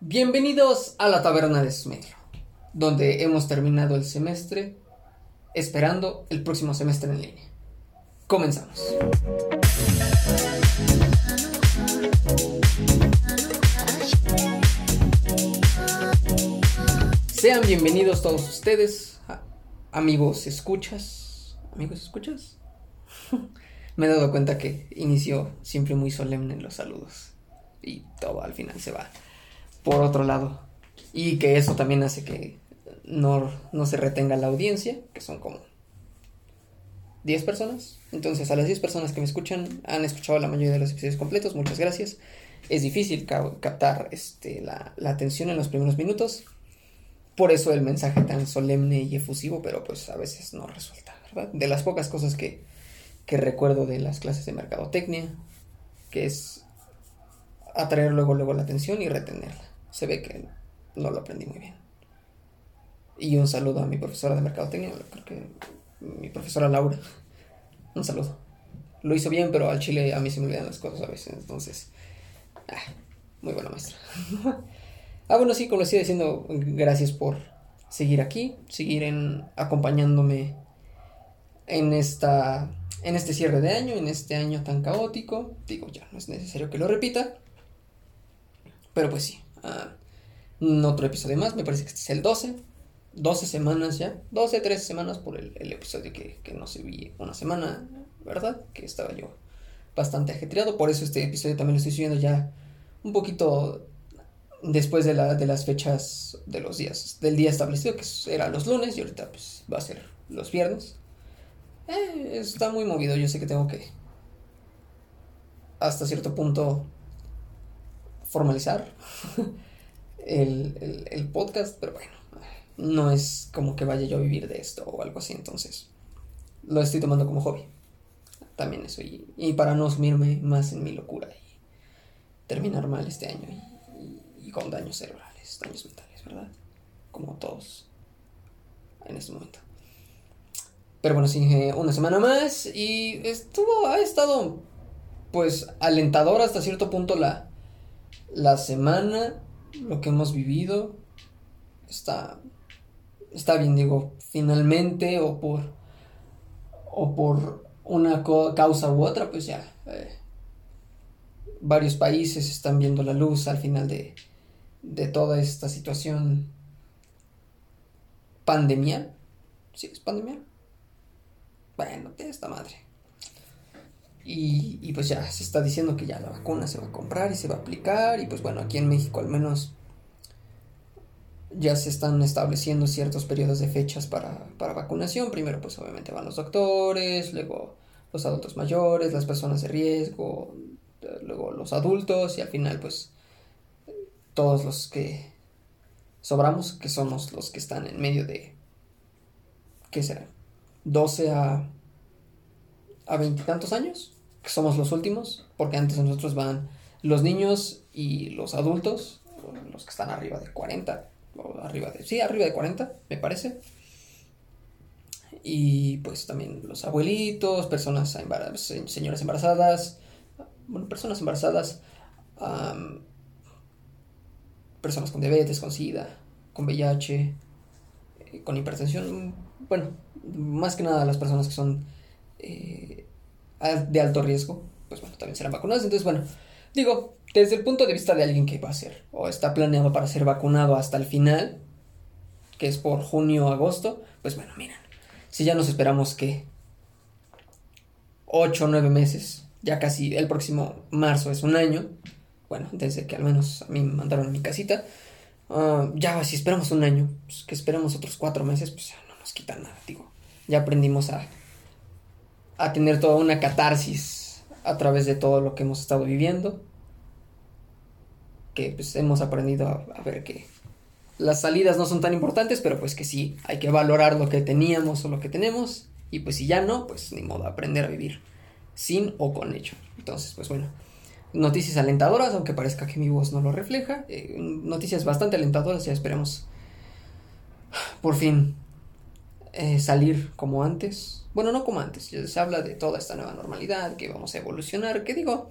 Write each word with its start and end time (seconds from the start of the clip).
Bienvenidos 0.00 0.94
a 0.98 1.08
la 1.08 1.22
taberna 1.22 1.62
de 1.62 1.72
Smetro, 1.72 2.14
donde 2.74 3.22
hemos 3.22 3.48
terminado 3.48 3.96
el 3.96 4.04
semestre 4.04 4.76
esperando 5.54 6.26
el 6.28 6.42
próximo 6.42 6.74
semestre 6.74 7.10
en 7.10 7.22
línea. 7.22 7.44
Comenzamos. 8.26 8.78
Sean 17.32 17.62
bienvenidos 17.66 18.20
todos 18.20 18.46
ustedes, 18.46 19.18
amigos 19.92 20.46
escuchas. 20.46 21.56
¿Amigos 21.72 22.02
escuchas? 22.02 22.58
Me 23.96 24.04
he 24.04 24.10
dado 24.10 24.30
cuenta 24.30 24.58
que 24.58 24.88
inicio 24.94 25.52
siempre 25.62 25.94
muy 25.94 26.10
solemne 26.10 26.52
en 26.52 26.62
los 26.62 26.74
saludos 26.74 27.32
y 27.80 28.04
todo 28.20 28.42
al 28.42 28.52
final 28.52 28.78
se 28.78 28.92
va 28.92 29.08
por 29.86 30.02
otro 30.02 30.24
lado. 30.24 30.58
Y 31.12 31.38
que 31.38 31.56
eso 31.56 31.76
también 31.76 32.02
hace 32.02 32.24
que 32.24 32.58
no, 33.04 33.52
no 33.70 33.86
se 33.86 33.96
retenga 33.96 34.36
la 34.36 34.48
audiencia, 34.48 34.98
que 35.14 35.20
son 35.20 35.38
como 35.38 35.60
10 37.22 37.44
personas. 37.44 38.00
Entonces, 38.10 38.50
a 38.50 38.56
las 38.56 38.66
10 38.66 38.80
personas 38.80 39.12
que 39.12 39.20
me 39.20 39.26
escuchan, 39.26 39.80
han 39.84 40.04
escuchado 40.04 40.40
la 40.40 40.48
mayoría 40.48 40.72
de 40.72 40.80
los 40.80 40.90
episodios 40.90 41.16
completos, 41.16 41.54
muchas 41.54 41.78
gracias. 41.78 42.16
Es 42.68 42.82
difícil 42.82 43.26
captar 43.26 44.08
este, 44.10 44.60
la, 44.60 44.92
la, 44.96 45.10
atención 45.10 45.50
en 45.50 45.56
los 45.56 45.68
primeros 45.68 45.96
minutos. 45.96 46.42
Por 47.36 47.52
eso 47.52 47.72
el 47.72 47.80
mensaje 47.80 48.22
tan 48.22 48.48
solemne 48.48 49.02
y 49.02 49.14
efusivo, 49.14 49.62
pero 49.62 49.84
pues 49.84 50.08
a 50.08 50.16
veces 50.16 50.52
no 50.52 50.66
resulta, 50.66 51.14
¿verdad? 51.32 51.52
De 51.52 51.68
las 51.68 51.84
pocas 51.84 52.08
cosas 52.08 52.34
que, 52.34 52.64
que 53.24 53.36
recuerdo 53.36 53.86
de 53.86 54.00
las 54.00 54.18
clases 54.18 54.46
de 54.46 54.52
mercadotecnia, 54.52 55.32
que 56.10 56.26
es 56.26 56.64
atraer 57.76 58.10
luego, 58.10 58.34
luego 58.34 58.52
la 58.52 58.62
atención 58.62 59.00
y 59.00 59.08
retenerla 59.08 59.75
se 59.90 60.06
ve 60.06 60.22
que 60.22 60.48
no 60.94 61.10
lo 61.10 61.20
aprendí 61.20 61.46
muy 61.46 61.58
bien. 61.58 61.74
Y 63.18 63.36
un 63.36 63.48
saludo 63.48 63.80
a 63.80 63.86
mi 63.86 63.96
profesora 63.96 64.34
de 64.34 64.42
mercadotecnia, 64.42 64.92
creo 65.24 65.46
mi 66.00 66.28
profesora 66.28 66.68
Laura. 66.68 66.98
Un 67.94 68.04
saludo. 68.04 68.36
Lo 69.02 69.14
hizo 69.14 69.30
bien, 69.30 69.50
pero 69.52 69.70
al 69.70 69.78
chile 69.78 70.14
a 70.14 70.20
mí 70.20 70.30
se 70.30 70.40
me 70.40 70.46
olvidan 70.46 70.66
las 70.66 70.78
cosas 70.78 71.02
a 71.02 71.10
veces, 71.10 71.32
entonces. 71.32 71.90
Ah, 72.68 72.92
muy 73.40 73.54
buena 73.54 73.70
maestra. 73.70 73.96
ah, 75.28 75.36
bueno, 75.36 75.54
sí, 75.54 75.68
como 75.68 75.80
les 75.80 75.90
diciendo, 75.90 76.46
gracias 76.48 77.12
por 77.12 77.38
seguir 77.88 78.20
aquí, 78.20 78.56
seguir 78.68 79.02
en 79.02 79.44
acompañándome 79.56 80.54
en 81.66 81.92
esta 81.92 82.68
en 83.02 83.14
este 83.14 83.34
cierre 83.34 83.60
de 83.60 83.70
año, 83.70 83.94
en 83.94 84.08
este 84.08 84.34
año 84.34 84.62
tan 84.64 84.82
caótico. 84.82 85.54
Digo, 85.66 85.86
ya 85.88 86.08
no 86.10 86.18
es 86.18 86.28
necesario 86.28 86.70
que 86.70 86.78
lo 86.78 86.88
repita. 86.88 87.34
Pero 88.92 89.10
pues 89.10 89.24
sí, 89.24 89.40
otro 90.84 91.06
episodio 91.06 91.36
más, 91.36 91.56
me 91.56 91.64
parece 91.64 91.84
que 91.84 91.88
este 91.88 92.00
es 92.00 92.10
el 92.10 92.22
12. 92.22 92.56
12 93.16 93.46
semanas 93.46 93.98
ya, 93.98 94.20
12, 94.30 94.60
13 94.60 94.84
semanas 94.84 95.18
por 95.18 95.38
el, 95.38 95.72
episodio 95.72 96.12
que, 96.12 96.38
no 96.54 96.66
se 96.66 96.82
vi 96.82 97.14
una 97.18 97.32
semana, 97.32 97.88
¿verdad? 98.24 98.60
Que 98.74 98.84
estaba 98.84 99.14
yo 99.14 99.30
bastante 99.96 100.32
ajetreado, 100.32 100.76
por 100.76 100.90
eso 100.90 101.04
este 101.04 101.24
episodio 101.24 101.56
también 101.56 101.74
lo 101.74 101.78
estoy 101.78 101.92
subiendo 101.92 102.18
ya 102.18 102.52
un 103.02 103.14
poquito 103.14 103.86
después 104.62 105.06
de, 105.06 105.14
la, 105.14 105.34
de 105.34 105.46
las 105.46 105.64
fechas 105.64 106.38
de 106.44 106.60
los 106.60 106.76
días, 106.76 107.16
del 107.20 107.36
día 107.36 107.48
establecido, 107.48 107.96
que 107.96 108.04
era 108.26 108.48
los 108.48 108.66
lunes 108.66 108.98
y 108.98 109.00
ahorita 109.00 109.30
pues 109.30 109.64
va 109.72 109.78
a 109.78 109.80
ser 109.80 110.02
los 110.28 110.52
viernes. 110.52 110.96
Eh, 111.88 112.38
está 112.38 112.70
muy 112.70 112.84
movido, 112.84 113.16
yo 113.16 113.28
sé 113.28 113.40
que 113.40 113.46
tengo 113.46 113.66
que 113.66 113.88
hasta 115.80 116.06
cierto 116.06 116.34
punto 116.34 116.84
formalizar 118.28 118.92
el, 120.26 121.28
podcast, 121.32 121.78
pero 121.80 121.92
bueno, 121.92 122.12
no 122.76 123.10
es 123.10 123.50
como 123.52 123.76
que 123.76 123.84
vaya 123.84 124.06
yo 124.06 124.18
a 124.18 124.20
vivir 124.20 124.48
de 124.48 124.58
esto 124.58 124.84
o 124.84 125.02
algo 125.02 125.18
así, 125.18 125.32
entonces 125.32 125.88
lo 126.62 126.80
estoy 126.80 127.00
tomando 127.00 127.26
como 127.26 127.40
hobby. 127.40 127.64
También 128.56 128.86
eso, 128.86 129.02
y, 129.02 129.52
para 129.52 129.74
no 129.74 129.90
sumirme 129.90 130.38
más 130.42 130.72
en 130.72 130.82
mi 130.82 130.92
locura 130.92 131.28
y 131.28 131.58
terminar 132.46 132.86
mal 132.86 133.06
este 133.06 133.28
año 133.28 133.48
y, 134.40 134.50
con 134.50 134.70
daños 134.70 134.96
cerebrales, 134.96 135.58
daños 135.62 135.84
mentales, 135.84 136.24
¿verdad? 136.24 136.48
Como 137.10 137.34
todos 137.34 137.86
en 139.04 139.16
este 139.16 139.32
momento. 139.32 139.58
Pero 141.02 141.14
bueno, 141.14 141.28
sí, 141.28 141.44
eh, 141.52 141.74
una 141.74 141.92
semana 141.92 142.18
más 142.18 142.64
y 142.66 143.20
estuvo, 143.24 143.86
ha 143.86 143.98
estado 143.98 144.62
pues 145.30 145.68
alentador 145.80 146.40
hasta 146.40 146.62
cierto 146.62 146.88
punto 146.88 147.14
la, 147.14 147.50
la 148.34 148.56
semana, 148.56 149.42
lo 149.80 150.00
que 150.00 150.08
hemos 150.08 150.32
vivido, 150.32 150.96
está, 151.88 152.40
está 153.32 153.56
bien, 153.56 153.76
digo, 153.76 154.14
finalmente 154.18 155.20
o 155.20 155.40
por, 155.40 155.72
o 156.90 157.14
por 157.14 157.66
una 157.84 158.22
causa 158.54 158.92
u 158.92 159.04
otra, 159.04 159.30
pues 159.30 159.46
ya 159.46 159.72
eh, 159.86 160.18
varios 161.60 161.94
países 161.94 162.50
están 162.50 162.78
viendo 162.78 163.02
la 163.02 163.12
luz 163.12 163.48
al 163.48 163.58
final 163.58 163.88
de, 163.88 164.14
de 164.82 165.08
toda 165.08 165.40
esta 165.40 165.68
situación 165.68 166.52
pandemia. 168.44 169.14
¿Sí 169.74 169.88
es 169.88 170.00
pandemia? 170.00 170.38
Bueno, 171.76 172.12
de 172.16 172.28
esta 172.30 172.48
madre. 172.48 172.85
Y, 174.28 174.92
pues 174.92 175.08
ya 175.08 175.30
se 175.30 175.44
está 175.44 175.60
diciendo 175.60 175.96
que 175.96 176.06
ya 176.06 176.18
la 176.18 176.30
vacuna 176.30 176.66
se 176.66 176.78
va 176.78 176.86
a 176.86 176.92
comprar 176.92 177.30
y 177.30 177.36
se 177.36 177.46
va 177.46 177.56
a 177.56 177.58
aplicar. 177.58 178.18
Y 178.20 178.26
pues 178.26 178.42
bueno, 178.42 178.60
aquí 178.60 178.78
en 178.78 178.88
México 178.88 179.20
al 179.20 179.28
menos 179.28 179.72
ya 181.56 181.76
se 181.76 181.88
están 181.88 182.20
estableciendo 182.22 182.86
ciertos 182.86 183.24
periodos 183.24 183.60
de 183.60 183.68
fechas 183.68 184.06
para, 184.06 184.46
vacunación. 184.58 185.30
Primero 185.30 185.60
pues 185.60 185.78
obviamente 185.78 186.12
van 186.12 186.24
los 186.24 186.36
doctores, 186.36 187.32
luego 187.32 187.76
los 188.12 188.26
adultos 188.26 188.56
mayores, 188.56 189.12
las 189.12 189.26
personas 189.26 189.62
de 189.62 189.68
riesgo, 189.68 190.54
luego 191.22 191.52
los 191.52 191.72
adultos 191.72 192.36
y 192.38 192.40
al 192.40 192.48
final 192.48 192.80
pues 192.80 193.12
todos 194.34 194.64
los 194.64 194.88
que 194.88 195.32
sobramos, 196.20 196.72
que 196.72 196.88
somos 196.88 197.32
los 197.32 197.50
que 197.50 197.60
están 197.60 197.86
en 197.86 198.00
medio 198.00 198.26
de, 198.26 198.54
¿qué 199.90 200.02
será? 200.02 200.26
12 200.84 201.30
a 201.30 201.70
a 203.06 203.16
veintitantos 203.16 203.72
años 203.72 204.15
somos 204.50 204.76
los 204.76 204.92
últimos, 204.92 205.46
porque 205.56 205.76
antes 205.76 205.96
de 205.96 206.04
nosotros 206.04 206.34
van 206.34 206.68
los 207.02 207.22
niños 207.22 207.82
y 207.92 208.30
los 208.30 208.54
adultos, 208.54 209.20
los 209.72 209.84
que 209.84 209.90
están 209.90 210.10
arriba 210.10 210.40
de 210.40 210.52
40, 210.52 211.08
o 211.36 211.58
arriba 211.60 211.90
de, 211.90 212.04
sí, 212.04 212.20
arriba 212.20 212.44
de 212.44 212.52
40, 212.52 212.92
me 213.08 213.16
parece. 213.16 213.60
Y 215.42 215.98
pues 215.98 216.26
también 216.26 216.62
los 216.64 216.84
abuelitos, 216.84 217.66
personas 217.66 218.14
embarazadas, 218.16 218.72
señoras 218.86 219.20
embarazadas, 219.20 219.98
bueno, 220.66 220.88
personas 220.88 221.20
embarazadas, 221.20 221.80
personas 224.80 225.10
con 225.10 225.20
diabetes, 225.20 225.60
con 225.60 225.70
SIDA, 225.70 226.18
con 226.52 226.64
VIH, 226.66 227.34
eh, 228.20 228.42
con 228.42 228.56
hipertensión, 228.56 229.34
bueno, 229.68 229.90
más 230.24 230.76
que 230.76 230.82
nada 230.82 231.04
las 231.04 231.16
personas 231.16 231.46
que 231.46 231.54
son 231.54 231.84
eh, 232.38 233.05
de 233.60 234.00
alto 234.00 234.22
riesgo, 234.22 234.62
pues 234.88 235.00
bueno, 235.00 235.16
también 235.16 235.36
serán 235.36 235.52
vacunados. 235.52 235.84
Entonces, 235.84 236.04
bueno, 236.04 236.22
digo, 236.74 237.16
desde 237.34 237.56
el 237.56 237.64
punto 237.64 237.86
de 237.86 237.92
vista 237.92 238.14
de 238.14 238.24
alguien 238.24 238.46
que 238.46 238.58
va 238.58 238.70
a 238.70 238.74
ser 238.74 239.04
o 239.12 239.28
está 239.28 239.54
planeado 239.54 239.92
para 239.92 240.06
ser 240.06 240.24
vacunado 240.24 240.76
hasta 240.76 240.96
el 240.96 241.04
final, 241.04 241.58
que 242.58 242.68
es 242.68 242.78
por 242.78 243.02
junio 243.02 243.46
o 243.46 243.52
agosto, 243.52 244.02
pues 244.22 244.36
bueno, 244.36 244.52
miren, 244.56 244.76
si 245.28 245.44
ya 245.44 245.54
nos 245.54 245.68
esperamos 245.68 246.14
que 246.14 246.44
8 248.26 248.64
o 248.64 248.68
9 248.68 248.90
meses, 248.90 249.44
ya 249.62 249.78
casi 249.78 250.16
el 250.16 250.28
próximo 250.28 250.76
marzo 250.90 251.30
es 251.30 251.42
un 251.42 251.56
año, 251.56 251.86
bueno, 252.48 252.68
desde 252.72 253.06
que 253.06 253.16
al 253.16 253.24
menos 253.24 253.62
a 253.62 253.66
mí 253.66 253.80
me 253.80 253.92
mandaron 253.92 254.32
mi 254.32 254.40
casita, 254.40 254.84
ah, 255.50 255.90
ya 255.94 256.22
si 256.24 256.36
esperamos 256.36 256.70
un 256.70 256.84
año, 256.84 257.08
pues 257.26 257.44
que 257.44 257.54
esperemos 257.54 257.94
otros 257.94 258.16
4 258.16 258.44
meses, 258.44 258.70
pues 258.70 258.88
ya 258.88 258.96
no 259.08 259.18
nos 259.18 259.32
quita 259.32 259.56
nada, 259.56 259.76
digo, 259.86 260.10
ya 260.48 260.60
aprendimos 260.60 261.10
a 261.10 261.26
a 262.58 262.72
tener 262.72 263.00
toda 263.00 263.16
una 263.16 263.40
catarsis 263.40 264.44
a 264.64 264.76
través 264.78 265.06
de 265.06 265.14
todo 265.14 265.40
lo 265.40 265.54
que 265.54 265.62
hemos 265.62 265.80
estado 265.80 266.04
viviendo. 266.04 266.60
Que 268.54 268.70
pues 268.70 268.96
hemos 268.96 269.20
aprendido 269.20 269.68
a, 269.68 270.02
ver 270.02 270.24
que 270.24 270.46
las 271.18 271.42
salidas 271.42 271.76
no 271.76 271.86
son 271.86 272.00
tan 272.00 272.14
importantes, 272.14 272.60
pero 272.60 272.78
pues 272.78 272.94
que 272.94 273.04
sí, 273.04 273.36
hay 273.44 273.58
que 273.58 273.70
valorar 273.70 274.16
lo 274.16 274.28
que 274.28 274.40
teníamos 274.40 275.04
o 275.04 275.08
lo 275.08 275.20
que 275.20 275.28
tenemos. 275.28 275.88
Y 276.10 276.20
pues 276.20 276.36
si 276.36 276.46
ya 276.46 276.62
no, 276.62 276.86
pues 276.86 277.12
ni 277.12 277.22
modo, 277.22 277.46
aprender 277.46 277.84
a 277.84 277.88
vivir 277.88 278.20
sin 278.74 279.14
o 279.18 279.34
con 279.34 279.54
ello. 279.54 279.74
Entonces, 279.98 280.32
pues 280.34 280.48
bueno, 280.48 280.66
noticias 281.32 281.76
alentadoras, 281.76 282.34
aunque 282.34 282.54
parezca 282.54 282.86
que 282.86 282.98
mi 282.98 283.08
voz 283.08 283.32
no 283.32 283.40
lo 283.40 283.52
refleja. 283.52 284.04
Eh, 284.08 284.36
noticias 284.38 285.04
bastante 285.04 285.36
alentadoras, 285.36 285.84
ya 285.84 285.92
esperemos 285.92 286.46
por 288.00 288.14
fin 288.14 288.54
eh, 289.52 289.80
salir 289.80 290.30
como 290.36 290.64
antes 290.64 291.25
bueno, 291.36 291.52
no 291.52 291.66
como 291.66 291.80
antes, 291.80 292.10
ya 292.10 292.26
se 292.26 292.40
habla 292.40 292.62
de 292.62 292.76
toda 292.76 292.98
esta 292.98 293.14
nueva 293.14 293.34
normalidad, 293.34 293.96
que 293.96 294.08
vamos 294.08 294.34
a 294.34 294.38
evolucionar, 294.38 295.04
que 295.04 295.12
digo, 295.12 295.50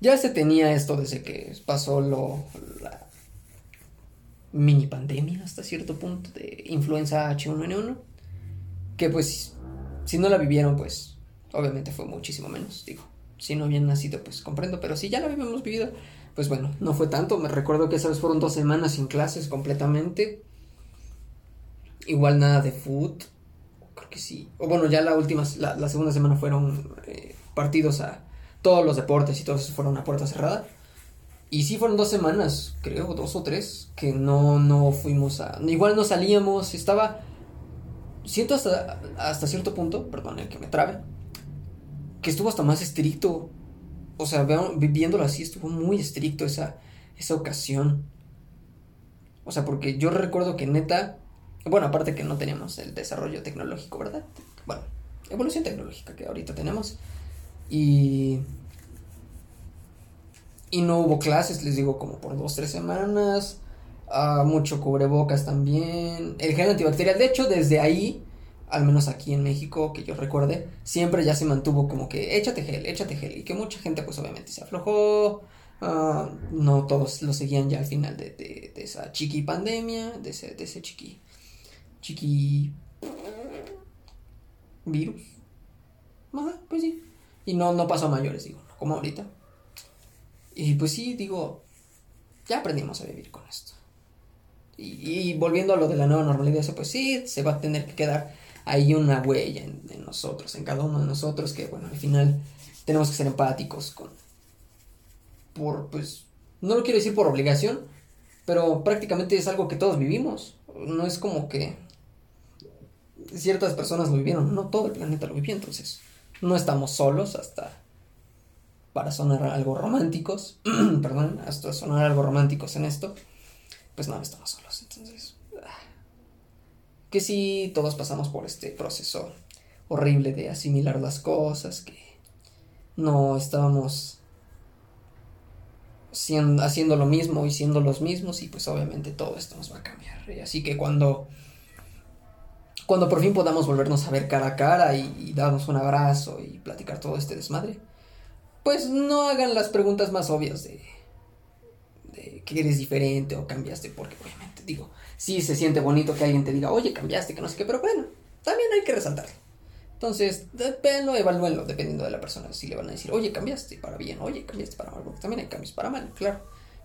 ya 0.00 0.16
se 0.16 0.30
tenía 0.30 0.72
esto 0.72 0.96
desde 0.96 1.20
que 1.22 1.54
pasó 1.66 2.00
lo, 2.00 2.42
mini 4.52 4.86
pandemia 4.86 5.44
hasta 5.44 5.62
cierto 5.62 5.98
punto 5.98 6.30
de 6.30 6.64
influenza 6.68 7.30
H1N1, 7.30 7.98
que 8.96 9.10
pues 9.10 9.52
si 10.06 10.16
no 10.16 10.30
la 10.30 10.38
vivieron, 10.38 10.74
pues 10.74 11.18
obviamente 11.52 11.92
fue 11.92 12.06
muchísimo 12.06 12.48
menos, 12.48 12.86
digo, 12.86 13.06
si 13.36 13.56
no 13.56 13.66
habían 13.66 13.86
nacido, 13.86 14.24
pues 14.24 14.40
comprendo, 14.40 14.80
pero 14.80 14.96
si 14.96 15.10
ya 15.10 15.20
la 15.20 15.26
habíamos 15.26 15.62
vivido, 15.62 15.90
pues 16.34 16.48
bueno, 16.48 16.74
no 16.80 16.94
fue 16.94 17.08
tanto, 17.08 17.36
me 17.36 17.50
recuerdo 17.50 17.90
que 17.90 17.96
esas 17.96 18.20
fueron 18.20 18.40
dos 18.40 18.54
semanas 18.54 18.92
sin 18.92 19.06
clases 19.06 19.48
completamente, 19.48 20.40
igual 22.06 22.38
nada 22.38 22.62
de 22.62 22.72
food, 22.72 23.22
que 24.16 24.22
sí, 24.22 24.48
o 24.56 24.66
bueno, 24.66 24.86
ya 24.86 25.02
la 25.02 25.14
última, 25.14 25.44
la, 25.58 25.88
segunda 25.90 26.10
semana 26.10 26.36
fueron 26.36 26.96
eh, 27.06 27.34
partidos 27.54 28.00
a 28.00 28.20
todos 28.62 28.82
los 28.82 28.96
deportes 28.96 29.38
y 29.42 29.44
todos 29.44 29.70
fueron 29.72 29.98
a 29.98 30.04
puerta 30.04 30.26
cerrada. 30.26 30.66
Y 31.50 31.64
sí 31.64 31.76
fueron 31.76 31.98
dos 31.98 32.08
semanas, 32.08 32.76
creo, 32.80 33.12
dos 33.12 33.36
o 33.36 33.42
tres, 33.42 33.92
que 33.94 34.14
no, 34.14 34.58
no 34.58 34.90
fuimos 34.92 35.42
a... 35.42 35.60
Igual 35.66 35.96
no 35.96 36.02
salíamos, 36.02 36.72
estaba... 36.72 37.20
Siento 38.24 38.54
hasta, 38.54 39.00
hasta 39.18 39.46
cierto 39.46 39.74
punto, 39.74 40.10
perdón, 40.10 40.38
el 40.38 40.48
que 40.48 40.58
me 40.58 40.66
trabe, 40.66 41.00
que 42.22 42.30
estuvo 42.30 42.48
hasta 42.48 42.62
más 42.62 42.80
estricto. 42.80 43.50
O 44.16 44.24
sea, 44.24 44.46
viviéndolo 44.78 45.24
así, 45.24 45.42
estuvo 45.42 45.68
muy 45.68 45.98
estricto 45.98 46.46
esa, 46.46 46.76
esa 47.18 47.34
ocasión. 47.34 48.04
O 49.44 49.52
sea, 49.52 49.66
porque 49.66 49.98
yo 49.98 50.08
recuerdo 50.08 50.56
que 50.56 50.66
neta, 50.66 51.18
bueno, 51.70 51.86
aparte 51.86 52.14
que 52.14 52.24
no 52.24 52.36
teníamos 52.36 52.78
el 52.78 52.94
desarrollo 52.94 53.42
tecnológico, 53.42 53.98
¿verdad? 53.98 54.24
Bueno, 54.66 54.82
evolución 55.30 55.64
tecnológica 55.64 56.14
que 56.14 56.26
ahorita 56.26 56.54
tenemos. 56.54 56.98
Y 57.68 58.40
y 60.70 60.82
no 60.82 60.98
hubo 60.98 61.18
clases, 61.18 61.62
les 61.62 61.76
digo, 61.76 61.98
como 61.98 62.18
por 62.18 62.36
dos, 62.36 62.54
tres 62.54 62.70
semanas. 62.70 63.58
Uh, 64.08 64.44
mucho 64.44 64.80
cubrebocas 64.80 65.44
también. 65.44 66.36
El 66.38 66.54
gel 66.54 66.70
antibacterial, 66.70 67.18
de 67.18 67.26
hecho, 67.26 67.48
desde 67.48 67.80
ahí, 67.80 68.22
al 68.68 68.84
menos 68.84 69.08
aquí 69.08 69.32
en 69.32 69.42
México, 69.42 69.92
que 69.92 70.04
yo 70.04 70.14
recuerde, 70.14 70.68
siempre 70.84 71.24
ya 71.24 71.34
se 71.34 71.44
mantuvo 71.44 71.88
como 71.88 72.08
que 72.08 72.36
échate 72.36 72.62
gel, 72.62 72.86
échate 72.86 73.16
gel. 73.16 73.36
Y 73.36 73.42
que 73.44 73.54
mucha 73.54 73.78
gente, 73.78 74.02
pues 74.02 74.18
obviamente 74.18 74.52
se 74.52 74.62
aflojó. 74.64 75.42
Uh, 75.80 76.28
no 76.52 76.86
todos 76.86 77.22
lo 77.22 77.32
seguían 77.34 77.68
ya 77.68 77.78
al 77.78 77.84
final 77.84 78.16
de, 78.16 78.30
de, 78.30 78.72
de, 78.74 78.82
esa 78.82 79.12
chiqui 79.12 79.42
pandemia, 79.42 80.10
de 80.22 80.30
ese, 80.30 80.54
de 80.54 80.64
ese 80.64 80.80
chiqui. 80.80 81.20
Chiqui. 82.06 82.72
virus. 84.84 85.22
Ajá, 86.32 86.58
pues 86.68 86.82
sí. 86.82 87.02
Y 87.44 87.54
no, 87.54 87.72
no 87.72 87.88
pasó 87.88 88.06
a 88.06 88.10
mayores, 88.10 88.44
digo, 88.44 88.60
como 88.78 88.94
ahorita. 88.94 89.24
Y 90.54 90.74
pues 90.74 90.92
sí, 90.92 91.14
digo, 91.14 91.62
ya 92.46 92.58
aprendimos 92.58 93.00
a 93.00 93.04
vivir 93.04 93.30
con 93.30 93.46
esto. 93.48 93.72
Y, 94.78 95.34
volviendo 95.34 95.72
a 95.72 95.76
lo 95.76 95.88
de 95.88 95.96
la 95.96 96.06
nueva 96.06 96.22
normalidad, 96.22 96.62
pues 96.74 96.88
sí, 96.88 97.26
se 97.26 97.42
va 97.42 97.52
a 97.52 97.60
tener 97.60 97.86
que 97.86 97.94
quedar 97.94 98.34
ahí 98.66 98.94
una 98.94 99.22
huella 99.22 99.64
en, 99.64 100.04
nosotros, 100.04 100.54
en 100.54 100.64
cada 100.64 100.84
uno 100.84 101.00
de 101.00 101.06
nosotros, 101.06 101.54
que 101.54 101.66
bueno, 101.66 101.88
al 101.88 101.96
final 101.96 102.38
tenemos 102.84 103.08
que 103.08 103.16
ser 103.16 103.26
empáticos 103.26 103.90
con... 103.90 104.10
Por, 105.54 105.86
pues, 105.86 106.24
no 106.60 106.74
lo 106.74 106.82
quiero 106.82 106.98
decir 106.98 107.14
por 107.14 107.26
obligación, 107.26 107.80
pero 108.44 108.84
prácticamente 108.84 109.36
es 109.36 109.48
algo 109.48 109.66
que 109.66 109.76
todos 109.76 109.98
vivimos. 109.98 110.56
No 110.76 111.06
es 111.06 111.18
como 111.18 111.48
que 111.48 111.76
ciertas 113.34 113.74
personas 113.74 114.08
lo 114.10 114.16
vivieron, 114.16 114.54
no 114.54 114.68
todo 114.68 114.86
el 114.86 114.92
planeta 114.92 115.26
lo 115.26 115.34
vivió, 115.34 115.54
entonces 115.54 116.00
no 116.40 116.56
estamos 116.56 116.92
solos 116.92 117.34
hasta 117.34 117.72
para 118.92 119.12
sonar 119.12 119.42
algo 119.44 119.74
románticos, 119.74 120.58
perdón, 121.02 121.40
hasta 121.46 121.72
sonar 121.72 122.06
algo 122.06 122.22
románticos 122.22 122.76
en 122.76 122.86
esto, 122.86 123.14
pues 123.94 124.08
no 124.08 124.20
estamos 124.20 124.50
solos. 124.50 124.82
Entonces, 124.82 125.36
ah, 125.62 125.78
que 127.10 127.20
sí, 127.20 127.72
todos 127.74 127.94
pasamos 127.94 128.28
por 128.28 128.46
este 128.46 128.70
proceso 128.70 129.32
horrible 129.88 130.32
de 130.32 130.48
asimilar 130.48 130.98
las 130.98 131.20
cosas, 131.20 131.82
que 131.82 131.98
no 132.96 133.36
estábamos 133.36 134.16
haciendo 136.10 136.96
lo 136.96 137.04
mismo 137.04 137.44
y 137.44 137.50
siendo 137.50 137.80
los 137.80 138.00
mismos 138.00 138.42
y 138.42 138.48
pues 138.48 138.66
obviamente 138.68 139.10
todo 139.10 139.36
esto 139.36 139.56
nos 139.56 139.70
va 139.72 139.78
a 139.78 139.82
cambiar. 139.82 140.16
Así 140.42 140.62
que 140.62 140.76
cuando 140.76 141.28
cuando 142.86 143.08
por 143.08 143.20
fin 143.20 143.34
podamos 143.34 143.66
volvernos 143.66 144.06
a 144.06 144.10
ver 144.10 144.28
cara 144.28 144.48
a 144.48 144.56
cara 144.56 144.94
y 144.94 145.32
darnos 145.34 145.68
un 145.68 145.76
abrazo 145.76 146.38
y 146.40 146.58
platicar 146.58 147.00
todo 147.00 147.16
este 147.16 147.36
desmadre, 147.36 147.78
pues 148.62 148.88
no 148.88 149.28
hagan 149.28 149.54
las 149.54 149.68
preguntas 149.68 150.10
más 150.10 150.28
obvias 150.30 150.64
de, 150.64 150.80
de 152.12 152.42
que 152.44 152.60
eres 152.60 152.78
diferente 152.78 153.36
o 153.36 153.46
cambiaste, 153.46 153.90
porque 153.90 154.16
obviamente 154.22 154.62
digo, 154.64 154.90
sí 155.16 155.40
se 155.40 155.54
siente 155.54 155.80
bonito 155.80 156.14
que 156.14 156.24
alguien 156.24 156.44
te 156.44 156.52
diga, 156.52 156.72
oye, 156.72 156.92
cambiaste, 156.92 157.34
que 157.34 157.40
no 157.40 157.48
sé 157.48 157.56
qué, 157.56 157.64
pero 157.64 157.80
bueno, 157.80 158.06
también 158.42 158.68
hay 158.72 158.84
que 158.84 158.92
resaltarlo. 158.92 159.30
Entonces, 159.92 160.46
no 161.04 161.16
evalúenlo 161.16 161.64
dependiendo 161.64 162.04
de 162.04 162.10
la 162.10 162.20
persona. 162.20 162.52
Si 162.52 162.66
le 162.66 162.76
van 162.76 162.88
a 162.88 162.92
decir, 162.92 163.12
oye, 163.12 163.32
cambiaste 163.32 163.78
para 163.78 163.96
bien, 163.96 164.18
oye, 164.20 164.44
cambiaste 164.44 164.76
para 164.76 164.90
mal, 164.90 165.02
porque 165.02 165.20
también 165.20 165.40
hay 165.40 165.46
cambios 165.46 165.72
para 165.72 165.88
mal, 165.88 166.12
claro. 166.14 166.40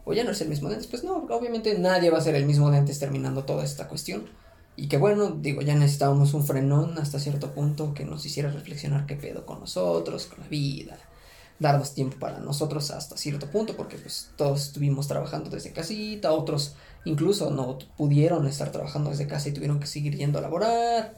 O 0.06 0.14
ya 0.14 0.24
no 0.24 0.32
es 0.32 0.42
el 0.42 0.48
mismo 0.50 0.70
de 0.70 0.76
antes, 0.76 0.88
pues 0.88 1.04
no, 1.04 1.26
obviamente 1.30 1.78
nadie 1.78 2.10
va 2.10 2.20
a 2.20 2.22
ser 2.22 2.36
el 2.36 2.46
mismo 2.46 2.72
de 2.72 2.78
antes 2.78 3.00
terminando 3.00 3.44
toda 3.44 3.66
esta 3.66 3.88
cuestión. 3.88 4.30
Y 4.82 4.88
que 4.88 4.98
bueno, 4.98 5.30
digo, 5.30 5.62
ya 5.62 5.76
necesitábamos 5.76 6.34
un 6.34 6.44
frenón 6.44 6.98
hasta 6.98 7.20
cierto 7.20 7.52
punto 7.52 7.94
que 7.94 8.04
nos 8.04 8.26
hiciera 8.26 8.50
reflexionar 8.50 9.06
qué 9.06 9.16
pedo 9.16 9.46
con 9.46 9.60
nosotros, 9.60 10.26
con 10.26 10.40
la 10.40 10.48
vida, 10.48 10.98
darnos 11.60 11.94
tiempo 11.94 12.18
para 12.18 12.40
nosotros 12.40 12.90
hasta 12.90 13.16
cierto 13.16 13.46
punto, 13.46 13.78
porque 13.78 13.98
pues 13.98 14.32
todos 14.38 14.64
estuvimos 14.64 15.08
trabajando 15.08 15.52
desde 15.52 15.72
casita, 15.72 16.32
otros 16.32 16.74
incluso 17.06 17.52
no 17.52 17.78
pudieron 17.96 18.48
estar 18.48 18.72
trabajando 18.72 19.12
desde 19.12 19.28
casa 19.28 19.50
y 19.50 19.52
tuvieron 19.52 19.80
que 19.80 19.86
seguir 19.86 20.18
yendo 20.18 20.40
a 20.40 20.42
laborar. 20.42 21.14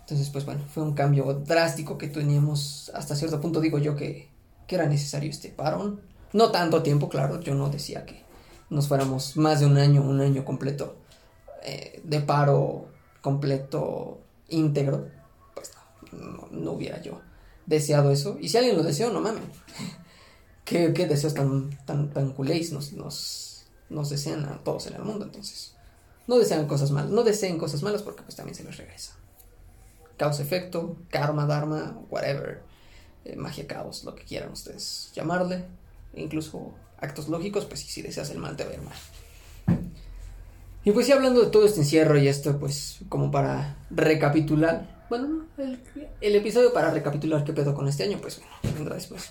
Entonces, 0.00 0.28
pues 0.28 0.44
bueno, 0.44 0.62
fue 0.68 0.82
un 0.82 0.92
cambio 0.92 1.32
drástico 1.32 1.96
que 1.96 2.08
teníamos 2.08 2.92
hasta 2.94 3.16
cierto 3.16 3.40
punto, 3.40 3.62
digo 3.62 3.78
yo, 3.78 3.96
que, 3.96 4.28
que 4.66 4.74
era 4.74 4.84
necesario 4.84 5.30
este 5.30 5.48
parón. 5.48 6.02
No 6.34 6.50
tanto 6.50 6.82
tiempo, 6.82 7.08
claro, 7.08 7.40
yo 7.40 7.54
no 7.54 7.70
decía 7.70 8.04
que 8.04 8.24
nos 8.68 8.88
fuéramos 8.88 9.38
más 9.38 9.60
de 9.60 9.64
un 9.64 9.78
año, 9.78 10.02
un 10.02 10.20
año 10.20 10.44
completo 10.44 10.96
eh, 11.62 12.02
de 12.04 12.20
paro 12.20 12.89
completo 13.20 14.20
íntegro, 14.48 15.08
pues 15.54 15.72
no, 16.12 16.48
no 16.50 16.72
hubiera 16.72 17.00
yo 17.00 17.20
deseado 17.66 18.10
eso. 18.10 18.36
Y 18.40 18.48
si 18.48 18.58
alguien 18.58 18.76
lo 18.76 18.82
deseó, 18.82 19.10
no 19.10 19.20
mames. 19.20 19.42
¿Qué, 20.64 20.90
deseos 20.90 21.34
tan, 21.34 21.70
tan, 21.84 22.10
tan 22.10 22.32
culéis 22.32 22.72
nos, 22.72 22.92
nos, 22.92 24.10
desean 24.10 24.44
a 24.44 24.62
todos 24.62 24.86
en 24.86 24.94
el 24.94 25.02
mundo? 25.02 25.24
Entonces, 25.24 25.74
no 26.26 26.38
desean 26.38 26.66
cosas 26.66 26.90
malas. 26.90 27.10
No 27.10 27.24
deseen 27.24 27.58
cosas 27.58 27.82
malas 27.82 28.02
porque 28.02 28.22
pues 28.22 28.36
también 28.36 28.54
se 28.54 28.62
les 28.62 28.76
regresa. 28.76 29.16
Causa-efecto, 30.16 30.96
karma, 31.08 31.46
dharma, 31.46 31.98
whatever. 32.10 32.62
Eh, 33.24 33.36
magia, 33.36 33.66
caos, 33.66 34.04
lo 34.04 34.14
que 34.14 34.24
quieran 34.24 34.52
ustedes 34.52 35.10
llamarle. 35.14 35.64
E 36.12 36.22
incluso 36.22 36.74
actos 36.98 37.28
lógicos, 37.28 37.64
pues 37.64 37.80
si 37.80 38.02
deseas 38.02 38.30
el 38.30 38.38
mal 38.38 38.56
te 38.56 38.64
va 38.64 38.70
a 38.70 38.74
ir 38.74 38.82
mal. 38.82 38.96
Y 40.84 40.92
pues 40.92 41.06
sí, 41.06 41.12
hablando 41.12 41.42
de 41.42 41.50
todo 41.50 41.66
este 41.66 41.80
encierro 41.80 42.18
y 42.18 42.28
esto, 42.28 42.58
pues 42.58 43.00
como 43.08 43.30
para 43.30 43.76
recapitular, 43.90 45.04
bueno, 45.10 45.44
el, 45.58 45.78
el, 46.20 46.36
episodio 46.36 46.72
para 46.72 46.90
recapitular 46.90 47.44
qué 47.44 47.52
pedo 47.52 47.74
con 47.74 47.86
este 47.86 48.04
año, 48.04 48.18
pues 48.20 48.40
bueno, 48.40 48.76
vendrá 48.76 48.94
después. 48.94 49.30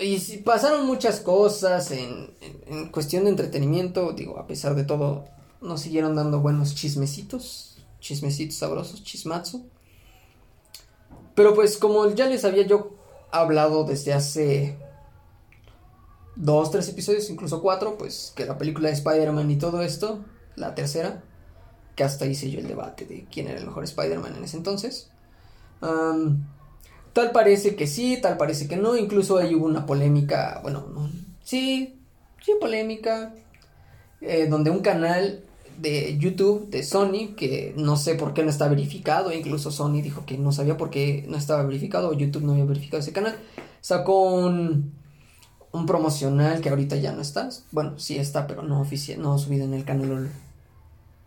y 0.00 0.18
si 0.18 0.38
pasaron 0.38 0.86
muchas 0.86 1.20
cosas 1.20 1.90
en, 1.92 2.30
en, 2.66 2.90
cuestión 2.90 3.24
de 3.24 3.30
entretenimiento, 3.30 4.12
digo, 4.12 4.38
a 4.38 4.46
pesar 4.46 4.74
de 4.74 4.84
todo, 4.84 5.24
nos 5.62 5.80
siguieron 5.80 6.14
dando 6.14 6.40
buenos 6.40 6.74
chismecitos, 6.74 7.78
chismecitos 8.00 8.56
sabrosos, 8.56 9.02
chismazo. 9.02 9.62
Pero 11.34 11.54
pues 11.54 11.78
como 11.78 12.10
ya 12.10 12.26
les 12.26 12.44
había 12.44 12.66
yo 12.66 12.90
hablado 13.30 13.84
desde 13.84 14.12
hace 14.12 14.76
dos, 16.36 16.70
tres 16.70 16.88
episodios, 16.88 17.28
incluso 17.30 17.60
cuatro, 17.60 17.96
pues 17.98 18.32
que 18.34 18.46
la 18.46 18.58
película 18.58 18.88
de 18.88 18.94
Spider-Man 18.94 19.50
y 19.50 19.56
todo 19.56 19.82
esto, 19.82 20.24
la 20.56 20.74
tercera, 20.74 21.22
que 21.96 22.04
hasta 22.04 22.26
hice 22.26 22.50
yo 22.50 22.60
el 22.60 22.68
debate 22.68 23.04
de 23.04 23.26
quién 23.30 23.48
era 23.48 23.58
el 23.58 23.66
mejor 23.66 23.84
Spider-Man 23.84 24.36
en 24.36 24.44
ese 24.44 24.56
entonces. 24.56 25.10
tal 25.80 27.32
parece 27.32 27.76
que 27.76 27.86
sí, 27.86 28.18
tal 28.20 28.36
parece 28.36 28.68
que 28.68 28.76
no, 28.76 28.96
incluso 28.96 29.38
ahí 29.38 29.54
hubo 29.54 29.66
una 29.66 29.86
polémica, 29.86 30.60
bueno, 30.62 30.84
sí, 31.42 32.00
sí, 32.42 32.52
polémica, 32.60 33.34
eh, 34.20 34.46
donde 34.48 34.70
un 34.70 34.80
canal 34.80 35.44
de 35.80 36.18
YouTube 36.18 36.68
de 36.68 36.82
Sony, 36.82 37.34
que 37.36 37.72
no 37.76 37.96
sé 37.96 38.14
por 38.14 38.34
qué 38.34 38.42
no 38.42 38.50
está 38.50 38.68
verificado, 38.68 39.32
incluso 39.32 39.70
Sony 39.70 40.02
dijo 40.02 40.26
que 40.26 40.36
no 40.36 40.52
sabía 40.52 40.76
por 40.76 40.90
qué 40.90 41.24
no 41.28 41.38
estaba 41.38 41.62
verificado, 41.62 42.12
YouTube 42.12 42.42
no 42.42 42.52
había 42.52 42.66
verificado 42.66 43.00
ese 43.00 43.12
canal, 43.12 43.36
sacó 43.80 44.24
un, 44.34 44.92
un 45.72 45.86
promocional 45.86 46.60
que 46.60 46.68
ahorita 46.68 46.96
ya 46.96 47.12
no 47.12 47.22
está, 47.22 47.48
bueno, 47.70 47.98
sí 47.98 48.18
está, 48.18 48.46
pero 48.46 48.62
no 48.62 48.80
oficial, 48.80 49.20
no 49.22 49.38
subido 49.38 49.64
en 49.64 49.74
el 49.74 49.84
canal 49.84 50.30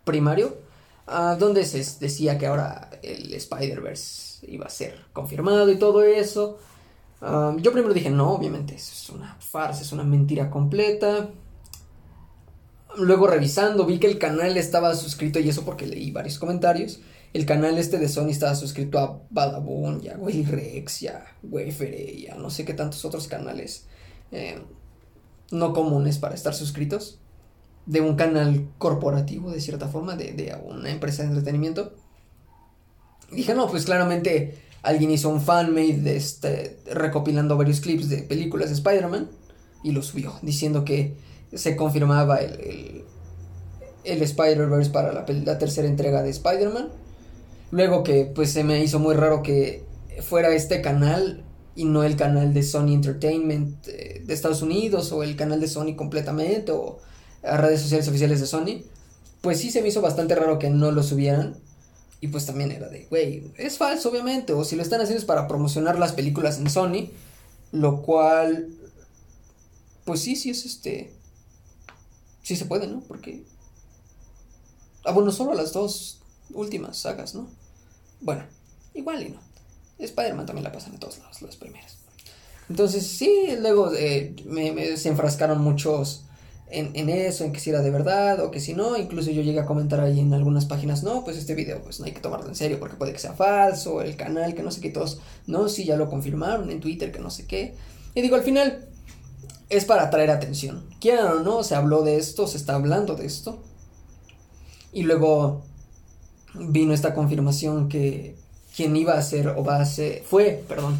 primario, 0.04 0.58
uh, 1.08 1.36
donde 1.38 1.64
se 1.64 1.78
decía 1.98 2.36
que 2.38 2.46
ahora 2.46 2.90
el 3.02 3.32
Spider-Verse 3.32 4.46
iba 4.48 4.66
a 4.66 4.70
ser 4.70 4.98
confirmado 5.12 5.70
y 5.70 5.76
todo 5.76 6.02
eso. 6.02 6.58
yo 7.20 7.72
primero 7.72 7.94
dije, 7.94 8.10
no, 8.10 8.32
obviamente, 8.32 8.74
eso 8.74 8.92
es 8.92 9.08
una 9.08 9.36
farsa, 9.40 9.82
es 9.82 9.92
una 9.92 10.04
mentira 10.04 10.50
completa. 10.50 11.30
luego 12.96 13.26
revisando 13.26 13.86
vi 13.86 13.98
que 13.98 14.06
el 14.06 14.18
canal 14.18 14.56
estaba 14.56 14.94
suscrito 14.94 15.40
y 15.40 15.48
eso 15.48 15.64
porque 15.64 15.86
leí 15.86 16.10
varios 16.10 16.38
comentarios. 16.38 17.00
El 17.32 17.46
canal 17.46 17.78
este 17.78 17.98
de 17.98 18.08
Sony 18.08 18.28
estaba 18.28 18.54
suscrito 18.54 18.98
a 18.98 19.20
Badabun, 19.30 20.00
ya 20.02 20.16
Willy 20.16 20.44
Rex, 20.44 21.00
ya 21.00 21.24
Wayfair, 21.42 22.16
ya 22.16 22.34
no 22.36 22.50
sé 22.50 22.64
qué 22.64 22.74
tantos 22.74 23.04
otros 23.04 23.26
canales 23.26 23.86
eh, 24.32 24.62
no 25.50 25.72
comunes 25.72 26.18
para 26.18 26.34
estar 26.34 26.54
suscritos. 26.54 27.18
De 27.86 28.00
un 28.00 28.16
canal 28.16 28.66
corporativo, 28.78 29.50
de 29.50 29.60
cierta 29.60 29.88
forma, 29.88 30.16
de, 30.16 30.32
de 30.32 30.56
una 30.64 30.90
empresa 30.90 31.22
de 31.22 31.28
entretenimiento. 31.28 31.92
Dije, 33.30 33.54
no, 33.54 33.68
pues 33.68 33.84
claramente 33.84 34.58
alguien 34.82 35.10
hizo 35.10 35.28
un 35.28 35.40
fanmade 35.40 36.00
de 36.00 36.16
este, 36.16 36.78
recopilando 36.92 37.56
varios 37.56 37.80
clips 37.80 38.08
de 38.08 38.18
películas 38.18 38.68
de 38.68 38.74
Spider-Man 38.74 39.28
y 39.82 39.92
lo 39.92 40.02
subió, 40.02 40.34
diciendo 40.42 40.84
que 40.84 41.14
se 41.52 41.76
confirmaba 41.76 42.38
el, 42.38 42.60
el, 42.60 43.04
el 44.04 44.22
Spider-Verse 44.22 44.90
para 44.90 45.12
la, 45.12 45.24
la, 45.26 45.58
tercera 45.58 45.88
entrega 45.88 46.22
de 46.22 46.30
Spider-Man. 46.30 46.88
Luego 47.70 48.02
que 48.02 48.24
pues 48.24 48.52
se 48.52 48.64
me 48.64 48.82
hizo 48.82 48.98
muy 48.98 49.14
raro 49.14 49.42
que 49.42 49.84
fuera 50.22 50.54
este 50.54 50.80
canal 50.80 51.43
y 51.76 51.84
no 51.84 52.04
el 52.04 52.16
canal 52.16 52.54
de 52.54 52.62
Sony 52.62 52.92
Entertainment 52.94 53.88
eh, 53.88 54.22
de 54.24 54.34
Estados 54.34 54.62
Unidos 54.62 55.12
o 55.12 55.22
el 55.22 55.36
canal 55.36 55.60
de 55.60 55.68
Sony 55.68 55.96
completamente 55.96 56.72
o 56.72 56.98
a 57.42 57.56
redes 57.56 57.80
sociales 57.80 58.08
oficiales 58.08 58.40
de 58.40 58.46
Sony. 58.46 58.82
Pues 59.40 59.60
sí 59.60 59.70
se 59.70 59.82
me 59.82 59.88
hizo 59.88 60.00
bastante 60.00 60.34
raro 60.34 60.58
que 60.58 60.70
no 60.70 60.90
lo 60.90 61.02
subieran. 61.02 61.56
Y 62.20 62.28
pues 62.28 62.46
también 62.46 62.70
era 62.72 62.88
de, 62.88 63.06
güey, 63.10 63.50
es 63.56 63.76
falso 63.76 64.08
obviamente. 64.08 64.52
O 64.54 64.64
si 64.64 64.76
lo 64.76 64.82
están 64.82 65.00
haciendo 65.00 65.18
es 65.18 65.26
para 65.26 65.46
promocionar 65.46 65.98
las 65.98 66.12
películas 66.12 66.58
en 66.58 66.70
Sony. 66.70 67.10
Lo 67.72 68.02
cual, 68.02 68.68
pues 70.04 70.20
sí, 70.20 70.36
sí 70.36 70.50
es 70.50 70.64
este 70.64 71.12
Sí 72.44 72.56
se 72.56 72.66
puede, 72.66 72.86
¿no? 72.86 73.00
Porque... 73.00 73.42
Ah, 75.04 75.12
bueno, 75.12 75.32
solo 75.32 75.54
las 75.54 75.72
dos 75.72 76.20
últimas 76.50 76.98
sagas, 76.98 77.34
¿no? 77.34 77.48
Bueno, 78.20 78.44
igual 78.92 79.22
y 79.22 79.30
no. 79.30 79.40
Spider-Man 80.04 80.46
también 80.46 80.64
la 80.64 80.72
pasan 80.72 80.94
en 80.94 81.00
todos 81.00 81.18
lados, 81.18 81.42
las 81.42 81.56
primeras. 81.56 81.98
Entonces, 82.68 83.06
sí, 83.06 83.56
luego 83.60 83.92
eh, 83.94 84.34
me, 84.46 84.96
se 84.96 85.08
enfrascaron 85.08 85.60
muchos 85.60 86.24
en, 86.70 86.90
en, 86.94 87.10
eso, 87.10 87.44
en 87.44 87.52
que 87.52 87.60
si 87.60 87.70
era 87.70 87.82
de 87.82 87.90
verdad 87.90 88.40
o 88.40 88.50
que 88.50 88.60
si 88.60 88.74
no. 88.74 88.96
Incluso 88.96 89.30
yo 89.30 89.42
llegué 89.42 89.60
a 89.60 89.66
comentar 89.66 90.00
ahí 90.00 90.20
en 90.20 90.32
algunas 90.32 90.64
páginas, 90.64 91.02
no, 91.02 91.24
pues 91.24 91.36
este 91.36 91.54
video 91.54 91.82
pues 91.82 92.00
no 92.00 92.06
hay 92.06 92.12
que 92.12 92.20
tomarlo 92.20 92.48
en 92.48 92.54
serio 92.54 92.78
porque 92.80 92.96
puede 92.96 93.12
que 93.12 93.18
sea 93.18 93.34
falso, 93.34 94.02
el 94.02 94.16
canal 94.16 94.54
que 94.54 94.62
no 94.62 94.70
sé 94.70 94.80
qué, 94.80 94.90
todos, 94.90 95.20
no, 95.46 95.68
sí, 95.68 95.84
ya 95.84 95.96
lo 95.96 96.08
confirmaron 96.08 96.70
en 96.70 96.80
Twitter 96.80 97.12
que 97.12 97.18
no 97.18 97.30
sé 97.30 97.46
qué. 97.46 97.74
Y 98.14 98.22
digo, 98.22 98.36
al 98.36 98.42
final, 98.42 98.88
es 99.68 99.84
para 99.84 100.04
atraer 100.04 100.30
atención. 100.30 100.84
Quieran 101.00 101.26
o 101.26 101.40
no, 101.40 101.62
se 101.62 101.74
habló 101.74 102.02
de 102.02 102.16
esto, 102.16 102.46
se 102.46 102.56
está 102.56 102.74
hablando 102.74 103.14
de 103.14 103.26
esto. 103.26 103.62
Y 104.92 105.02
luego 105.02 105.62
vino 106.54 106.94
esta 106.94 107.14
confirmación 107.14 107.88
que 107.88 108.36
quien 108.74 108.96
iba 108.96 109.14
a 109.14 109.22
ser 109.22 109.48
o 109.48 109.64
va 109.64 109.76
a 109.76 109.86
ser, 109.86 110.22
fue, 110.24 110.64
perdón, 110.66 110.98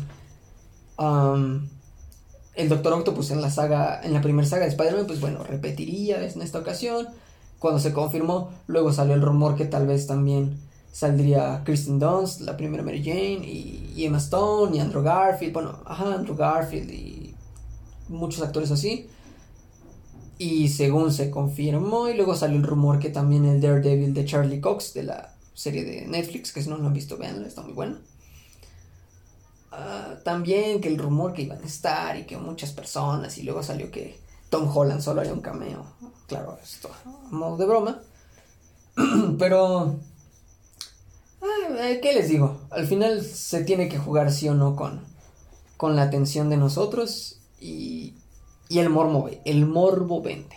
el 2.55 2.69
Doctor 2.69 2.93
Octopus 2.93 3.31
en 3.33 3.41
la 3.43 3.51
saga, 3.51 4.01
en 4.03 4.13
la 4.13 4.21
primera 4.21 4.47
saga 4.47 4.63
de 4.63 4.71
Spider-Man, 4.71 5.07
pues 5.07 5.21
bueno, 5.21 5.43
repetiría 5.43 6.25
en 6.25 6.41
esta 6.41 6.61
ocasión. 6.61 7.09
Cuando 7.59 7.81
se 7.81 7.93
confirmó, 7.93 8.51
luego 8.67 8.93
salió 8.93 9.15
el 9.15 9.23
rumor 9.23 9.57
que 9.57 9.65
tal 9.65 9.87
vez 9.87 10.07
también 10.07 10.59
saldría 10.93 11.63
Kristen 11.65 11.99
Dunst, 11.99 12.43
la 12.43 12.57
primera 12.57 12.83
Mary 12.83 13.03
Jane, 13.03 13.45
y, 13.45 13.93
y 13.97 14.05
Emma 14.05 14.19
Stone, 14.19 14.77
y 14.77 14.81
Andrew 14.81 15.03
Garfield, 15.03 15.53
bueno, 15.53 15.79
ajá, 15.85 16.15
Andrew 16.15 16.37
Garfield, 16.37 16.91
y 16.91 17.35
muchos 18.09 18.43
actores 18.43 18.71
así. 18.71 19.09
Y 20.39 20.69
según 20.69 21.13
se 21.13 21.31
confirmó, 21.31 22.09
y 22.09 22.15
luego 22.15 22.37
salió 22.37 22.57
el 22.57 22.65
rumor 22.65 22.99
que 22.99 23.09
también 23.09 23.45
el 23.47 23.61
Daredevil 23.61 24.15
de 24.15 24.25
Charlie 24.25 24.61
Cox, 24.61 24.95
de 24.95 25.05
la 25.05 25.34
serie 25.55 25.85
de 25.85 26.07
Netflix, 26.07 26.53
que 26.53 26.63
si 26.63 26.69
no 26.69 26.77
lo 26.77 26.87
han 26.87 26.93
visto, 26.93 27.17
veanlo, 27.17 27.47
está 27.47 27.63
muy 27.63 27.73
bueno. 27.73 27.97
Uh, 29.73 30.23
también 30.23 30.81
que 30.81 30.89
el 30.89 30.99
rumor 30.99 31.33
que 31.33 31.43
iban 31.43 31.63
a 31.63 31.67
estar 31.67 32.17
y 32.17 32.25
que 32.25 32.37
muchas 32.37 32.73
personas, 32.73 33.39
y 33.39 33.43
luego 33.43 33.63
salió 33.63 33.91
que 33.91 34.19
Tom 34.51 34.71
Holland 34.73 35.01
solo 35.01 35.21
haría 35.21 35.33
un 35.33 35.41
cameo. 35.41 35.85
Claro, 36.29 36.59
esto 36.63 36.91
a 37.05 37.35
modo 37.35 37.57
de 37.57 37.67
broma. 37.67 38.01
Pero, 39.39 39.87
uh, 41.41 42.01
¿qué 42.01 42.13
les 42.15 42.29
digo? 42.29 42.61
Al 42.71 42.87
final 42.87 43.23
se 43.23 43.65
tiene 43.65 43.89
que 43.89 43.99
jugar 43.99 44.31
sí 44.33 44.49
o 44.49 44.55
no 44.55 44.77
con, 44.77 45.01
con 45.77 45.97
la 45.97 46.03
atención 46.03 46.51
de 46.51 46.57
nosotros 46.57 47.41
y, 47.61 48.15
el 48.71 48.91
morbo, 48.91 49.29
el 49.45 49.67
morbo 49.67 50.23
vende. 50.23 50.57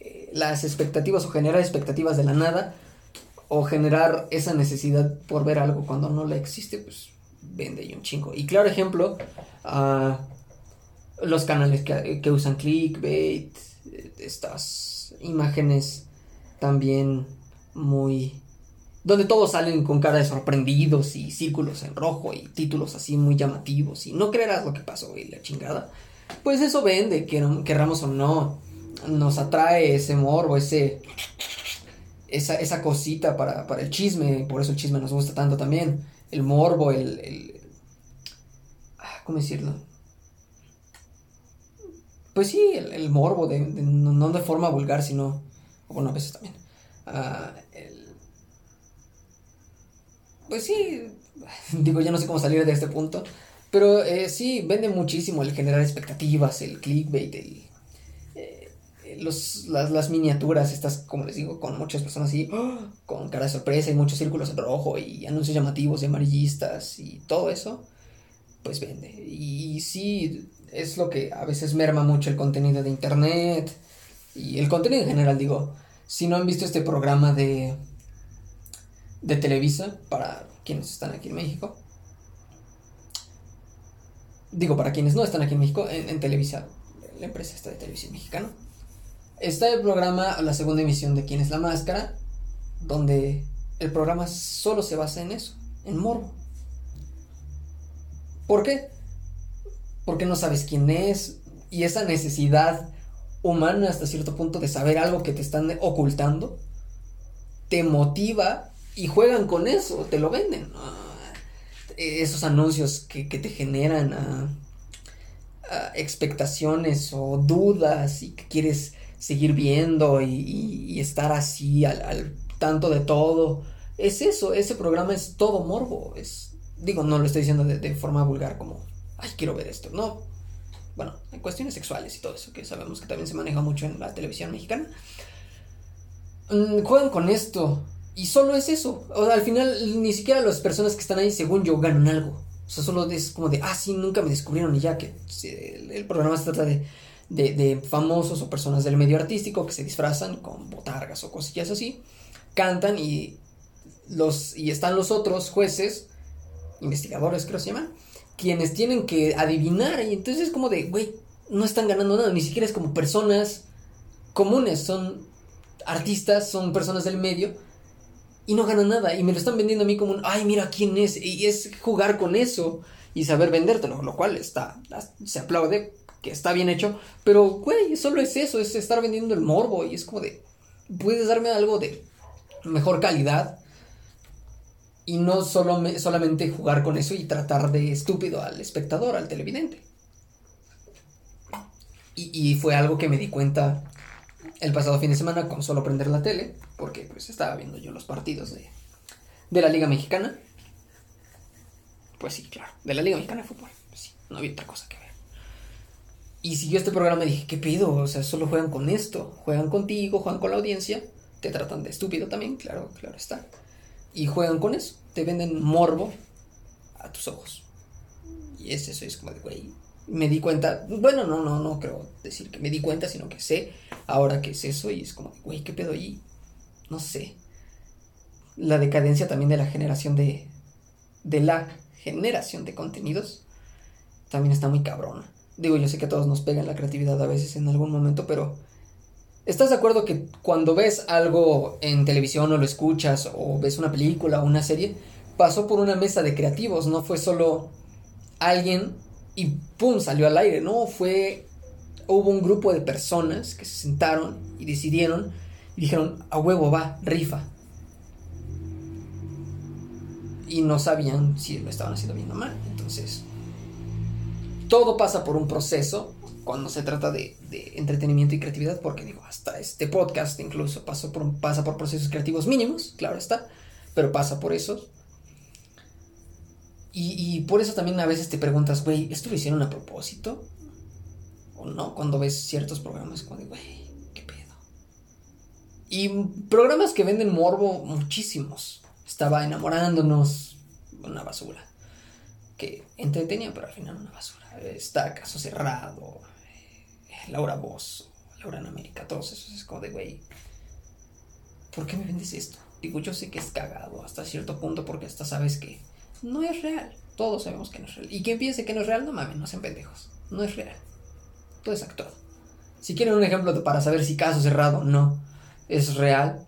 Eh, 0.00 0.30
las 0.34 0.64
expectativas 0.64 1.24
o 1.24 1.30
generar 1.30 1.60
expectativas 1.60 2.16
de 2.16 2.24
la 2.24 2.34
nada 2.34 2.74
o 3.48 3.64
generar 3.64 4.28
esa 4.30 4.54
necesidad 4.54 5.18
por 5.26 5.44
ver 5.44 5.58
algo 5.58 5.86
cuando 5.86 6.08
no 6.10 6.24
la 6.26 6.36
existe, 6.36 6.78
pues 6.78 7.10
vende 7.42 7.84
y 7.84 7.94
un 7.94 8.02
chingo. 8.02 8.32
Y 8.34 8.46
claro 8.46 8.68
ejemplo, 8.68 9.16
los 11.22 11.44
canales 11.44 11.82
que, 11.82 12.20
que, 12.20 12.30
usan 12.30 12.56
clickbait, 12.56 13.56
estas 14.18 15.14
imágenes 15.20 16.06
también 16.60 17.26
muy... 17.74 18.40
donde 19.04 19.24
todos 19.24 19.52
salen 19.52 19.84
con 19.84 20.00
cara 20.00 20.18
de 20.18 20.24
sorprendidos 20.24 21.16
y 21.16 21.30
círculos 21.30 21.82
en 21.84 21.94
rojo 21.94 22.34
y 22.34 22.48
títulos 22.48 22.94
así 22.94 23.16
muy 23.16 23.36
llamativos 23.36 24.06
y 24.06 24.12
no 24.12 24.30
creerás 24.30 24.64
lo 24.64 24.72
que 24.72 24.80
pasó 24.80 25.16
y 25.16 25.28
la 25.28 25.40
chingada 25.40 25.90
pues 26.42 26.60
eso 26.60 26.82
vende, 26.82 27.26
querramos 27.26 28.02
o 28.02 28.06
no. 28.06 28.60
Nos 29.06 29.38
atrae 29.38 29.94
ese 29.94 30.16
morbo, 30.16 30.56
ese. 30.56 31.00
Esa, 32.28 32.56
esa 32.56 32.82
cosita 32.82 33.36
para, 33.36 33.66
para, 33.66 33.82
el 33.82 33.90
chisme. 33.90 34.46
Por 34.48 34.60
eso 34.60 34.72
el 34.72 34.76
chisme 34.76 35.00
nos 35.00 35.12
gusta 35.12 35.34
tanto 35.34 35.56
también. 35.56 36.04
El 36.30 36.42
morbo, 36.42 36.92
el. 36.92 37.18
el 37.20 37.60
ah, 38.98 39.22
¿Cómo 39.24 39.38
decirlo? 39.38 39.74
Pues 42.34 42.48
sí, 42.48 42.72
el, 42.74 43.10
morbo, 43.10 43.48
de, 43.48 43.58
no 43.60 44.30
de 44.30 44.40
forma 44.40 44.68
vulgar, 44.68 45.02
sino. 45.02 45.42
Bueno, 45.88 46.10
a 46.10 46.12
veces 46.12 46.32
también. 46.32 46.54
Ah, 47.06 47.52
pues 50.48 50.64
sí. 50.64 51.12
Digo, 51.72 52.00
ya 52.00 52.10
no 52.10 52.18
sé 52.18 52.26
cómo 52.26 52.38
salir 52.38 52.64
de 52.64 52.72
este 52.72 52.88
punto. 52.88 53.24
Pero 53.70 54.02
eh, 54.02 54.28
sí, 54.28 54.62
vende 54.66 54.88
muchísimo 54.88 55.42
el 55.42 55.52
generar 55.52 55.80
expectativas, 55.80 56.62
el 56.62 56.80
clickbait, 56.80 57.34
el, 57.34 57.67
los, 59.18 59.66
las, 59.66 60.10
miniaturas, 60.10 60.72
estas, 60.72 60.98
como 60.98 61.24
les 61.24 61.36
digo, 61.36 61.60
con 61.60 61.78
muchas 61.78 62.02
personas 62.02 62.28
así, 62.28 62.48
con 63.06 63.28
cara 63.28 63.44
de 63.44 63.50
sorpresa 63.50 63.90
y 63.90 63.94
muchos 63.94 64.18
círculos 64.18 64.50
en 64.50 64.56
rojo 64.56 64.98
y 64.98 65.26
anuncios 65.26 65.54
llamativos 65.54 66.00
de 66.00 66.06
amarillistas 66.06 66.98
y 66.98 67.20
todo 67.26 67.50
eso, 67.50 67.84
pues 68.62 68.80
vende. 68.80 69.10
Y 69.10 69.80
sí, 69.80 70.50
es 70.72 70.96
lo 70.96 71.10
que 71.10 71.32
a 71.32 71.44
veces 71.44 71.74
merma 71.74 72.04
mucho 72.04 72.30
el 72.30 72.36
contenido 72.36 72.82
de 72.82 72.90
internet 72.90 73.70
y 74.34 74.58
el 74.58 74.68
contenido 74.68 75.02
en 75.02 75.08
general, 75.08 75.38
digo, 75.38 75.74
si 76.06 76.26
no 76.26 76.36
han 76.36 76.46
visto 76.46 76.64
este 76.64 76.80
programa 76.82 77.32
de, 77.32 77.76
de 79.22 79.36
Televisa, 79.36 79.98
para 80.08 80.48
quienes 80.64 80.90
están 80.90 81.12
aquí 81.12 81.28
en 81.28 81.34
México, 81.34 81.76
digo, 84.52 84.76
para 84.76 84.92
quienes 84.92 85.14
no 85.14 85.24
están 85.24 85.42
aquí 85.42 85.54
en 85.54 85.60
México, 85.60 85.86
en, 85.88 86.20
Televisa, 86.20 86.66
la 87.20 87.26
empresa 87.26 87.54
está 87.54 87.70
de 87.70 87.76
televisión 87.76 88.12
mexicana. 88.12 88.50
Está 89.40 89.72
el 89.72 89.80
programa, 89.80 90.40
la 90.42 90.54
segunda 90.54 90.82
emisión 90.82 91.14
de 91.14 91.24
Quién 91.24 91.40
es 91.40 91.50
la 91.50 91.58
Máscara, 91.58 92.14
donde 92.80 93.44
el 93.78 93.92
programa 93.92 94.26
solo 94.26 94.82
se 94.82 94.96
basa 94.96 95.22
en 95.22 95.32
eso, 95.32 95.54
en 95.84 95.96
morbo. 95.96 96.32
¿Por 98.46 98.62
qué? 98.62 98.88
Porque 100.04 100.26
no 100.26 100.36
sabes 100.36 100.64
quién 100.64 100.90
es 100.90 101.36
y 101.70 101.84
esa 101.84 102.04
necesidad 102.04 102.88
humana 103.42 103.88
hasta 103.88 104.06
cierto 104.06 104.36
punto 104.36 104.58
de 104.58 104.68
saber 104.68 104.98
algo 104.98 105.22
que 105.22 105.32
te 105.32 105.42
están 105.42 105.78
ocultando 105.80 106.58
te 107.68 107.84
motiva 107.84 108.70
y 108.94 109.06
juegan 109.06 109.46
con 109.46 109.68
eso, 109.68 110.06
te 110.10 110.18
lo 110.18 110.30
venden 110.30 110.72
esos 111.98 112.44
anuncios 112.44 113.00
que, 113.00 113.24
te 113.24 113.48
generan 113.48 114.12
a, 114.12 114.54
expectaciones 115.94 117.12
o 117.12 117.36
dudas 117.36 118.22
y 118.22 118.30
que 118.30 118.46
quieres 118.48 118.94
seguir 119.18 119.52
viendo 119.52 120.20
y, 120.20 121.00
estar 121.00 121.32
así 121.32 121.84
al, 121.84 122.34
tanto 122.58 122.90
de 122.90 123.00
todo. 123.00 123.62
Es 123.96 124.22
eso, 124.22 124.52
ese 124.54 124.74
programa 124.74 125.14
es 125.14 125.36
todo 125.36 125.64
morbo. 125.64 126.14
Es, 126.16 126.54
digo, 126.76 127.02
no 127.02 127.18
lo 127.18 127.26
estoy 127.26 127.42
diciendo 127.42 127.64
de, 127.64 127.94
forma 127.94 128.24
vulgar 128.24 128.58
como, 128.58 128.80
ay, 129.18 129.30
quiero 129.36 129.54
ver 129.54 129.68
esto. 129.68 129.90
No, 129.90 130.22
bueno, 130.96 131.14
en 131.32 131.40
cuestiones 131.40 131.74
sexuales 131.74 132.16
y 132.16 132.20
todo 132.20 132.34
eso, 132.34 132.52
que 132.52 132.64
sabemos 132.64 133.00
que 133.00 133.06
también 133.06 133.26
se 133.26 133.34
maneja 133.34 133.60
mucho 133.60 133.86
en 133.86 134.00
la 134.00 134.14
televisión 134.14 134.50
mexicana. 134.50 134.88
Mm, 136.50 136.82
juegan 136.82 137.10
con 137.10 137.28
esto 137.28 137.82
y 138.14 138.26
solo 138.26 138.56
es 138.56 138.68
eso. 138.68 139.06
O 139.14 139.26
sea, 139.26 139.34
al 139.34 139.42
final, 139.42 140.02
ni 140.02 140.12
siquiera 140.12 140.40
las 140.40 140.60
personas 140.60 140.94
que 140.94 141.00
están 141.00 141.18
ahí, 141.18 141.30
según 141.30 141.62
yo, 141.62 141.78
ganan 141.78 142.08
algo. 142.08 142.42
O 142.66 142.70
sea, 142.70 142.84
solo 142.84 143.08
es 143.10 143.30
como 143.30 143.48
de, 143.48 143.60
ah, 143.62 143.74
sí, 143.74 143.94
nunca 143.94 144.22
me 144.22 144.28
descubrieron 144.28 144.74
y 144.74 144.80
ya 144.80 144.98
que 144.98 145.14
el, 145.90 146.04
programa 146.04 146.36
se 146.36 146.44
trata 146.44 146.64
de, 146.64 146.84
de, 147.28 147.52
de 147.52 147.80
famosos 147.80 148.42
o 148.42 148.50
personas 148.50 148.84
del 148.84 148.96
medio 148.96 149.16
artístico 149.16 149.66
que 149.66 149.72
se 149.72 149.84
disfrazan 149.84 150.36
con 150.36 150.70
botargas 150.70 151.24
o 151.24 151.30
cosillas 151.30 151.70
así, 151.70 152.02
cantan 152.54 152.98
y 152.98 153.38
los 154.08 154.56
y 154.56 154.70
están 154.70 154.96
los 154.96 155.10
otros 155.10 155.50
jueces, 155.50 156.08
investigadores 156.80 157.46
creo 157.46 157.60
se 157.60 157.66
llaman, 157.66 157.92
quienes 158.36 158.74
tienen 158.74 159.06
que 159.06 159.34
adivinar. 159.34 160.02
Y 160.02 160.14
entonces 160.14 160.48
es 160.48 160.52
como 160.52 160.68
de, 160.68 160.84
güey, 160.84 161.14
no 161.50 161.64
están 161.64 161.88
ganando 161.88 162.16
nada, 162.16 162.32
ni 162.32 162.40
siquiera 162.40 162.66
es 162.66 162.72
como 162.72 162.94
personas 162.94 163.64
comunes, 164.32 164.80
son 164.80 165.26
artistas, 165.84 166.50
son 166.50 166.72
personas 166.72 167.04
del 167.04 167.16
medio 167.16 167.54
y 168.46 168.54
no 168.54 168.66
ganan 168.66 168.88
nada 168.88 169.14
y 169.14 169.22
me 169.24 169.32
lo 169.32 169.38
están 169.38 169.56
vendiendo 169.56 169.84
a 169.84 169.86
mí 169.86 169.96
como 169.96 170.12
un, 170.12 170.22
ay, 170.24 170.44
mira 170.44 170.70
quién 170.70 170.96
es 170.96 171.16
y 171.16 171.46
es 171.46 171.70
jugar 171.80 172.18
con 172.18 172.36
eso 172.36 172.80
y 173.14 173.24
saber 173.24 173.50
vendértelo, 173.50 174.02
lo 174.02 174.16
cual 174.16 174.36
está 174.36 174.80
se 175.24 175.38
aplaude, 175.38 175.94
que 176.22 176.30
está 176.30 176.52
bien 176.52 176.68
hecho, 176.68 176.98
pero 177.24 177.44
güey, 177.48 177.96
solo 177.96 178.20
es 178.20 178.36
eso, 178.36 178.58
es 178.58 178.74
estar 178.74 179.00
vendiendo 179.00 179.34
el 179.34 179.40
morbo 179.40 179.84
y 179.84 179.94
es 179.94 180.04
como 180.04 180.20
de 180.20 180.42
puedes 180.98 181.28
darme 181.28 181.50
algo 181.50 181.78
de 181.78 182.02
mejor 182.64 183.00
calidad 183.00 183.58
y 185.04 185.16
no 185.16 185.42
solo 185.42 185.82
solamente 185.98 186.50
jugar 186.50 186.82
con 186.82 186.98
eso 186.98 187.14
y 187.14 187.24
tratar 187.24 187.72
de 187.72 187.92
estúpido 187.92 188.42
al 188.42 188.60
espectador, 188.60 189.16
al 189.16 189.26
televidente. 189.26 189.80
Y, 192.14 192.30
y, 192.32 192.56
fue 192.56 192.74
algo 192.74 192.98
que 192.98 193.08
me 193.08 193.16
di 193.16 193.28
cuenta 193.28 193.84
el 194.60 194.72
pasado 194.72 194.98
fin 194.98 195.10
de 195.10 195.16
semana 195.16 195.48
con 195.48 195.62
solo 195.62 195.82
prender 195.82 196.08
la 196.08 196.22
tele, 196.22 196.56
porque 196.76 197.02
pues 197.02 197.30
estaba 197.30 197.56
viendo 197.56 197.78
yo 197.78 197.92
los 197.92 198.04
partidos 198.04 198.52
de, 198.52 198.68
de 199.48 199.62
la 199.62 199.70
Liga 199.70 199.86
Mexicana. 199.86 200.36
Pues 202.18 202.34
sí, 202.34 202.42
claro, 202.50 202.72
de 202.84 202.94
la 202.94 203.02
Liga 203.02 203.16
Mexicana 203.16 203.42
de 203.42 203.48
Fútbol. 203.48 203.70
Pues 203.88 204.00
sí, 204.00 204.12
no 204.28 204.38
había 204.38 204.52
otra 204.52 204.66
cosa 204.66 204.88
que 204.88 204.97
Y 206.48 206.56
siguió 206.56 206.78
este 206.78 206.92
programa 206.92 207.26
y 207.26 207.30
dije, 207.30 207.46
¿qué 207.46 207.58
pido? 207.58 207.92
O 207.92 208.06
sea, 208.06 208.22
solo 208.22 208.46
juegan 208.46 208.70
con 208.70 208.88
esto. 208.88 209.34
Juegan 209.44 209.68
contigo, 209.68 210.20
juegan 210.20 210.40
con 210.40 210.50
la 210.50 210.56
audiencia. 210.56 211.04
Te 211.42 211.50
tratan 211.50 211.82
de 211.82 211.90
estúpido 211.90 212.26
también, 212.28 212.56
claro, 212.56 212.88
claro 212.98 213.18
está. 213.18 213.46
Y 214.14 214.24
juegan 214.28 214.58
con 214.58 214.74
eso. 214.74 214.94
Te 215.12 215.24
venden 215.24 215.62
morbo 215.62 216.10
a 216.98 217.12
tus 217.12 217.28
ojos. 217.28 217.64
Y 218.58 218.72
es 218.72 218.88
eso, 218.88 219.04
es 219.04 219.18
como 219.18 219.32
de, 219.32 219.40
güey, 219.40 219.74
me 220.06 220.30
di 220.30 220.40
cuenta, 220.40 220.86
bueno, 220.88 221.24
no, 221.26 221.44
no, 221.44 221.58
no 221.58 221.78
creo 221.80 222.08
decir 222.22 222.50
que 222.50 222.60
me 222.60 222.70
di 222.70 222.80
cuenta, 222.80 223.10
sino 223.10 223.28
que 223.28 223.40
sé 223.40 223.74
ahora 224.06 224.40
que 224.40 224.52
es 224.52 224.64
eso 224.64 224.90
y 224.90 225.02
es 225.02 225.12
como, 225.12 225.34
güey, 225.44 225.62
¿qué 225.62 225.74
pedo 225.74 225.92
ahí? 225.92 226.18
No 226.88 226.98
sé. 226.98 227.34
La 228.56 228.78
decadencia 228.78 229.28
también 229.28 229.50
de 229.50 229.58
la 229.58 229.66
generación 229.66 230.16
de, 230.16 230.48
de 231.24 231.40
la 231.40 231.68
generación 231.98 232.64
de 232.64 232.74
contenidos 232.74 233.42
también 234.30 234.52
está 234.52 234.70
muy 234.70 234.82
cabrona. 234.82 235.30
Digo, 235.58 235.76
yo 235.76 235.88
sé 235.88 235.98
que 235.98 236.06
a 236.06 236.08
todos 236.08 236.28
nos 236.28 236.40
pega 236.40 236.62
la 236.62 236.76
creatividad 236.76 237.20
a 237.20 237.26
veces 237.26 237.56
en 237.56 237.68
algún 237.68 237.90
momento, 237.90 238.26
pero 238.28 238.54
¿estás 239.44 239.70
de 239.70 239.76
acuerdo 239.76 240.04
que 240.04 240.26
cuando 240.40 240.76
ves 240.76 241.04
algo 241.08 241.78
en 241.80 242.04
televisión 242.04 242.52
o 242.52 242.56
lo 242.56 242.64
escuchas 242.64 243.28
o 243.36 243.58
ves 243.58 243.76
una 243.76 243.90
película 243.90 244.40
o 244.40 244.46
una 244.46 244.62
serie, 244.62 244.94
pasó 245.36 245.66
por 245.66 245.80
una 245.80 245.96
mesa 245.96 246.22
de 246.22 246.36
creativos, 246.36 246.86
no 246.86 247.02
fue 247.02 247.18
solo 247.18 247.70
alguien 248.38 248.94
y 249.34 249.46
¡pum! 249.76 249.98
salió 249.98 250.28
al 250.28 250.38
aire, 250.38 250.60
¿no? 250.60 250.86
Fue, 250.86 251.46
hubo 252.06 252.30
un 252.30 252.40
grupo 252.40 252.72
de 252.72 252.80
personas 252.80 253.56
que 253.56 253.64
se 253.64 253.82
sentaron 253.82 254.36
y 254.60 254.64
decidieron 254.64 255.32
y 255.76 255.82
dijeron, 255.82 256.24
a 256.30 256.38
huevo 256.38 256.70
va, 256.70 256.98
rifa. 257.02 257.44
Y 260.46 260.62
no 260.62 260.78
sabían 260.78 261.38
si 261.38 261.58
lo 261.58 261.68
estaban 261.68 261.94
haciendo 261.94 262.14
bien 262.14 262.30
o 262.30 262.34
mal. 262.34 262.56
Entonces, 262.70 263.24
todo 264.68 264.96
pasa 264.96 265.24
por 265.24 265.36
un 265.36 265.48
proceso 265.48 266.14
cuando 266.44 266.68
se 266.68 266.82
trata 266.82 267.10
de, 267.10 267.36
entretenimiento 267.74 268.34
y 268.34 268.40
creatividad, 268.40 268.80
porque 268.80 269.04
digo, 269.04 269.22
hasta 269.24 269.58
este 269.58 269.88
podcast 269.88 270.40
incluso 270.40 270.84
pasa 270.84 271.12
por 271.64 271.76
procesos 271.76 272.08
creativos 272.08 272.46
mínimos, 272.46 272.94
claro 272.96 273.18
está, 273.18 273.48
pero 273.94 274.12
pasa 274.12 274.40
por 274.40 274.52
eso 274.52 274.88
y, 277.00 277.42
por 277.42 277.60
eso 277.60 277.74
también 277.74 278.00
a 278.00 278.06
veces 278.06 278.28
te 278.28 278.38
preguntas, 278.38 278.84
güey, 278.84 279.12
¿esto 279.12 279.28
lo 279.28 279.36
hicieron 279.36 279.62
a 279.62 279.70
propósito? 279.70 280.42
¿O 281.56 281.66
no? 281.66 281.94
Cuando 281.94 282.18
ves 282.18 282.40
ciertos 282.42 282.80
programas, 282.80 283.22
como 283.22 283.44
güey, 283.46 283.86
¿qué 284.14 284.22
pedo? 284.22 284.54
Y 285.88 286.08
programas 286.48 286.92
que 286.92 287.04
venden 287.04 287.32
morbo, 287.32 287.84
muchísimos. 287.84 288.82
Estaba 289.06 289.44
enamorándonos, 289.44 290.56
una 291.04 291.22
basura. 291.22 291.64
Que 292.58 292.84
entretenía, 292.98 293.54
pero 293.54 293.68
al 293.68 293.72
final 293.72 293.96
una 293.96 294.10
basura. 294.10 294.58
Está 294.60 295.14
Caso 295.14 295.38
Cerrado, 295.38 296.20
eh, 297.08 297.30
Laura 297.30 297.54
Voz, 297.54 298.10
Laura 298.40 298.58
en 298.58 298.66
América, 298.66 299.06
todos 299.08 299.32
esos. 299.32 299.52
Es 299.52 299.64
como 299.64 299.80
de, 299.80 299.90
güey, 299.90 300.20
¿por 301.74 301.86
qué 301.86 301.96
me 301.96 302.04
vendes 302.04 302.34
esto? 302.34 302.58
Digo, 302.82 303.00
yo 303.00 303.14
sé 303.14 303.30
que 303.30 303.38
es 303.38 303.52
cagado 303.52 304.04
hasta 304.04 304.24
cierto 304.24 304.58
punto 304.60 304.84
porque 304.84 305.06
hasta 305.06 305.24
sabes 305.24 305.58
que 305.58 305.80
no 306.22 306.42
es 306.42 306.60
real. 306.62 306.94
Todos 307.16 307.44
sabemos 307.44 307.70
que 307.70 307.78
no 307.78 307.86
es 307.86 307.94
real. 307.94 308.12
Y 308.12 308.22
quien 308.22 308.38
piense 308.38 308.64
que 308.64 308.74
no 308.74 308.80
es 308.80 308.86
real, 308.86 309.06
no 309.06 309.12
mames, 309.12 309.36
no 309.36 309.46
sean 309.46 309.62
pendejos. 309.62 310.10
No 310.30 310.42
es 310.42 310.56
real. 310.56 310.76
Todo 311.64 311.74
es 311.74 311.82
actuado. 311.82 312.12
Si 312.80 312.94
quieren 312.94 313.14
un 313.14 313.24
ejemplo 313.24 313.64
para 313.64 313.80
saber 313.80 314.04
si 314.04 314.16
caso 314.16 314.40
cerrado 314.40 314.84
no 314.84 315.18
es 315.68 315.94
real, 315.96 316.46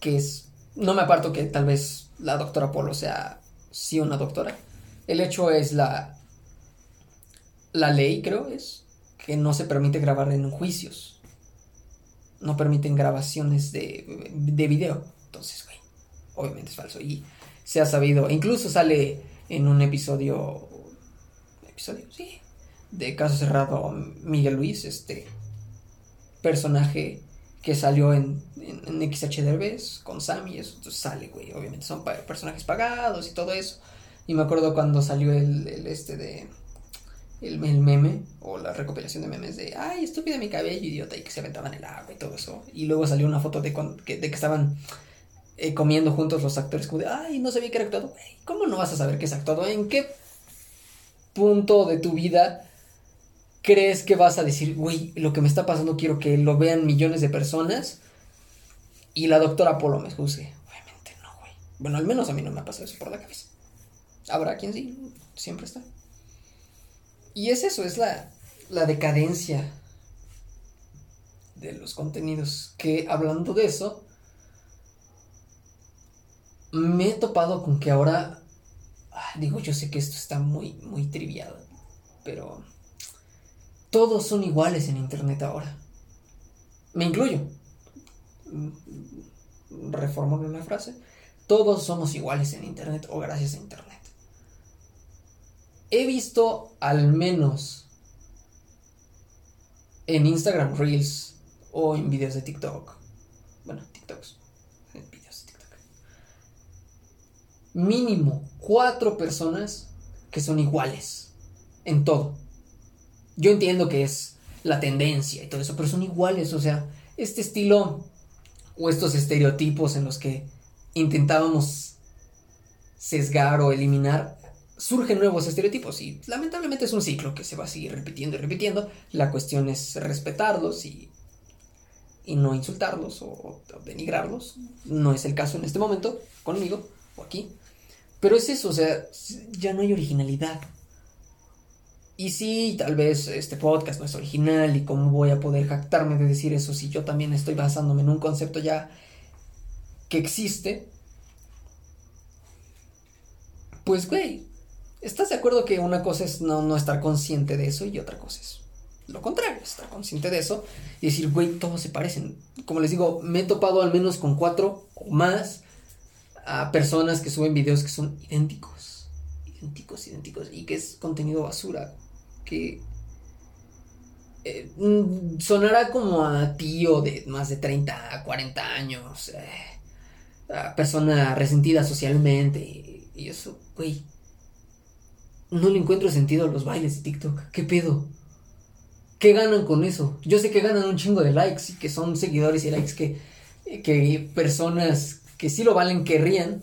que 0.00 0.16
es. 0.16 0.48
No 0.74 0.94
me 0.94 1.02
aparto 1.02 1.32
que 1.32 1.44
tal 1.44 1.66
vez 1.66 2.08
la 2.18 2.36
doctora 2.38 2.72
Polo 2.72 2.94
sea 2.94 3.40
sí 3.70 4.00
una 4.00 4.16
doctora. 4.16 4.56
El 5.06 5.20
hecho 5.20 5.50
es 5.50 5.72
la. 5.72 6.18
La 7.72 7.90
ley, 7.90 8.20
creo, 8.20 8.48
es 8.48 8.84
que 9.24 9.36
no 9.36 9.54
se 9.54 9.64
permite 9.64 9.98
grabar 9.98 10.30
en 10.32 10.50
juicios. 10.50 11.20
No 12.40 12.56
permiten 12.56 12.94
grabaciones 12.94 13.72
de, 13.72 14.30
de 14.30 14.68
video. 14.68 15.04
Entonces, 15.26 15.64
güey, 15.64 15.78
obviamente 16.34 16.70
es 16.70 16.76
falso. 16.76 17.00
Y 17.00 17.24
se 17.64 17.80
ha 17.80 17.86
sabido, 17.86 18.28
incluso 18.28 18.68
sale 18.68 19.22
en 19.48 19.68
un 19.68 19.80
episodio, 19.80 20.68
episodio, 21.68 22.04
sí, 22.10 22.40
de 22.90 23.16
Caso 23.16 23.36
Cerrado 23.36 23.90
Miguel 23.90 24.54
Luis, 24.54 24.84
este 24.84 25.26
personaje 26.42 27.22
que 27.62 27.74
salió 27.74 28.12
en, 28.12 28.42
en, 28.56 29.12
XH 29.14 30.02
con 30.02 30.20
Sammy, 30.20 30.58
eso 30.58 30.74
entonces 30.76 31.00
sale, 31.00 31.28
güey, 31.28 31.52
obviamente 31.52 31.86
son 31.86 32.04
personajes 32.04 32.64
pagados 32.64 33.28
y 33.28 33.34
todo 33.34 33.52
eso. 33.52 33.80
Y 34.26 34.34
me 34.34 34.42
acuerdo 34.42 34.74
cuando 34.74 35.02
salió 35.02 35.32
el, 35.32 35.66
el 35.66 35.86
este 35.86 36.16
de 36.16 36.48
el, 37.42 37.58
meme 37.58 38.22
o 38.40 38.58
la 38.58 38.72
recopilación 38.72 39.22
de 39.22 39.28
memes 39.28 39.56
de 39.56 39.74
ay, 39.76 40.04
estúpida 40.04 40.38
mi 40.38 40.48
cabello, 40.48 40.86
idiota, 40.86 41.16
y 41.16 41.22
que 41.22 41.30
se 41.30 41.40
aventaban 41.40 41.74
el 41.74 41.84
agua 41.84 42.12
y 42.12 42.16
todo 42.16 42.34
eso. 42.36 42.62
Y 42.72 42.86
luego 42.86 43.06
salió 43.06 43.26
una 43.26 43.40
foto 43.40 43.60
de, 43.60 43.70
de 43.70 44.20
que 44.20 44.34
estaban 44.34 44.76
eh, 45.58 45.74
comiendo 45.74 46.12
juntos 46.12 46.42
los 46.42 46.56
actores, 46.56 46.86
como 46.86 47.02
ay, 47.08 47.40
no 47.40 47.50
sabía 47.50 47.70
que 47.70 47.78
era 47.78 47.84
actuado. 47.84 48.14
¿Cómo 48.44 48.66
no 48.66 48.78
vas 48.78 48.92
a 48.92 48.96
saber 48.96 49.18
que 49.18 49.24
es 49.24 49.32
actuado? 49.32 49.66
¿En 49.66 49.88
qué 49.88 50.06
punto 51.32 51.84
de 51.86 51.98
tu 51.98 52.12
vida 52.12 52.68
crees 53.62 54.02
que 54.02 54.16
vas 54.16 54.38
a 54.38 54.44
decir, 54.44 54.76
güey, 54.76 55.12
lo 55.16 55.32
que 55.32 55.40
me 55.40 55.48
está 55.48 55.66
pasando 55.66 55.96
quiero 55.96 56.18
que 56.18 56.38
lo 56.38 56.58
vean 56.58 56.86
millones 56.86 57.20
de 57.20 57.28
personas 57.28 58.00
y 59.14 59.26
la 59.26 59.40
doctora 59.40 59.78
Polo 59.78 59.98
me 59.98 60.10
juzgue? 60.10 60.52
Obviamente 60.68 61.12
no, 61.22 61.28
güey. 61.40 61.52
Bueno, 61.80 61.98
al 61.98 62.06
menos 62.06 62.28
a 62.28 62.32
mí 62.32 62.42
no 62.42 62.52
me 62.52 62.60
ha 62.60 62.64
pasado 62.64 62.84
eso 62.84 62.98
por 62.98 63.10
la 63.10 63.20
cabeza. 63.20 63.51
Habrá 64.28 64.56
quien 64.56 64.72
sí, 64.72 65.12
siempre 65.34 65.66
está. 65.66 65.82
Y 67.34 67.50
es 67.50 67.64
eso, 67.64 67.82
es 67.84 67.98
la, 67.98 68.30
la 68.68 68.86
decadencia 68.86 69.72
de 71.56 71.72
los 71.72 71.94
contenidos. 71.94 72.74
Que 72.76 73.06
hablando 73.08 73.54
de 73.54 73.64
eso, 73.64 74.04
me 76.72 77.08
he 77.08 77.14
topado 77.14 77.62
con 77.62 77.78
que 77.78 77.90
ahora, 77.90 78.42
digo, 79.36 79.60
yo 79.60 79.74
sé 79.74 79.90
que 79.90 79.98
esto 79.98 80.16
está 80.16 80.38
muy, 80.38 80.72
muy 80.74 81.06
triviado, 81.06 81.58
pero 82.24 82.62
todos 83.90 84.26
son 84.26 84.42
iguales 84.42 84.88
en 84.88 84.96
Internet 84.96 85.42
ahora. 85.42 85.76
Me 86.94 87.04
incluyo. 87.04 87.40
Reformulo 89.90 90.48
una 90.48 90.62
frase. 90.62 90.94
Todos 91.46 91.84
somos 91.84 92.14
iguales 92.14 92.52
en 92.54 92.64
Internet 92.64 93.06
o 93.10 93.18
gracias 93.18 93.54
a 93.54 93.58
Internet. 93.58 94.01
He 95.92 96.06
visto 96.06 96.74
al 96.80 97.12
menos 97.12 97.86
en 100.08 100.26
Instagram 100.26 100.76
Reels 100.76 101.34
o 101.70 101.94
en 101.94 102.10
videos 102.10 102.34
de 102.34 102.42
TikTok. 102.42 102.96
Bueno, 103.64 103.82
TikToks 103.92 104.36
mínimo 107.74 108.42
cuatro 108.58 109.16
personas 109.16 109.88
que 110.30 110.40
son 110.40 110.58
iguales 110.58 111.30
en 111.84 112.04
todo. 112.04 112.34
Yo 113.36 113.50
entiendo 113.50 113.88
que 113.88 114.02
es 114.02 114.34
la 114.62 114.80
tendencia 114.80 115.42
y 115.42 115.46
todo 115.48 115.60
eso, 115.60 115.74
pero 115.76 115.88
son 115.88 116.02
iguales, 116.02 116.52
o 116.52 116.60
sea, 116.60 116.86
este 117.16 117.40
estilo 117.40 118.04
o 118.78 118.90
estos 118.90 119.14
estereotipos 119.14 119.96
en 119.96 120.04
los 120.04 120.18
que 120.18 120.46
intentábamos 120.94 121.94
sesgar 122.98 123.60
o 123.60 123.72
eliminar 123.72 124.38
surgen 124.82 125.20
nuevos 125.20 125.46
estereotipos 125.46 126.00
y 126.00 126.20
lamentablemente 126.26 126.86
es 126.86 126.92
un 126.92 127.02
ciclo 127.02 127.36
que 127.36 127.44
se 127.44 127.54
va 127.54 127.64
a 127.64 127.68
seguir 127.68 127.92
repitiendo 127.92 128.36
y 128.36 128.40
repitiendo. 128.40 128.90
La 129.12 129.30
cuestión 129.30 129.68
es 129.68 129.94
respetarlos 129.94 130.84
y, 130.84 131.08
y 132.24 132.34
no 132.34 132.52
insultarlos 132.52 133.22
o, 133.22 133.60
denigrarlos. 133.84 134.56
No 134.84 135.14
es 135.14 135.24
el 135.24 135.36
caso 135.36 135.56
en 135.56 135.64
este 135.64 135.78
momento 135.78 136.20
conmigo 136.42 136.88
o 137.14 137.22
aquí. 137.22 137.48
Pero 138.18 138.34
es 138.34 138.48
eso, 138.48 138.70
o 138.70 138.72
sea, 138.72 139.06
ya 139.52 139.72
no 139.72 139.82
hay 139.82 139.92
originalidad. 139.92 140.60
Y 142.16 142.30
sí, 142.30 142.74
tal 142.76 142.96
vez 142.96 143.28
este 143.28 143.56
podcast 143.56 144.00
no 144.00 144.06
es 144.06 144.16
original 144.16 144.76
y 144.76 144.84
cómo 144.84 145.12
voy 145.12 145.30
a 145.30 145.38
poder 145.38 145.68
jactarme 145.68 146.18
de 146.18 146.24
decir 146.24 146.52
eso 146.54 146.74
si 146.74 146.88
yo 146.88 147.04
también 147.04 147.32
estoy 147.32 147.54
basándome 147.54 148.02
en 148.02 148.08
un 148.08 148.18
concepto 148.18 148.58
ya 148.58 148.90
que 150.08 150.18
existe. 150.18 150.88
Pues, 153.84 154.08
güey, 154.08 154.51
¿estás 155.02 155.28
de 155.28 155.34
acuerdo 155.34 155.64
que 155.64 155.78
una 155.78 156.02
cosa 156.02 156.24
es 156.24 156.40
no, 156.40 156.62
no 156.62 156.76
estar 156.76 157.00
consciente 157.00 157.56
de 157.56 157.66
eso 157.66 157.84
y 157.84 157.98
otra 157.98 158.18
cosa 158.18 158.40
es 158.40 158.62
lo 159.08 159.20
contrario, 159.20 159.60
estar 159.62 159.88
consciente 159.88 160.30
de 160.30 160.38
eso 160.38 160.64
y 161.00 161.06
decir, 161.06 161.30
güey, 161.30 161.58
todos 161.58 161.80
se 161.80 161.90
parecen. 161.90 162.36
Como 162.64 162.80
les 162.80 162.90
digo, 162.90 163.20
me 163.22 163.40
he 163.40 163.44
topado 163.44 163.82
al 163.82 163.92
menos 163.92 164.16
con 164.16 164.36
cuatro 164.36 164.88
o 164.94 165.10
más 165.10 165.62
a 166.46 166.72
personas 166.72 167.20
que 167.20 167.30
suben 167.30 167.54
videos 167.54 167.82
que 167.82 167.88
son 167.88 168.18
idénticos, 168.22 169.08
idénticos, 169.46 170.06
idénticos, 170.08 170.48
y 170.52 170.64
que 170.64 170.74
es 170.74 170.96
contenido 171.00 171.42
basura, 171.42 171.94
que 172.44 172.80
eh, 174.44 174.70
mm, 174.76 175.40
sonará 175.40 175.90
como 175.90 176.24
a 176.24 176.56
tío 176.56 177.00
de 177.00 177.24
más 177.26 177.48
de 177.48 177.56
30, 177.56 178.24
40 178.24 178.74
años, 178.74 179.28
eh, 179.28 180.52
a 180.52 180.74
persona 180.74 181.34
resentida 181.34 181.84
socialmente, 181.84 182.60
y 183.14 183.28
eso, 183.28 183.58
güey, 183.76 184.02
no 185.52 185.68
le 185.68 185.78
encuentro 185.78 186.10
sentido 186.10 186.46
a 186.46 186.50
los 186.50 186.64
bailes 186.64 186.96
de 186.96 187.02
TikTok, 187.02 187.50
¿qué 187.52 187.62
pedo? 187.62 188.06
¿Qué 189.18 189.34
ganan 189.34 189.66
con 189.66 189.84
eso? 189.84 190.18
Yo 190.22 190.38
sé 190.38 190.50
que 190.50 190.60
ganan 190.60 190.88
un 190.88 190.96
chingo 190.96 191.20
de 191.20 191.30
likes 191.30 191.64
y 191.68 191.72
que 191.74 191.90
son 191.90 192.16
seguidores 192.16 192.64
y 192.64 192.70
likes 192.70 192.94
que, 192.94 193.20
que 193.82 194.30
personas 194.34 195.20
que 195.36 195.50
sí 195.50 195.62
lo 195.62 195.74
valen 195.74 196.04
querrían. 196.04 196.62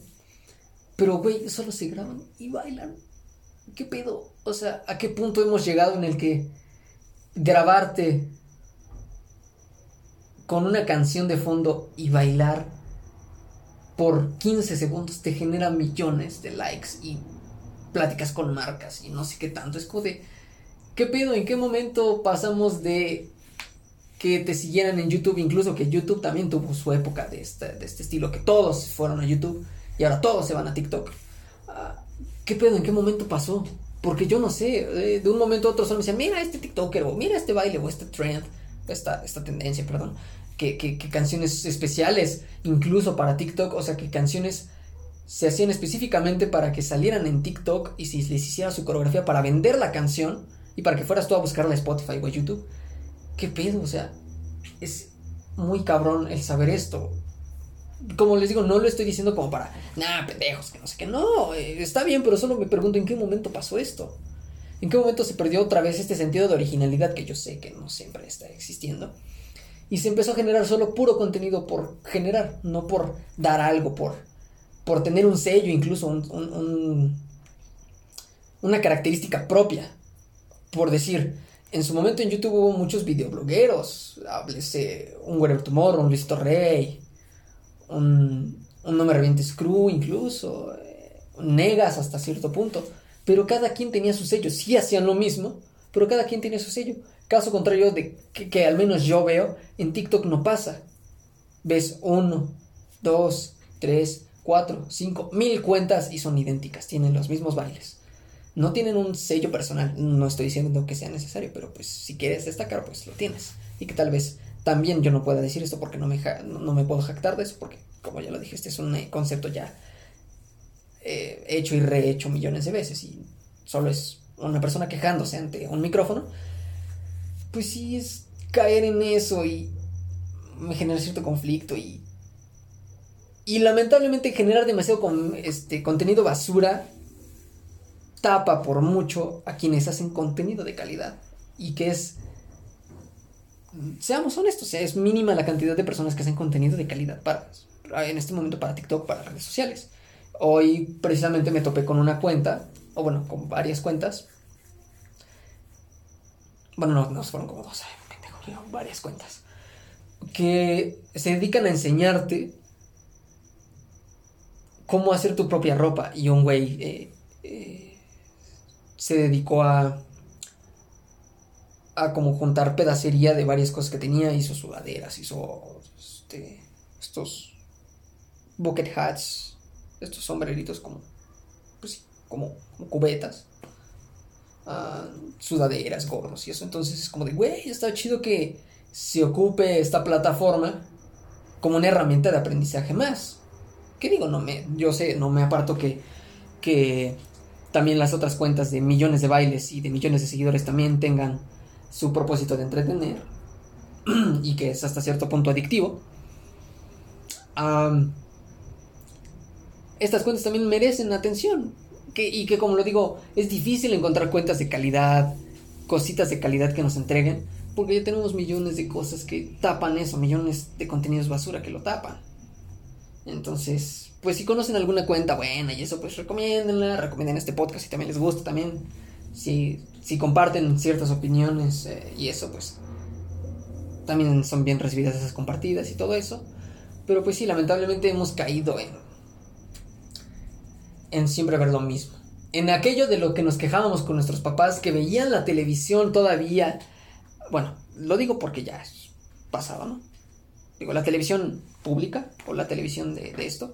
Pero, 0.95 1.19
güey, 1.19 1.47
solo 1.49 1.71
se 1.71 1.88
graban 1.88 2.21
y 2.39 2.49
bailan. 2.49 2.95
¿Qué 3.75 3.86
pedo? 3.86 4.28
O 4.43 4.54
sea, 4.54 4.84
¿a 4.88 4.97
qué 4.97 5.08
punto 5.08 5.41
hemos 5.41 5.63
llegado 5.63 5.93
en 5.95 6.04
el 6.04 6.17
que 6.17 6.47
grabarte 7.36 8.28
con 10.47 10.65
una 10.65 10.86
canción 10.86 11.28
de 11.28 11.38
fondo 11.38 11.91
y 11.95 12.10
bailar 12.10 12.65
por 13.95 14.34
15 14.39 14.75
segundos 14.75 15.21
te 15.21 15.34
genera 15.34 15.69
millones 15.69 16.41
de 16.41 16.52
likes 16.52 16.89
y 17.04 17.19
pláticas 17.91 18.32
con 18.32 18.54
marcas 18.54 19.04
y 19.04 19.10
no 19.10 19.23
sé 19.23 19.38
qué 19.39 19.49
tanto? 19.49 19.78
Es 19.78 19.86
como 19.86 20.04
¿Qué 20.99 21.06
pedo? 21.06 21.34
¿En 21.34 21.45
qué 21.45 21.56
momento 21.56 22.23
pasamos 22.23 22.84
de 22.84 23.30
que 24.17 24.39
te 24.39 24.54
siguieran 24.54 24.99
en 24.99 25.10
YouTube? 25.10 25.38
Incluso 25.38 25.73
que 25.73 25.89
YouTube 25.89 26.21
también 26.21 26.49
tuvo 26.49 26.73
su 26.73 26.91
época 26.91 27.28
de 27.28 27.39
este, 27.39 27.73
de 27.73 27.86
este 27.86 28.04
estilo, 28.04 28.32
que 28.32 28.39
todos 28.39 28.88
fueron 28.88 29.21
a 29.21 29.25
YouTube 29.25 29.65
y 29.97 30.04
ahora 30.04 30.19
todos 30.19 30.45
se 30.45 30.54
van 30.54 30.67
a 30.67 30.73
TikTok. 30.73 31.10
Ah, 31.69 31.95
¿Qué 32.43 32.56
pedo? 32.56 32.75
¿En 32.75 32.84
qué 32.84 32.91
momento 32.91 33.30
pasó? 33.30 33.65
Porque 34.02 34.28
yo 34.28 34.39
no 34.39 34.49
sé, 34.49 34.80
eh, 34.80 35.19
de 35.21 35.30
un 35.30 35.38
momento 35.38 35.69
a 35.69 35.71
otro 35.71 35.86
solo 35.86 35.99
me 35.99 36.02
decían, 36.02 36.17
mira 36.17 36.41
este 36.41 36.58
TikToker, 36.58 37.04
o 37.04 37.13
mira 37.13 37.38
este 37.38 37.54
baile, 37.54 37.78
o 37.78 37.88
este 37.88 38.06
trend, 38.06 38.43
esta, 38.89 39.23
esta 39.23 39.43
tendencia, 39.43 39.86
perdón, 39.86 40.15
que, 40.58 40.78
que, 40.78 40.97
que 40.97 41.10
canciones 41.10 41.65
especiales, 41.65 42.43
incluso 42.63 43.15
para 43.15 43.38
TikTok, 43.38 43.73
o 43.73 43.82
sea, 43.82 43.95
que 43.95 44.10
canciones 44.10 44.67
se 45.30 45.48
hacían 45.48 45.70
específicamente 45.70 46.48
para 46.48 46.72
que 46.72 46.82
salieran 46.82 47.28
en 47.28 47.44
TikTok 47.44 47.92
y 47.98 48.08
si 48.08 48.24
les 48.24 48.48
hiciera 48.48 48.72
su 48.72 48.84
coreografía 48.84 49.26
para 49.26 49.44
vender 49.44 49.78
la 49.78 49.92
canción 49.92 50.48
y 50.76 50.82
para 50.82 50.98
que 50.98 51.04
fueras 51.04 51.28
tú 51.28 51.36
a 51.36 51.38
buscarla 51.38 51.76
en 51.76 51.78
Spotify 51.78 52.13
o 52.20 52.28
en 52.28 52.34
YouTube. 52.34 52.65
¿Qué 53.38 53.48
pedo? 53.48 53.80
O 53.80 53.86
sea, 53.86 54.12
es 54.82 55.10
muy 55.56 55.84
cabrón 55.84 56.32
el 56.32 56.42
saber 56.42 56.70
esto. 56.70 57.12
Como 58.18 58.38
les 58.38 58.50
digo, 58.50 58.63
no 58.63 58.80
lo 58.80 58.88
estoy 58.88 59.06
diciendo 59.06 59.36
como 59.36 59.52
para, 59.52 59.72
nah, 59.98 60.26
pendejos, 60.26 60.72
que 60.72 60.80
no 60.80 60.88
sé 60.88 60.98
qué. 60.98 61.06
No, 61.06 61.54
eh, 61.54 61.80
está 61.80 62.04
bien, 62.04 62.24
pero 62.24 62.36
solo 62.36 62.58
me 62.58 62.65
pregunto 62.65 62.98
en 62.98 63.06
qué 63.06 63.15
momento 63.15 63.52
pasó 63.52 63.78
esto. 63.78 64.18
¿En 64.82 64.89
qué 64.89 64.98
momento 64.98 65.24
se 65.24 65.36
perdió 65.36 65.62
otra 65.62 65.82
vez 65.82 66.00
este 66.00 66.15
sentido 66.15 66.48
de 66.48 66.56
originalidad 66.56 67.13
que 67.13 67.26
yo 67.26 67.36
sé 67.36 67.60
que 67.60 67.70
no 67.70 67.88
siempre 67.88 68.26
está 68.26 68.48
existiendo? 68.48 69.13
Y 69.92 70.00
se 70.00 70.08
empezó 70.08 70.32
a 70.32 70.36
generar 70.36 70.65
solo 70.65 70.96
puro 70.96 71.20
contenido 71.20 71.68
por 71.68 72.04
generar, 72.04 72.60
no 72.63 72.88
por 72.88 73.15
dar 73.38 73.62
algo, 73.62 73.94
por, 73.94 74.28
por 74.89 75.04
tener 75.04 75.28
un 75.28 75.38
sello, 75.38 75.71
incluso 75.71 76.08
un, 76.08 77.15
una 78.63 78.82
característica 78.82 79.47
propia 79.47 79.88
por 80.71 80.89
decir, 80.89 81.36
en 81.71 81.84
su 81.84 81.93
momento 81.93 82.23
en 82.23 82.32
YouTube 82.32 82.54
hubo 82.54 82.71
muchos 82.71 83.04
videoblogueros, 83.06 84.19
háblese 84.28 85.15
un 85.25 85.39
Whatever 85.39 85.62
Tomorrow, 85.62 86.04
un 86.04 86.10
Listo 86.10 86.36
Rey, 86.36 86.99
un, 87.88 88.65
un 88.84 88.97
No 88.97 89.06
Me 89.06 89.13
Revientes 89.13 89.54
Crew 89.54 89.91
incluso, 89.91 90.73
eh, 90.84 91.21
Negas 91.39 91.99
hasta 91.99 92.17
cierto 92.17 92.52
punto, 92.52 92.84
pero 93.25 93.45
cada 93.45 93.73
quien 93.73 93.91
tenía 93.91 94.13
su 94.13 94.25
sello, 94.25 94.49
sí 94.49 94.75
hacían 94.75 95.06
lo 95.06 95.13
mismo, 95.13 95.60
pero 95.91 96.08
cada 96.08 96.25
quien 96.25 96.41
tenía 96.41 96.58
su 96.58 96.71
sello. 96.71 96.95
Caso 97.28 97.52
contrario 97.52 97.91
de 97.91 98.17
que, 98.34 98.49
que 98.49 98.65
al 98.65 98.75
menos 98.75 99.04
yo 99.04 99.23
veo, 99.23 99.56
en 99.78 99.93
TikTok 99.93 100.25
no 100.25 100.41
pasa. 100.41 100.82
Ves 101.63 101.99
uno, 102.02 102.49
dos, 103.04 103.54
tres, 103.80 104.25
cuatro, 104.43 104.86
cinco, 104.89 105.30
mil 105.34 105.62
cuentas 105.62 106.12
y 106.12 106.19
son 106.19 106.38
idénticas, 106.38 106.88
tienen 106.88 107.13
los 107.13 107.30
mismos 107.30 107.56
bailes 107.56 107.99
no 108.60 108.73
tienen 108.73 108.97
un 108.97 109.15
sello 109.15 109.52
personal. 109.52 109.93
No 109.97 110.28
estoy 110.28 110.45
diciendo 110.45 110.86
que 110.86 110.93
sea 110.93 111.10
necesario, 111.10 111.49
pero 111.54 111.73
pues 111.73 111.88
si 111.88 112.17
quieres 112.17 112.43
destacar, 112.43 112.84
pues 112.84 113.08
lo 113.08 113.13
tienes. 113.13 113.54
Y 113.80 113.86
que 113.86 113.93
tal 113.93 114.12
vez 114.12 114.38
también 114.65 115.02
yo 115.02 115.12
no 115.12 115.23
pueda 115.23 115.39
decir 115.39 115.63
esto 115.63 115.80
porque 115.80 115.97
no 115.97 116.08
me, 116.08 116.19
no 116.43 116.73
me 116.73 116.84
puedo 116.84 117.02
jactar 117.02 117.38
de 117.38 117.43
eso, 117.43 117.56
porque 117.58 117.80
como 118.02 118.19
ya 118.19 118.32
lo 118.32 118.38
dije, 118.38 118.56
este 118.56 118.67
es 118.67 118.78
un 118.80 118.93
eh, 118.95 119.10
concepto 119.10 119.47
ya 119.47 119.73
eh, 121.02 121.45
hecho 121.47 121.73
y 121.75 121.80
rehecho 121.80 122.30
millones 122.30 122.65
de 122.65 122.71
veces 122.71 123.02
y 123.06 123.23
solo 123.63 123.89
es 123.89 124.19
una 124.36 124.60
persona 124.60 124.89
quejándose 124.89 125.38
ante 125.38 125.69
un 125.69 125.80
micrófono. 125.80 126.25
Pues 127.52 127.69
sí 127.69 127.95
es 127.95 128.25
caer 128.52 128.84
en 128.84 129.02
eso 129.02 129.45
y 129.45 129.69
me 130.58 130.75
genera 130.75 130.99
cierto 130.99 131.23
conflicto 131.23 131.78
y 131.78 132.02
y 133.50 133.58
lamentablemente 133.58 134.32
generar 134.32 134.68
demasiado 134.68 135.00
con, 135.00 135.34
este, 135.36 135.82
contenido 135.82 136.24
basura 136.24 136.86
tapa 138.22 138.62
por 138.62 138.82
mucho 138.82 139.42
a 139.48 139.58
quienes 139.58 139.88
hacen 139.88 140.12
contenido 140.12 140.64
de 140.64 140.76
calidad 140.76 141.16
y 141.58 141.74
que 141.74 141.88
es 141.88 142.18
seamos 144.00 144.38
honestos, 144.38 144.72
es 144.76 144.96
mínima 144.96 145.34
la 145.34 145.48
cantidad 145.48 145.76
de 145.76 145.84
personas 145.84 146.14
que 146.14 146.22
hacen 146.22 146.36
contenido 146.36 146.78
de 146.78 146.86
calidad 146.86 147.24
para 147.24 147.50
en 148.08 148.20
este 148.20 148.34
momento 148.34 148.60
para 148.60 148.76
TikTok, 148.76 149.08
para 149.08 149.24
redes 149.24 149.46
sociales. 149.46 149.90
Hoy 150.40 151.00
precisamente 151.02 151.50
me 151.50 151.62
topé 151.62 151.86
con 151.86 151.98
una 151.98 152.20
cuenta, 152.20 152.68
o 152.94 153.02
bueno, 153.02 153.28
con 153.28 153.50
varias 153.50 153.82
cuentas. 153.82 154.28
Bueno, 156.78 156.94
no, 156.94 157.10
no 157.10 157.24
fueron 157.24 157.48
como 157.48 157.64
dos, 157.64 157.82
varias 158.70 159.02
cuentas. 159.02 159.42
Que 160.34 161.02
se 161.16 161.34
dedican 161.34 161.66
a 161.66 161.70
enseñarte 161.70 162.59
cómo 164.89 165.13
hacer 165.13 165.36
tu 165.36 165.47
propia 165.47 165.75
ropa. 165.75 166.12
Y 166.15 166.30
un 166.30 166.43
güey 166.43 166.78
eh, 166.82 167.13
eh, 167.43 167.97
se 168.97 169.17
dedicó 169.17 169.63
a 169.63 170.02
a 171.99 172.13
como 172.13 172.34
juntar 172.34 172.75
pedacería 172.75 173.34
de 173.34 173.45
varias 173.45 173.71
cosas 173.71 173.91
que 173.91 173.97
tenía, 173.97 174.32
hizo 174.32 174.56
sudaderas, 174.56 175.19
hizo 175.19 175.82
este, 175.97 176.62
estos 176.99 177.54
bucket 178.58 178.97
hats, 178.97 179.58
estos 179.99 180.23
sombreritos 180.23 180.80
como 180.80 181.02
pues 181.80 182.04
como, 182.28 182.56
cubetas, 182.89 183.45
ah, 184.65 185.08
sudaderas, 185.39 186.08
gorros 186.08 186.47
y 186.47 186.52
eso. 186.52 186.63
Entonces 186.63 186.99
es 186.99 187.10
como 187.10 187.25
de, 187.25 187.32
güey, 187.34 187.69
está 187.69 187.93
chido 187.93 188.21
que 188.21 188.60
se 188.91 189.23
ocupe 189.23 189.80
esta 189.80 190.04
plataforma 190.04 190.82
como 191.60 191.78
una 191.78 191.88
herramienta 191.88 192.32
de 192.32 192.38
aprendizaje 192.38 192.93
más. 192.93 193.38
¿Qué 194.00 194.10
digo? 194.10 194.28
No 194.28 194.40
me, 194.40 194.66
yo 194.76 194.94
sé, 194.94 195.16
no 195.16 195.30
me 195.30 195.44
aparto 195.44 195.78
que, 195.78 196.00
que 196.62 197.16
también 197.72 198.00
las 198.00 198.14
otras 198.14 198.36
cuentas 198.36 198.72
de 198.72 198.82
millones 198.82 199.22
de 199.22 199.28
bailes 199.28 199.72
y 199.72 199.82
de 199.82 199.90
millones 199.90 200.22
de 200.22 200.28
seguidores 200.28 200.66
también 200.66 201.00
tengan 201.00 201.40
su 201.92 202.14
propósito 202.14 202.58
de 202.58 202.64
entretener 202.64 203.22
y 204.44 204.56
que 204.56 204.72
es 204.72 204.84
hasta 204.84 205.02
cierto 205.02 205.30
punto 205.30 205.50
adictivo. 205.50 206.00
estas 210.00 210.24
cuentas 210.24 210.44
también 210.44 210.68
merecen 210.68 211.12
atención 211.12 211.74
que, 212.14 212.28
y 212.28 212.46
que 212.46 212.58
como 212.58 212.76
lo 212.76 212.84
digo 212.84 213.20
es 213.36 213.50
difícil 213.50 213.94
encontrar 213.94 214.30
cuentas 214.30 214.60
de 214.60 214.70
calidad, 214.70 215.36
cositas 215.88 216.30
de 216.30 216.40
calidad 216.40 216.74
que 216.74 216.84
nos 216.84 216.96
entreguen 216.96 217.46
porque 217.76 217.96
ya 217.96 218.04
tenemos 218.04 218.34
millones 218.34 218.78
de 218.78 218.88
cosas 218.88 219.26
que 219.26 219.58
tapan 219.62 219.98
eso, 219.98 220.18
millones 220.18 220.78
de 220.78 220.88
contenidos 220.88 221.30
basura 221.30 221.62
que 221.62 221.70
lo 221.70 221.82
tapan. 221.82 222.29
Entonces, 223.32 224.12
pues 224.22 224.38
si 224.38 224.46
conocen 224.46 224.76
alguna 224.76 225.06
cuenta 225.06 225.36
buena 225.36 225.74
y 225.74 225.84
eso, 225.84 226.02
pues 226.02 226.18
recomiéndenla, 226.18 226.98
recomienden 226.98 227.38
este 227.38 227.54
podcast 227.54 227.84
si 227.84 227.89
también 227.89 228.10
les 228.10 228.18
gusta 228.18 228.44
también. 228.44 228.80
Si, 229.34 229.84
si 230.02 230.18
comparten 230.18 230.80
ciertas 230.80 231.12
opiniones 231.12 231.86
eh, 231.86 232.13
y 232.18 232.30
eso, 232.30 232.52
pues 232.52 232.78
también 234.06 234.44
son 234.44 234.65
bien 234.65 234.80
recibidas 234.80 235.15
esas 235.15 235.34
compartidas 235.34 235.89
y 235.92 235.94
todo 235.94 236.15
eso. 236.15 236.44
Pero 237.06 237.24
pues 237.24 237.38
sí, 237.38 237.46
lamentablemente 237.46 238.10
hemos 238.10 238.34
caído 238.34 238.80
en, 238.80 238.89
en 241.12 241.28
siempre 241.28 241.58
ver 241.58 241.70
lo 241.70 241.80
mismo. 241.80 242.18
En 242.52 242.70
aquello 242.70 243.08
de 243.08 243.20
lo 243.20 243.34
que 243.34 243.44
nos 243.44 243.58
quejábamos 243.58 244.02
con 244.02 244.15
nuestros 244.15 244.42
papás 244.42 244.80
que 244.80 244.92
veían 244.92 245.32
la 245.32 245.46
televisión 245.46 246.12
todavía. 246.12 246.80
Bueno, 247.52 247.76
lo 247.96 248.18
digo 248.18 248.39
porque 248.39 248.63
ya 248.63 248.82
es 248.82 249.10
pasado, 249.52 249.86
¿no? 249.86 250.02
Digo, 250.80 250.94
la 250.94 251.04
televisión 251.04 251.62
pública 251.84 252.32
o 252.48 252.54
la 252.54 252.68
televisión 252.68 253.15
de, 253.15 253.34
de 253.34 253.46
esto. 253.46 253.74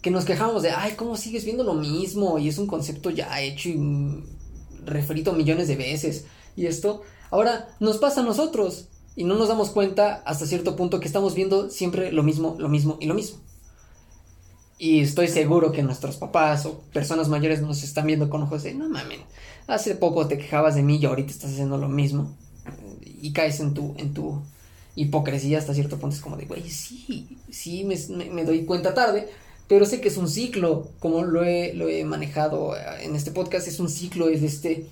Que 0.00 0.10
nos 0.10 0.24
quejábamos 0.24 0.62
de, 0.62 0.70
ay, 0.70 0.94
¿cómo 0.96 1.16
sigues 1.16 1.44
viendo 1.44 1.64
lo 1.64 1.74
mismo? 1.74 2.38
Y 2.38 2.48
es 2.48 2.58
un 2.58 2.66
concepto 2.66 3.10
ya 3.10 3.40
hecho 3.40 3.68
y 3.68 4.24
referido 4.84 5.32
millones 5.32 5.68
de 5.68 5.76
veces. 5.76 6.26
Y 6.56 6.66
esto, 6.66 7.02
ahora 7.30 7.68
nos 7.80 7.98
pasa 7.98 8.20
a 8.20 8.24
nosotros. 8.24 8.88
Y 9.14 9.24
no 9.24 9.36
nos 9.36 9.48
damos 9.48 9.70
cuenta 9.70 10.22
hasta 10.24 10.46
cierto 10.46 10.74
punto 10.74 10.98
que 10.98 11.06
estamos 11.06 11.34
viendo 11.34 11.70
siempre 11.70 12.12
lo 12.12 12.22
mismo, 12.22 12.56
lo 12.58 12.68
mismo 12.68 12.96
y 13.00 13.06
lo 13.06 13.14
mismo. 13.14 13.38
Y 14.78 15.00
estoy 15.00 15.28
seguro 15.28 15.70
que 15.70 15.82
nuestros 15.82 16.16
papás 16.16 16.66
o 16.66 16.80
personas 16.92 17.28
mayores 17.28 17.60
nos 17.60 17.82
están 17.84 18.06
viendo 18.06 18.28
con 18.30 18.42
ojos 18.42 18.64
de, 18.64 18.74
no 18.74 18.88
mames, 18.88 19.20
hace 19.66 19.94
poco 19.94 20.26
te 20.26 20.38
quejabas 20.38 20.74
de 20.74 20.82
mí 20.82 20.96
y 20.96 21.04
ahorita 21.04 21.30
estás 21.30 21.52
haciendo 21.52 21.76
lo 21.78 21.88
mismo. 21.88 22.34
Y 23.04 23.32
caes 23.32 23.60
en 23.60 23.74
tu, 23.74 23.94
en 23.98 24.12
tu 24.12 24.42
hipocresía 24.94 25.58
hasta 25.58 25.74
cierto 25.74 25.98
punto. 25.98 26.16
Es 26.16 26.22
como 26.22 26.36
de, 26.36 26.46
güey, 26.46 26.68
sí, 26.68 27.38
sí, 27.50 27.84
me, 27.84 27.96
me, 28.30 28.44
doy 28.44 28.64
cuenta 28.64 28.94
tarde, 28.94 29.28
pero 29.68 29.86
sé 29.86 30.00
que 30.00 30.08
es 30.08 30.16
un 30.16 30.28
ciclo, 30.28 30.88
como 30.98 31.22
lo 31.22 31.44
he, 31.44 31.72
lo 31.74 31.88
he 31.88 32.04
manejado 32.04 32.74
en 33.00 33.16
este 33.16 33.30
podcast, 33.30 33.68
es 33.68 33.80
un 33.80 33.88
ciclo, 33.88 34.28
es 34.28 34.42
este, 34.42 34.86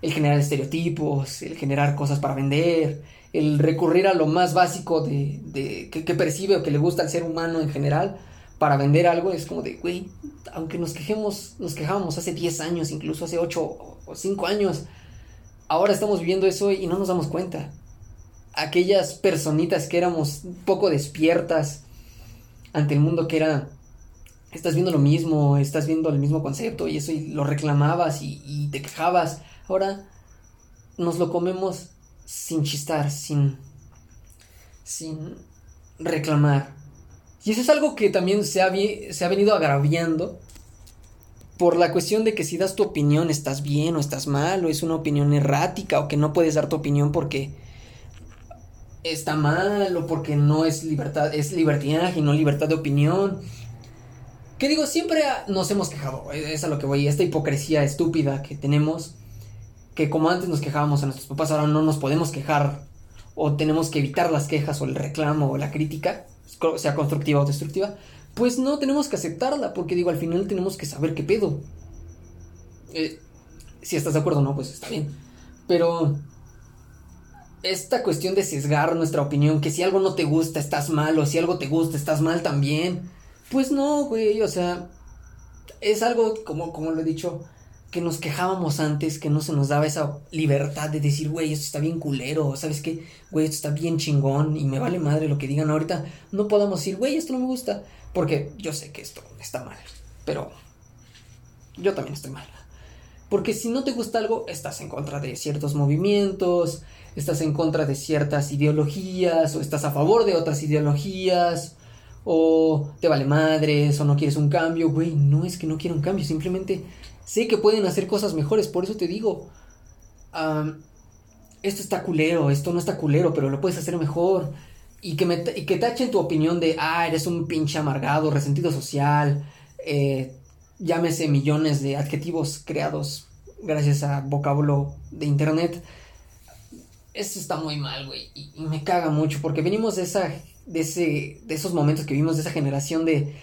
el 0.00 0.12
generar 0.12 0.38
estereotipos, 0.38 1.42
el 1.42 1.56
generar 1.56 1.94
cosas 1.94 2.18
para 2.18 2.34
vender, 2.34 3.02
el 3.32 3.58
recurrir 3.58 4.06
a 4.06 4.14
lo 4.14 4.26
más 4.26 4.54
básico 4.54 5.00
de, 5.02 5.40
de 5.44 5.90
que, 5.90 6.04
que, 6.04 6.14
percibe 6.14 6.56
o 6.56 6.62
que 6.62 6.70
le 6.70 6.78
gusta 6.78 7.02
al 7.02 7.10
ser 7.10 7.22
humano 7.22 7.60
en 7.60 7.70
general 7.70 8.18
para 8.58 8.76
vender 8.76 9.06
algo, 9.06 9.32
es 9.32 9.46
como 9.46 9.62
de, 9.62 9.74
güey, 9.74 10.06
aunque 10.52 10.78
nos 10.78 10.92
quejemos, 10.92 11.56
nos 11.58 11.74
quejábamos 11.74 12.16
hace 12.18 12.32
10 12.32 12.60
años, 12.60 12.90
incluso 12.90 13.24
hace 13.24 13.38
8 13.38 13.60
o 13.60 14.14
5 14.14 14.46
años, 14.46 14.84
ahora 15.68 15.92
estamos 15.92 16.20
viviendo 16.20 16.46
eso 16.46 16.70
y 16.70 16.86
no 16.86 16.98
nos 16.98 17.08
damos 17.08 17.26
cuenta. 17.26 17.72
Aquellas 18.54 19.14
personitas 19.14 19.86
que 19.86 19.98
éramos 19.98 20.42
poco 20.64 20.90
despiertas 20.90 21.82
ante 22.72 22.94
el 22.94 23.00
mundo 23.00 23.28
que 23.28 23.36
era, 23.36 23.68
estás 24.50 24.74
viendo 24.74 24.90
lo 24.90 24.98
mismo, 24.98 25.56
estás 25.56 25.86
viendo 25.86 26.08
el 26.10 26.18
mismo 26.18 26.42
concepto 26.42 26.88
y 26.88 26.98
eso 26.98 27.12
y 27.12 27.28
lo 27.28 27.44
reclamabas 27.44 28.20
y, 28.22 28.68
te 28.70 28.82
quejabas, 28.82 29.40
ahora 29.68 30.06
nos 30.98 31.18
lo 31.18 31.30
comemos 31.30 31.90
sin 32.24 32.62
chistar, 32.64 33.10
sin, 33.10 33.58
sin 34.84 35.34
reclamar. 35.98 36.74
Y 37.44 37.52
eso 37.52 37.60
es 37.60 37.68
algo 37.68 37.96
que 37.96 38.10
también 38.10 38.44
se 38.44 38.62
ha, 38.62 38.72
se 39.12 39.24
ha 39.24 39.28
venido 39.28 39.54
agraviando 39.54 40.38
por 41.58 41.76
la 41.76 41.92
cuestión 41.92 42.24
de 42.24 42.34
que 42.34 42.44
si 42.44 42.56
das 42.56 42.74
tu 42.74 42.82
opinión 42.82 43.30
estás 43.30 43.62
bien 43.62 43.96
o 43.96 44.00
estás 44.00 44.26
mal, 44.26 44.64
o 44.64 44.68
es 44.68 44.82
una 44.82 44.94
opinión 44.94 45.32
errática, 45.32 46.00
o 46.00 46.08
que 46.08 46.16
no 46.16 46.32
puedes 46.32 46.54
dar 46.54 46.68
tu 46.68 46.76
opinión 46.76 47.12
porque 47.12 47.54
está 49.04 49.36
mal, 49.36 49.96
o 49.96 50.06
porque 50.06 50.36
no 50.36 50.64
es 50.64 50.84
libertad, 50.84 51.34
es 51.34 51.52
libertinaje 51.52 52.20
y 52.20 52.22
no 52.22 52.32
libertad 52.32 52.68
de 52.68 52.74
opinión. 52.74 53.40
Que 54.58 54.68
digo, 54.68 54.86
siempre 54.86 55.22
nos 55.48 55.70
hemos 55.70 55.88
quejado, 55.88 56.30
es 56.32 56.62
a 56.62 56.68
lo 56.68 56.78
que 56.78 56.86
voy, 56.86 57.08
esta 57.08 57.24
hipocresía 57.24 57.82
estúpida 57.82 58.42
que 58.42 58.54
tenemos 58.54 59.16
que 59.94 60.08
como 60.08 60.30
antes 60.30 60.48
nos 60.48 60.60
quejábamos 60.60 61.02
a 61.02 61.06
nuestros 61.06 61.28
papás, 61.28 61.50
ahora 61.50 61.66
no 61.66 61.82
nos 61.82 61.98
podemos 61.98 62.30
quejar 62.30 62.84
o 63.34 63.56
tenemos 63.56 63.90
que 63.90 63.98
evitar 63.98 64.30
las 64.30 64.46
quejas 64.46 64.80
o 64.80 64.84
el 64.84 64.94
reclamo 64.94 65.50
o 65.50 65.58
la 65.58 65.70
crítica, 65.70 66.26
sea 66.76 66.94
constructiva 66.94 67.40
o 67.40 67.44
destructiva, 67.44 67.94
pues 68.34 68.58
no 68.58 68.78
tenemos 68.78 69.08
que 69.08 69.16
aceptarla, 69.16 69.74
porque 69.74 69.94
digo, 69.94 70.10
al 70.10 70.16
final 70.16 70.46
tenemos 70.46 70.76
que 70.76 70.86
saber 70.86 71.14
qué 71.14 71.22
pedo. 71.22 71.60
Eh, 72.94 73.20
si 73.82 73.96
estás 73.96 74.14
de 74.14 74.20
acuerdo 74.20 74.40
o 74.40 74.42
no, 74.42 74.54
pues 74.54 74.70
está 74.70 74.88
bien. 74.88 75.08
Pero 75.66 76.16
esta 77.62 78.02
cuestión 78.02 78.34
de 78.34 78.42
sesgar 78.42 78.96
nuestra 78.96 79.22
opinión, 79.22 79.60
que 79.60 79.70
si 79.70 79.82
algo 79.82 80.00
no 80.00 80.14
te 80.14 80.24
gusta 80.24 80.58
estás 80.60 80.90
mal, 80.90 81.18
o 81.18 81.26
si 81.26 81.38
algo 81.38 81.58
te 81.58 81.68
gusta 81.68 81.96
estás 81.96 82.20
mal 82.20 82.42
también, 82.42 83.10
pues 83.50 83.70
no, 83.70 84.04
güey, 84.04 84.42
o 84.42 84.48
sea, 84.48 84.88
es 85.80 86.02
algo 86.02 86.34
como, 86.44 86.72
como 86.72 86.90
lo 86.90 87.00
he 87.00 87.04
dicho, 87.04 87.44
que 87.92 88.00
nos 88.00 88.16
quejábamos 88.16 88.80
antes, 88.80 89.18
que 89.18 89.28
no 89.28 89.42
se 89.42 89.52
nos 89.52 89.68
daba 89.68 89.86
esa 89.86 90.18
libertad 90.30 90.88
de 90.88 90.98
decir, 90.98 91.28
güey, 91.28 91.52
esto 91.52 91.66
está 91.66 91.78
bien 91.78 92.00
culero, 92.00 92.56
¿sabes 92.56 92.80
qué? 92.80 93.06
Güey, 93.30 93.44
esto 93.44 93.56
está 93.56 93.70
bien 93.70 93.98
chingón 93.98 94.56
y 94.56 94.64
me 94.64 94.78
vale 94.78 94.98
madre 94.98 95.28
lo 95.28 95.36
que 95.36 95.46
digan 95.46 95.68
ahorita. 95.68 96.06
No 96.32 96.48
podamos 96.48 96.80
decir, 96.80 96.96
güey, 96.96 97.16
esto 97.16 97.34
no 97.34 97.40
me 97.40 97.46
gusta, 97.46 97.84
porque 98.14 98.50
yo 98.56 98.72
sé 98.72 98.92
que 98.92 99.02
esto 99.02 99.22
está 99.38 99.62
mal, 99.62 99.76
pero 100.24 100.50
yo 101.76 101.92
también 101.92 102.14
estoy 102.14 102.30
mal. 102.30 102.46
Porque 103.28 103.52
si 103.52 103.68
no 103.68 103.84
te 103.84 103.92
gusta 103.92 104.18
algo, 104.18 104.46
estás 104.48 104.80
en 104.80 104.88
contra 104.88 105.20
de 105.20 105.36
ciertos 105.36 105.74
movimientos, 105.74 106.82
estás 107.16 107.40
en 107.40 107.52
contra 107.52 107.86
de 107.86 107.94
ciertas 107.94 108.52
ideologías, 108.52 109.54
o 109.56 109.60
estás 109.60 109.84
a 109.84 109.92
favor 109.92 110.24
de 110.24 110.34
otras 110.34 110.62
ideologías, 110.62 111.76
o 112.24 112.90
te 113.00 113.08
vale 113.08 113.24
madres, 113.24 114.00
o 114.00 114.04
no 114.04 114.16
quieres 114.16 114.36
un 114.36 114.48
cambio, 114.48 114.90
güey, 114.90 115.14
no 115.14 115.44
es 115.44 115.58
que 115.58 115.66
no 115.66 115.78
quiera 115.78 115.94
un 115.94 116.02
cambio, 116.02 116.24
simplemente 116.24 116.84
Sé 117.24 117.46
que 117.48 117.56
pueden 117.56 117.86
hacer 117.86 118.06
cosas 118.06 118.34
mejores, 118.34 118.68
por 118.68 118.84
eso 118.84 118.96
te 118.96 119.06
digo, 119.06 119.48
esto 121.62 121.82
está 121.82 122.02
culero, 122.02 122.50
esto 122.50 122.72
no 122.72 122.78
está 122.78 122.96
culero, 122.96 123.32
pero 123.32 123.48
lo 123.48 123.60
puedes 123.60 123.78
hacer 123.78 123.96
mejor. 123.96 124.52
Y 125.00 125.16
que, 125.16 125.26
me, 125.26 125.42
y 125.56 125.64
que 125.66 125.78
tachen 125.78 126.10
tu 126.10 126.18
opinión 126.18 126.60
de, 126.60 126.76
ah, 126.78 127.06
eres 127.06 127.26
un 127.26 127.46
pinche 127.46 127.78
amargado, 127.78 128.30
resentido 128.30 128.70
social, 128.70 129.44
eh, 129.84 130.36
llámese 130.78 131.28
millones 131.28 131.82
de 131.82 131.96
adjetivos 131.96 132.62
creados 132.64 133.28
gracias 133.62 134.02
a 134.02 134.20
vocablo 134.20 134.94
de 135.10 135.26
internet. 135.26 135.82
Esto 137.14 137.38
está 137.38 137.56
muy 137.56 137.76
mal, 137.76 138.06
güey, 138.06 138.30
y, 138.34 138.52
me 138.56 138.84
caga 138.84 139.10
mucho, 139.10 139.38
porque 139.42 139.60
venimos 139.60 139.96
de 139.96 140.02
esa, 140.02 140.32
de 140.66 140.80
ese, 140.80 141.40
de 141.44 141.54
esos 141.54 141.74
momentos 141.74 142.06
que 142.06 142.14
vimos, 142.14 142.36
de 142.36 142.42
esa 142.42 142.50
generación 142.50 143.04
de 143.04 143.34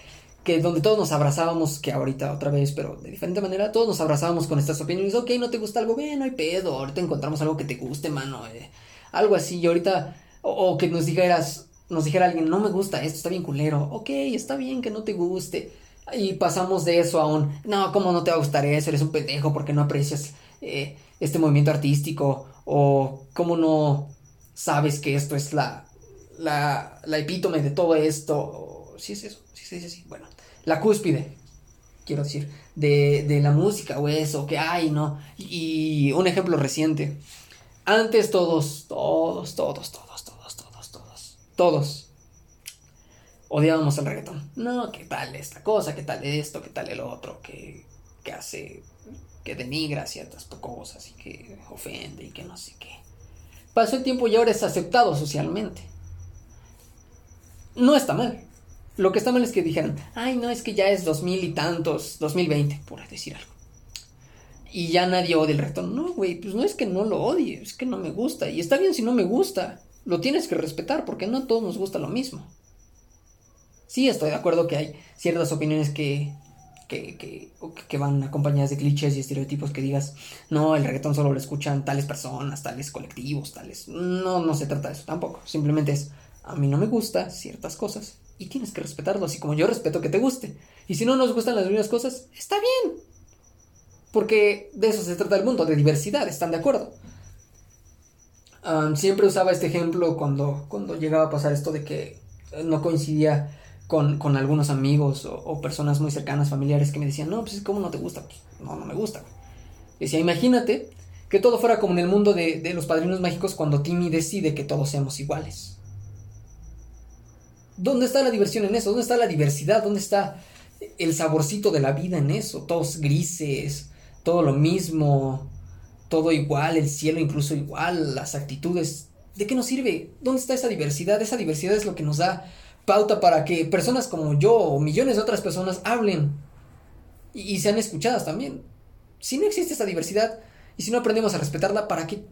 que 0.44 0.60
donde 0.60 0.82
todos 0.82 0.98
nos 0.98 1.12
abrazábamos, 1.12 1.80
que 1.80 1.92
ahorita 1.92 2.34
otra 2.34 2.50
vez, 2.50 2.72
pero 2.72 2.96
de 2.96 3.12
diferente 3.12 3.42
manera, 3.42 3.72
todos 3.72 3.88
nos 3.88 4.02
abrazábamos 4.02 4.48
con 4.48 4.58
estas 4.58 4.82
opiniones, 4.82 5.14
ok, 5.14 5.30
no 5.40 5.52
te 5.52 5.60
gusta 5.60 5.80
algo, 5.80 5.96
bien, 5.96 6.20
no 6.20 6.26
hay 6.26 6.32
pedo, 6.32 6.78
ahorita 6.78 7.02
encontramos 7.02 7.42
algo 7.42 7.58
que 7.58 7.66
te 7.66 7.76
guste, 7.76 8.10
mano, 8.10 8.48
eh, 8.48 8.70
algo 9.12 9.36
así, 9.36 9.60
y 9.60 9.68
ahorita, 9.68 10.16
o, 10.42 10.78
que 10.78 10.88
nos 10.88 11.06
dijeras, 11.06 11.68
nos 11.90 12.06
dijera 12.06 12.26
alguien, 12.26 12.50
no 12.50 12.60
me 12.60 12.70
gusta 12.70 13.04
esto, 13.04 13.18
está 13.18 13.30
bien 13.30 13.44
culero, 13.44 13.84
ok, 13.92 14.10
está 14.10 14.56
bien 14.56 14.82
que 14.82 14.90
no 14.90 15.04
te 15.04 15.14
guste, 15.14 15.72
y 16.14 16.34
pasamos 16.34 16.86
de 16.86 17.00
eso 17.00 17.20
a 17.20 17.28
un, 17.28 17.52
no, 17.66 17.92
¿cómo 17.92 18.12
no 18.12 18.24
te 18.24 18.32
va 18.32 18.38
a 18.38 18.40
gustar 18.40 18.66
eso? 18.66 18.90
Eres 18.90 19.02
un 19.02 19.12
pendejo 19.12 19.54
porque 19.54 19.74
no 19.74 19.82
aprecias 19.82 20.34
eh, 20.62 20.98
este 21.20 21.38
movimiento 21.38 21.72
artístico, 21.72 22.48
o 22.72 23.26
cómo 23.34 23.58
no 23.58 24.10
sabes 24.54 25.00
que 25.00 25.16
esto 25.16 25.36
es 25.36 25.54
la, 25.54 25.86
la, 26.38 27.02
la 27.06 27.18
epítome 27.18 27.62
de 27.62 27.72
todo 27.72 27.96
esto, 27.96 28.94
si 28.98 29.14
es 29.14 29.24
eso 29.24 29.40
sí, 29.70 29.80
sí, 29.80 29.90
sí, 29.90 30.04
bueno, 30.08 30.26
la 30.66 30.80
cúspide, 30.80 31.38
quiero 32.06 32.24
decir, 32.24 32.52
de, 32.76 33.24
de 33.28 33.40
la 33.40 33.52
música 33.52 34.00
o 34.00 34.08
eso, 34.08 34.48
que 34.48 34.58
hay, 34.58 34.90
¿no? 34.90 35.20
Y, 35.38 36.12
un 36.14 36.26
ejemplo 36.26 36.58
reciente. 36.58 37.18
Antes 37.86 38.32
todos, 38.32 38.86
todos, 38.88 39.56
todos, 39.56 39.92
todos, 39.92 40.24
todos, 40.24 40.56
todos, 40.56 40.92
todos, 40.92 41.38
todos 41.56 42.06
odiábamos 43.48 43.98
el 43.98 44.06
reggaetón. 44.06 44.50
No, 44.56 44.92
¿qué 44.92 45.06
tal 45.06 45.36
esta 45.36 45.64
cosa? 45.64 45.96
¿Qué 45.96 46.04
tal 46.04 46.24
esto? 46.24 46.62
¿Qué 46.62 46.70
tal 46.70 46.90
el 46.90 47.00
otro? 47.00 47.42
Que, 47.42 47.86
que 48.24 48.32
hace, 48.32 48.84
que 49.50 49.56
denigra 49.56 50.06
ciertas 50.06 50.46
cosas 50.46 51.10
y 51.10 51.14
que 51.14 51.58
ofende 51.72 52.26
y 52.26 52.30
que 52.30 52.44
no 52.44 52.56
sé 52.56 52.76
qué. 52.80 52.92
Pasó 53.74 53.96
el 53.96 54.04
tiempo 54.04 54.28
y 54.28 54.36
ahora 54.36 54.52
es 54.52 54.62
aceptado 54.62 55.16
socialmente. 55.16 55.82
No 57.76 57.96
está 57.96 58.14
mal. 58.14 58.44
Lo 58.96 59.12
que 59.12 59.18
está 59.18 59.32
mal 59.32 59.44
es 59.44 59.52
que 59.52 59.64
dijeran, 59.64 59.98
ay, 60.14 60.38
no, 60.38 60.52
es 60.52 60.62
que 60.62 60.76
ya 60.76 60.90
es 60.90 61.04
dos 61.04 61.24
mil 61.24 61.44
y 61.44 61.54
tantos, 61.54 62.20
2020, 62.20 62.82
por 62.86 63.08
decir 63.08 63.36
algo. 63.36 63.52
Y 64.72 64.90
ya 64.90 65.08
nadie 65.08 65.36
odia 65.36 65.54
el 65.54 65.58
reggaetón. 65.58 65.96
No, 65.96 66.14
güey, 66.14 66.36
pues 66.36 66.54
no 66.54 66.64
es 66.64 66.76
que 66.76 66.86
no 66.86 67.04
lo 67.04 67.24
odie, 67.24 67.60
es 67.60 67.74
que 67.74 67.88
no 67.88 67.98
me 67.98 68.12
gusta. 68.12 68.52
Y 68.52 68.60
está 68.60 68.78
bien 68.78 68.94
si 68.94 69.02
no 69.02 69.14
me 69.14 69.24
gusta. 69.24 69.82
Lo 70.06 70.22
tienes 70.22 70.48
que 70.48 70.56
respetar 70.56 71.06
porque 71.06 71.26
no 71.26 71.40
a 71.40 71.48
todos 71.48 71.64
nos 71.64 71.78
gusta 71.80 71.98
lo 71.98 72.08
mismo. 72.08 72.46
Sí, 73.88 74.10
estoy 74.10 74.30
de 74.30 74.36
acuerdo 74.36 74.68
que 74.68 74.78
hay 74.78 74.96
ciertas 75.18 75.52
opiniones 75.52 75.90
que, 75.90 76.34
que, 76.90 77.16
que, 77.18 77.52
que, 77.88 77.98
van 78.00 78.24
acompañadas 78.24 78.72
de 78.72 78.78
clichés 78.78 79.16
y 79.16 79.20
estereotipos 79.20 79.70
que 79.72 79.80
digas, 79.80 80.16
no, 80.50 80.76
el 80.76 80.84
reggaetón 80.84 81.14
solo 81.14 81.32
lo 81.32 81.40
escuchan 81.40 81.86
tales 81.86 82.06
personas, 82.06 82.64
tales 82.64 82.90
colectivos, 82.90 83.54
tales... 83.54 83.88
No, 83.88 84.44
no 84.44 84.56
se 84.56 84.66
trata 84.66 84.88
de 84.88 84.96
eso 84.96 85.04
tampoco. 85.06 85.40
Simplemente 85.46 85.92
es, 85.92 86.10
a 86.44 86.56
mí 86.56 86.68
no 86.68 86.78
me 86.78 86.88
gusta 86.88 87.30
ciertas 87.30 87.76
cosas 87.76 88.16
y 88.40 88.48
tienes 88.48 88.72
que 88.72 88.82
respetarlo, 88.82 89.28
así 89.28 89.38
como 89.38 89.54
yo 89.54 89.68
respeto 89.68 90.02
que 90.02 90.10
te 90.10 90.18
guste. 90.18 90.58
Y 90.88 90.96
si 90.96 91.06
no 91.06 91.16
nos 91.16 91.34
gustan 91.34 91.56
las 91.56 91.68
mismas 91.68 91.90
cosas, 91.90 92.26
está 92.36 92.56
bien. 92.60 92.98
Porque 94.12 94.72
de 94.74 94.88
eso 94.88 95.04
se 95.04 95.16
trata 95.16 95.36
el 95.36 95.46
mundo, 95.46 95.66
de 95.66 95.76
diversidad, 95.76 96.28
¿están 96.28 96.52
de 96.52 96.58
acuerdo? 96.58 96.92
siempre 98.96 99.26
usaba 99.26 99.52
este 99.52 99.68
ejemplo 99.68 100.18
cuando, 100.18 100.66
cuando 100.68 100.96
llegaba 100.96 101.26
a 101.26 101.30
pasar 101.30 101.54
esto 101.54 101.72
de 101.72 101.84
que 101.84 102.20
no 102.66 102.82
coincidía 102.82 103.58
con, 103.90 104.38
algunos 104.38 104.70
amigos 104.70 105.26
o, 105.26 105.62
personas 105.62 106.00
muy 106.00 106.12
cercanas, 106.12 106.52
familiares, 106.52 106.92
que 106.92 107.00
me 107.00 107.08
decían, 107.08 107.28
no, 107.28 107.42
pues 107.42 107.60
¿cómo 107.62 107.80
no 107.80 107.90
te 107.90 107.98
gusta? 107.98 108.22
Pues 108.22 108.40
no, 108.62 108.76
no 108.76 108.86
me 108.86 108.94
gusta. 108.94 109.24
Decía, 110.00 110.20
imagínate 110.20 110.92
que 111.28 111.40
todo 111.40 111.58
fuera 111.58 111.80
como 111.80 111.94
en 111.94 112.00
el 112.00 112.08
mundo 112.08 112.34
de, 112.34 112.62
de 112.62 112.76
los 112.76 112.86
padrinos 112.86 113.20
mágicos 113.20 113.56
cuando 113.56 113.82
Timmy 113.82 114.12
decide 114.12 114.54
que 114.54 114.64
todos 114.64 114.92
seamos 114.92 115.20
iguales. 115.20 115.78
¿Dónde 117.78 118.06
está 118.06 118.22
la 118.22 118.30
diversión 118.30 118.64
en 118.66 118.76
eso? 118.76 118.92
¿Dónde 118.92 119.02
está 119.02 119.18
la 119.18 119.26
diversidad? 119.26 119.82
¿Dónde 119.82 120.02
está 120.02 120.40
el 121.00 121.16
saborcito 121.16 121.72
de 121.72 121.80
la 121.80 121.94
vida 121.94 122.20
en 122.20 122.30
eso? 122.30 122.62
Todos 122.66 122.98
grises, 122.98 123.90
todo 124.22 124.44
lo 124.44 124.54
mismo, 124.54 125.50
todo 126.10 126.32
igual, 126.32 126.78
el 126.78 126.88
cielo 126.88 127.20
incluso 127.20 127.56
igual, 127.56 128.14
las 128.14 128.36
actitudes. 128.36 129.08
¿De 129.36 129.48
qué 129.48 129.56
nos 129.56 129.66
sirve? 129.66 130.12
¿Dónde 130.22 130.42
está 130.42 130.54
esa 130.54 130.68
diversidad? 130.68 131.20
Esa 131.24 131.38
diversidad 131.38 131.74
es 131.74 131.86
lo 131.86 131.96
que 131.96 132.04
nos 132.04 132.18
da 132.18 132.46
pauta 132.90 133.20
para 133.20 133.46
que 133.46 133.66
personas 133.66 134.08
como 134.08 134.40
yo 134.40 134.56
o 134.56 134.80
millones 134.80 135.16
de 135.16 135.22
otras 135.22 135.42
personas 135.42 135.80
hablen 135.84 136.32
y, 137.36 137.60
sean 137.60 137.78
escuchadas 137.78 138.26
también. 138.26 138.64
Si 139.20 139.38
no 139.38 139.46
existe 139.46 139.76
esa 139.76 139.86
diversidad 139.86 140.40
y 140.76 140.82
si 140.82 140.90
no 140.90 140.98
aprendemos 140.98 141.36
a 141.36 141.38
respetarla, 141.38 141.88
¿para 141.88 142.08
qué 142.08 142.26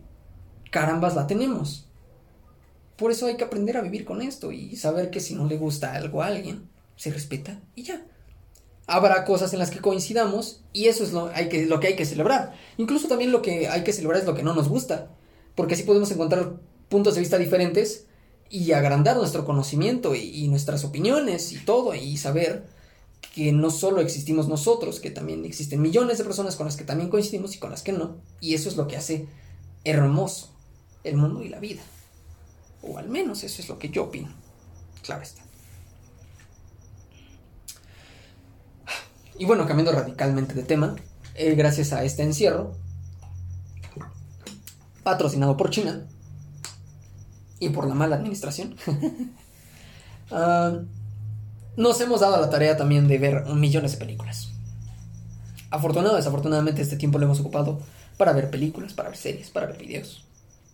carambas 0.72 1.14
la 1.14 1.28
tenemos? 1.28 1.88
Por 2.96 3.12
eso 3.12 3.28
hay 3.28 3.38
que 3.38 3.44
aprender 3.44 3.78
a 3.78 3.82
vivir 3.82 4.04
con 4.04 4.24
esto 4.24 4.52
y 4.52 4.76
saber 4.78 5.12
que 5.12 5.20
si 5.20 5.36
no 5.36 5.46
le 5.46 5.58
gusta 5.58 5.94
algo 5.94 6.24
a 6.24 6.26
alguien, 6.26 6.68
se 6.96 7.12
respeta 7.12 7.62
y 7.76 7.84
ya. 7.84 8.04
Habrá 8.88 9.26
cosas 9.26 9.54
en 9.54 9.60
las 9.60 9.70
que 9.70 9.78
coincidamos 9.78 10.64
y 10.74 10.88
eso 10.88 11.04
es 11.04 11.14
lo, 11.14 11.28
hay 11.36 11.50
que, 11.50 11.68
lo 11.68 11.80
que 11.80 11.90
hay 11.90 11.96
que 11.96 12.06
celebrar. 12.06 12.56
Incluso 12.78 13.08
también 13.08 13.32
lo 13.32 13.44
que 13.44 13.68
hay 13.68 13.84
que 13.84 13.94
celebrar 13.94 14.22
es 14.22 14.26
lo 14.26 14.34
que 14.34 14.42
no 14.42 14.56
nos 14.56 14.70
gusta, 14.70 15.12
porque 15.54 15.76
así 15.76 15.84
podemos 15.84 16.10
encontrar 16.10 16.54
puntos 16.90 17.14
de 17.14 17.22
vista 17.22 17.38
diferentes 17.38 18.08
y 18.50 18.72
agrandar 18.72 19.18
nuestro 19.18 19.46
conocimiento 19.46 20.16
y, 20.16 20.48
nuestras 20.48 20.84
opiniones 20.84 21.52
y 21.52 21.58
todo 21.60 21.94
y 21.96 22.18
saber 22.18 22.68
que 23.34 23.52
no 23.52 23.70
solo 23.70 24.02
existimos 24.02 24.48
nosotros, 24.48 25.00
que 25.00 25.12
también 25.12 25.46
existen 25.46 25.82
millones 25.82 26.18
de 26.18 26.24
personas 26.24 26.56
con 26.56 26.66
las 26.66 26.76
que 26.76 26.84
también 26.84 27.10
coincidimos 27.10 27.56
y 27.56 27.60
con 27.60 27.72
las 27.72 27.84
que 27.84 27.92
no. 27.92 28.16
Y 28.40 28.54
eso 28.54 28.70
es 28.70 28.78
lo 28.78 28.88
que 28.88 28.98
hace 28.98 29.28
hermoso 29.84 30.50
el 31.04 31.18
mundo 31.18 31.44
y 31.44 31.50
la 31.50 31.60
vida. 31.60 31.82
O 32.82 32.98
al 32.98 33.10
menos 33.10 33.44
eso 33.44 33.62
es 33.62 33.70
lo 33.70 33.78
que 33.80 33.90
yo 33.90 34.06
opino. 34.06 34.30
Claro 35.04 35.24
está. 35.24 35.44
Y 39.38 39.46
bueno, 39.46 39.68
cambiando 39.68 39.92
radicalmente 39.92 40.56
de 40.56 40.64
tema, 40.64 40.96
eh, 41.36 41.54
gracias 41.54 41.94
a 41.94 42.04
este 42.04 42.24
encierro, 42.24 42.74
patrocinado 45.04 45.56
por 45.56 45.70
China, 45.70 46.08
y 47.60 47.70
por 47.70 47.88
la 47.88 47.96
mala 47.96 48.16
administración, 48.16 48.76
ah, 50.32 50.80
nos 51.76 52.02
hemos 52.02 52.22
dado 52.22 52.40
la 52.40 52.50
tarea 52.50 52.78
también 52.78 53.08
de 53.08 53.18
ver 53.18 53.46
millones 53.46 53.94
de 53.94 53.98
películas. 53.98 54.50
Afortunado 55.70 56.16
desafortunadamente 56.16 56.82
este 56.82 56.98
tiempo 56.98 57.20
lo 57.20 57.26
hemos 57.26 57.40
ocupado 57.40 57.80
para 58.18 58.34
ver 58.34 58.50
películas, 58.50 58.94
para 58.94 59.10
ver 59.10 59.18
series, 59.18 59.50
para 59.50 59.68
ver 59.68 59.78
videos, 59.78 60.24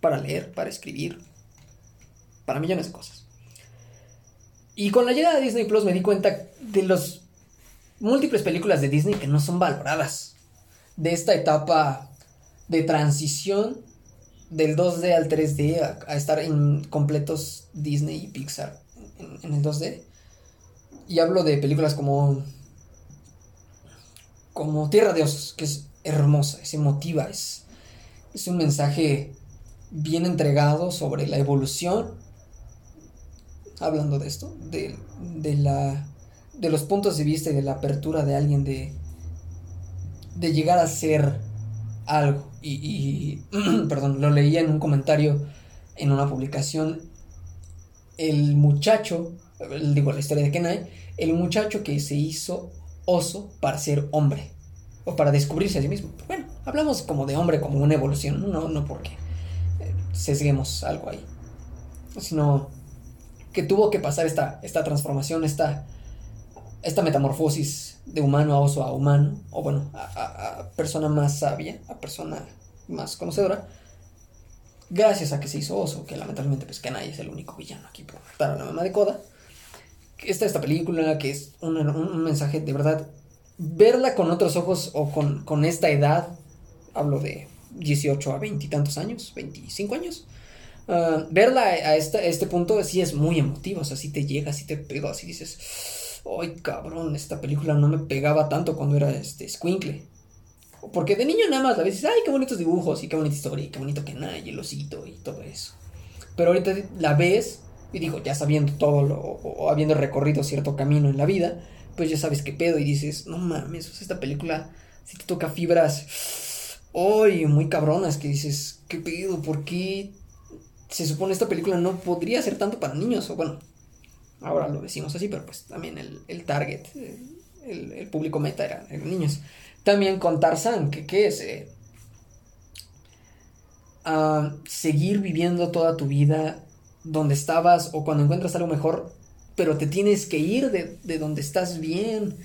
para 0.02 0.18
leer, 0.18 0.52
para 0.54 0.70
escribir, 0.70 1.20
para 2.46 2.60
millones 2.60 2.88
de 2.88 2.92
cosas. 2.94 3.26
Y 4.76 4.92
con 4.92 5.06
la 5.06 5.12
llegada 5.12 5.36
de 5.36 5.42
Disney 5.42 5.66
Plus 5.66 5.84
me 5.84 5.94
di 5.94 6.02
cuenta 6.02 6.48
de 6.62 6.84
las 6.84 7.22
múltiples 8.00 8.42
películas 8.42 8.82
de 8.82 8.90
Disney 8.90 9.16
que 9.16 9.28
no 9.28 9.40
son 9.40 9.60
valoradas. 9.60 10.36
De 10.96 11.12
esta 11.12 11.34
etapa 11.34 12.10
de 12.68 12.84
transición 12.84 13.78
del 14.54 14.76
2D 14.76 15.16
al 15.16 15.30
3D 15.30 15.82
a, 16.08 16.16
estar 16.16 16.40
en 16.40 16.84
completos 16.86 17.66
Disney 17.74 18.24
y 18.24 18.28
Pixar 18.28 18.80
en, 19.42 19.54
el 19.54 19.64
2D. 19.64 20.02
Y 21.08 21.20
hablo 21.20 21.44
de 21.44 21.58
películas 21.58 21.96
como 21.96 22.44
como 24.54 24.90
Tierra 24.92 25.14
de 25.14 25.24
Osos, 25.24 25.54
que 25.58 25.66
es 25.66 25.88
hermosa, 26.04 26.60
es 26.62 26.76
emotiva, 26.76 27.24
es, 27.24 27.64
es 28.36 28.48
un 28.48 28.58
mensaje 28.58 29.34
bien 29.90 30.28
entregado 30.28 30.92
sobre 30.92 31.26
la 31.28 31.38
evolución. 31.38 32.12
Hablando 33.80 34.20
de 34.20 34.28
esto, 34.28 34.56
de, 34.70 34.96
de, 35.42 35.56
la, 35.56 36.06
de 36.54 36.70
los 36.70 36.84
puntos 36.84 37.18
de 37.18 37.24
vista 37.24 37.50
y 37.50 37.56
de 37.56 37.64
la 37.64 37.74
apertura 37.74 38.24
de 38.24 38.36
alguien 38.36 38.64
de, 38.64 38.94
de 40.36 40.54
llegar 40.54 40.78
a 40.78 40.88
ser 40.88 41.40
algo. 42.06 42.52
Y, 42.62 43.42
perdón, 43.90 44.22
lo 44.22 44.30
leía 44.30 44.62
en 44.62 44.70
un 44.70 44.80
comentario 44.80 45.42
en 45.96 46.12
una 46.12 46.28
publicación. 46.28 47.02
El 48.18 48.56
muchacho, 48.56 49.34
digo 49.94 50.12
la 50.12 50.20
historia 50.20 50.44
de 50.44 50.52
Kenai, 50.52 50.88
el 51.18 51.34
muchacho 51.34 51.84
que 51.84 52.00
se 52.00 52.16
hizo 52.16 52.72
oso 53.06 53.52
para 53.60 53.78
ser 53.78 54.08
hombre. 54.12 54.52
O 55.06 55.16
para 55.16 55.32
descubrirse 55.32 55.80
a 55.80 55.82
sí 55.82 55.90
mismo. 55.90 56.10
Bueno, 56.28 56.46
hablamos 56.66 57.02
como 57.02 57.26
de 57.26 57.36
hombre, 57.36 57.60
como 57.60 57.80
una 57.80 57.96
evolución, 57.96 58.52
no, 58.52 58.70
no 58.70 58.86
porque 58.86 59.12
eh, 59.80 59.94
sesguemos 60.14 60.84
algo 60.84 61.10
ahí. 61.10 61.20
Sino 62.20 62.70
que 63.52 63.64
tuvo 63.64 63.90
que 63.90 64.00
pasar 64.00 64.26
esta, 64.26 64.60
esta 64.64 64.84
transformación, 64.84 65.44
esta, 65.44 65.86
esta 66.84 67.02
metamorfosis 67.02 67.98
de 68.06 68.22
humano 68.22 68.54
a 68.54 68.60
oso 68.60 68.84
a 68.84 68.92
humano, 68.92 69.40
o 69.52 69.64
bueno, 69.64 69.90
a, 69.94 70.70
persona 70.76 71.08
más 71.08 71.40
sabia, 71.40 71.80
a 71.88 71.96
persona 71.96 72.46
más 72.90 73.16
conocedora, 73.16 73.68
gracias 74.90 75.32
a 75.32 75.40
que 75.40 75.48
se 75.48 75.60
hizo 75.60 75.78
oso, 75.80 76.06
que 76.06 76.18
lamentablemente 76.18 76.66
pues 76.66 76.82
nadie 76.92 77.10
es 77.10 77.20
el 77.20 77.30
único 77.30 77.56
villano 77.56 77.88
aquí 77.88 78.04
por 78.04 78.20
matar 78.22 78.52
a 78.52 78.56
la 78.58 78.66
mamá 78.66 78.84
de 78.84 78.92
Coda. 78.92 79.20
Está 80.20 80.46
esta 80.46 80.62
película 80.62 81.18
que 81.18 81.32
es 81.32 81.54
un, 81.62 82.24
mensaje 82.24 82.60
de 82.60 82.74
verdad, 82.74 83.08
verla 83.58 84.14
con 84.16 84.30
otros 84.30 84.56
ojos 84.58 84.92
o 84.94 85.10
con, 85.10 85.66
esta 85.66 85.90
edad, 85.90 86.28
hablo 86.94 87.20
de 87.20 87.48
18 87.72 88.34
a 88.34 88.40
20 88.40 88.66
y 88.66 88.70
tantos 88.70 88.98
años, 88.98 89.32
25 89.36 89.96
años, 89.96 90.26
ah, 90.90 91.26
verla 91.32 91.62
a, 91.62 91.96
este, 91.96 92.28
este 92.28 92.46
punto 92.48 92.82
sí 92.84 93.02
es 93.02 93.14
muy 93.14 93.40
emotivo, 93.40 93.82
o 93.82 93.86
sea, 93.86 93.96
si 93.96 94.10
te 94.10 94.26
llega, 94.26 94.52
si 94.52 94.66
te 94.66 94.76
pega, 94.76 95.12
así 95.12 95.26
dices 95.28 96.03
ay 96.26 96.56
cabrón, 96.62 97.16
esta 97.16 97.42
película 97.42 97.74
no 97.74 97.88
me 97.88 98.00
pegaba 98.00 98.50
tanto 98.50 98.76
cuando 98.76 98.96
era 98.96 99.12
este 99.12 99.48
squinkle. 99.48 100.04
Porque 100.92 101.16
de 101.16 101.26
niño 101.26 101.46
nada 101.50 101.64
más 101.64 101.78
la 101.78 101.84
ves, 101.84 102.04
ay, 102.04 102.20
qué 102.26 102.32
bonitos 102.32 102.58
dibujos 102.58 103.04
y 103.04 103.08
qué 103.08 103.16
bonita 103.16 103.36
historia 103.36 103.66
y 103.66 103.70
qué 103.70 103.80
bonito 103.80 104.04
que 104.04 104.14
nada 104.14 104.38
y 104.38 104.50
el 104.50 104.60
osito 104.60 105.08
y 105.08 105.14
todo 105.14 105.42
eso. 105.42 105.74
Pero 106.36 106.50
ahorita 106.50 106.76
la 107.00 107.14
ves 107.14 107.60
y 107.94 108.00
digo, 108.00 108.22
ya 108.22 108.36
sabiendo 108.36 108.74
todo 108.74 109.16
o, 109.16 109.70
habiendo 109.70 109.94
recorrido 109.94 110.44
cierto 110.44 110.76
camino 110.76 111.10
en 111.10 111.18
la 111.18 111.26
vida, 111.26 111.62
pues 111.96 112.10
ya 112.10 112.18
sabes 112.18 112.42
qué 112.42 112.52
pedo 112.52 112.80
y 112.80 112.84
dices, 112.84 113.28
no 113.28 113.38
mames, 113.38 114.02
esta 114.02 114.20
película 114.20 114.72
si 115.06 115.18
te 115.18 115.26
toca 115.26 115.50
fibras, 115.50 116.80
ay, 116.94 117.46
muy 117.46 117.70
cabronas 117.70 118.18
que 118.18 118.28
dices, 118.28 118.82
qué 118.88 118.98
pedo, 118.98 119.42
¿por 119.42 119.64
qué 119.64 120.12
se 120.90 121.06
supone 121.06 121.34
esta 121.34 121.48
película 121.48 121.78
no 121.78 121.98
podría 121.98 122.42
ser 122.42 122.58
tanto 122.58 122.80
para 122.80 122.96
niños? 122.96 123.30
O 123.30 123.36
bueno, 123.36 123.60
ahora 124.44 124.68
lo 124.68 124.82
decimos 124.82 125.16
así, 125.16 125.28
pero 125.28 125.46
pues 125.46 125.64
también 125.64 125.98
el, 125.98 126.44
target, 126.44 126.82
el, 127.66 128.08
público 128.10 128.40
meta 128.40 128.66
era, 128.66 128.86
eran 128.90 129.10
niños. 129.10 129.40
También 129.84 130.20
con 130.20 130.40
Tarzan, 130.40 130.92
que 130.92 131.06
qué 131.06 131.28
es 131.28 131.42
eh, 131.42 131.68
seguir 134.68 135.20
viviendo 135.20 135.70
toda 135.72 135.98
tu 135.98 136.08
vida 136.08 136.60
donde 137.04 137.34
estabas 137.34 137.90
o 137.94 138.04
cuando 138.04 138.24
encuentras 138.24 138.56
algo 138.56 138.68
mejor, 138.68 139.12
pero 139.56 139.78
te 139.78 139.88
tienes 139.88 140.26
que 140.26 140.38
ir 140.38 140.72
de, 140.72 141.18
donde 141.18 141.42
estás 141.42 141.80
bien. 141.80 142.36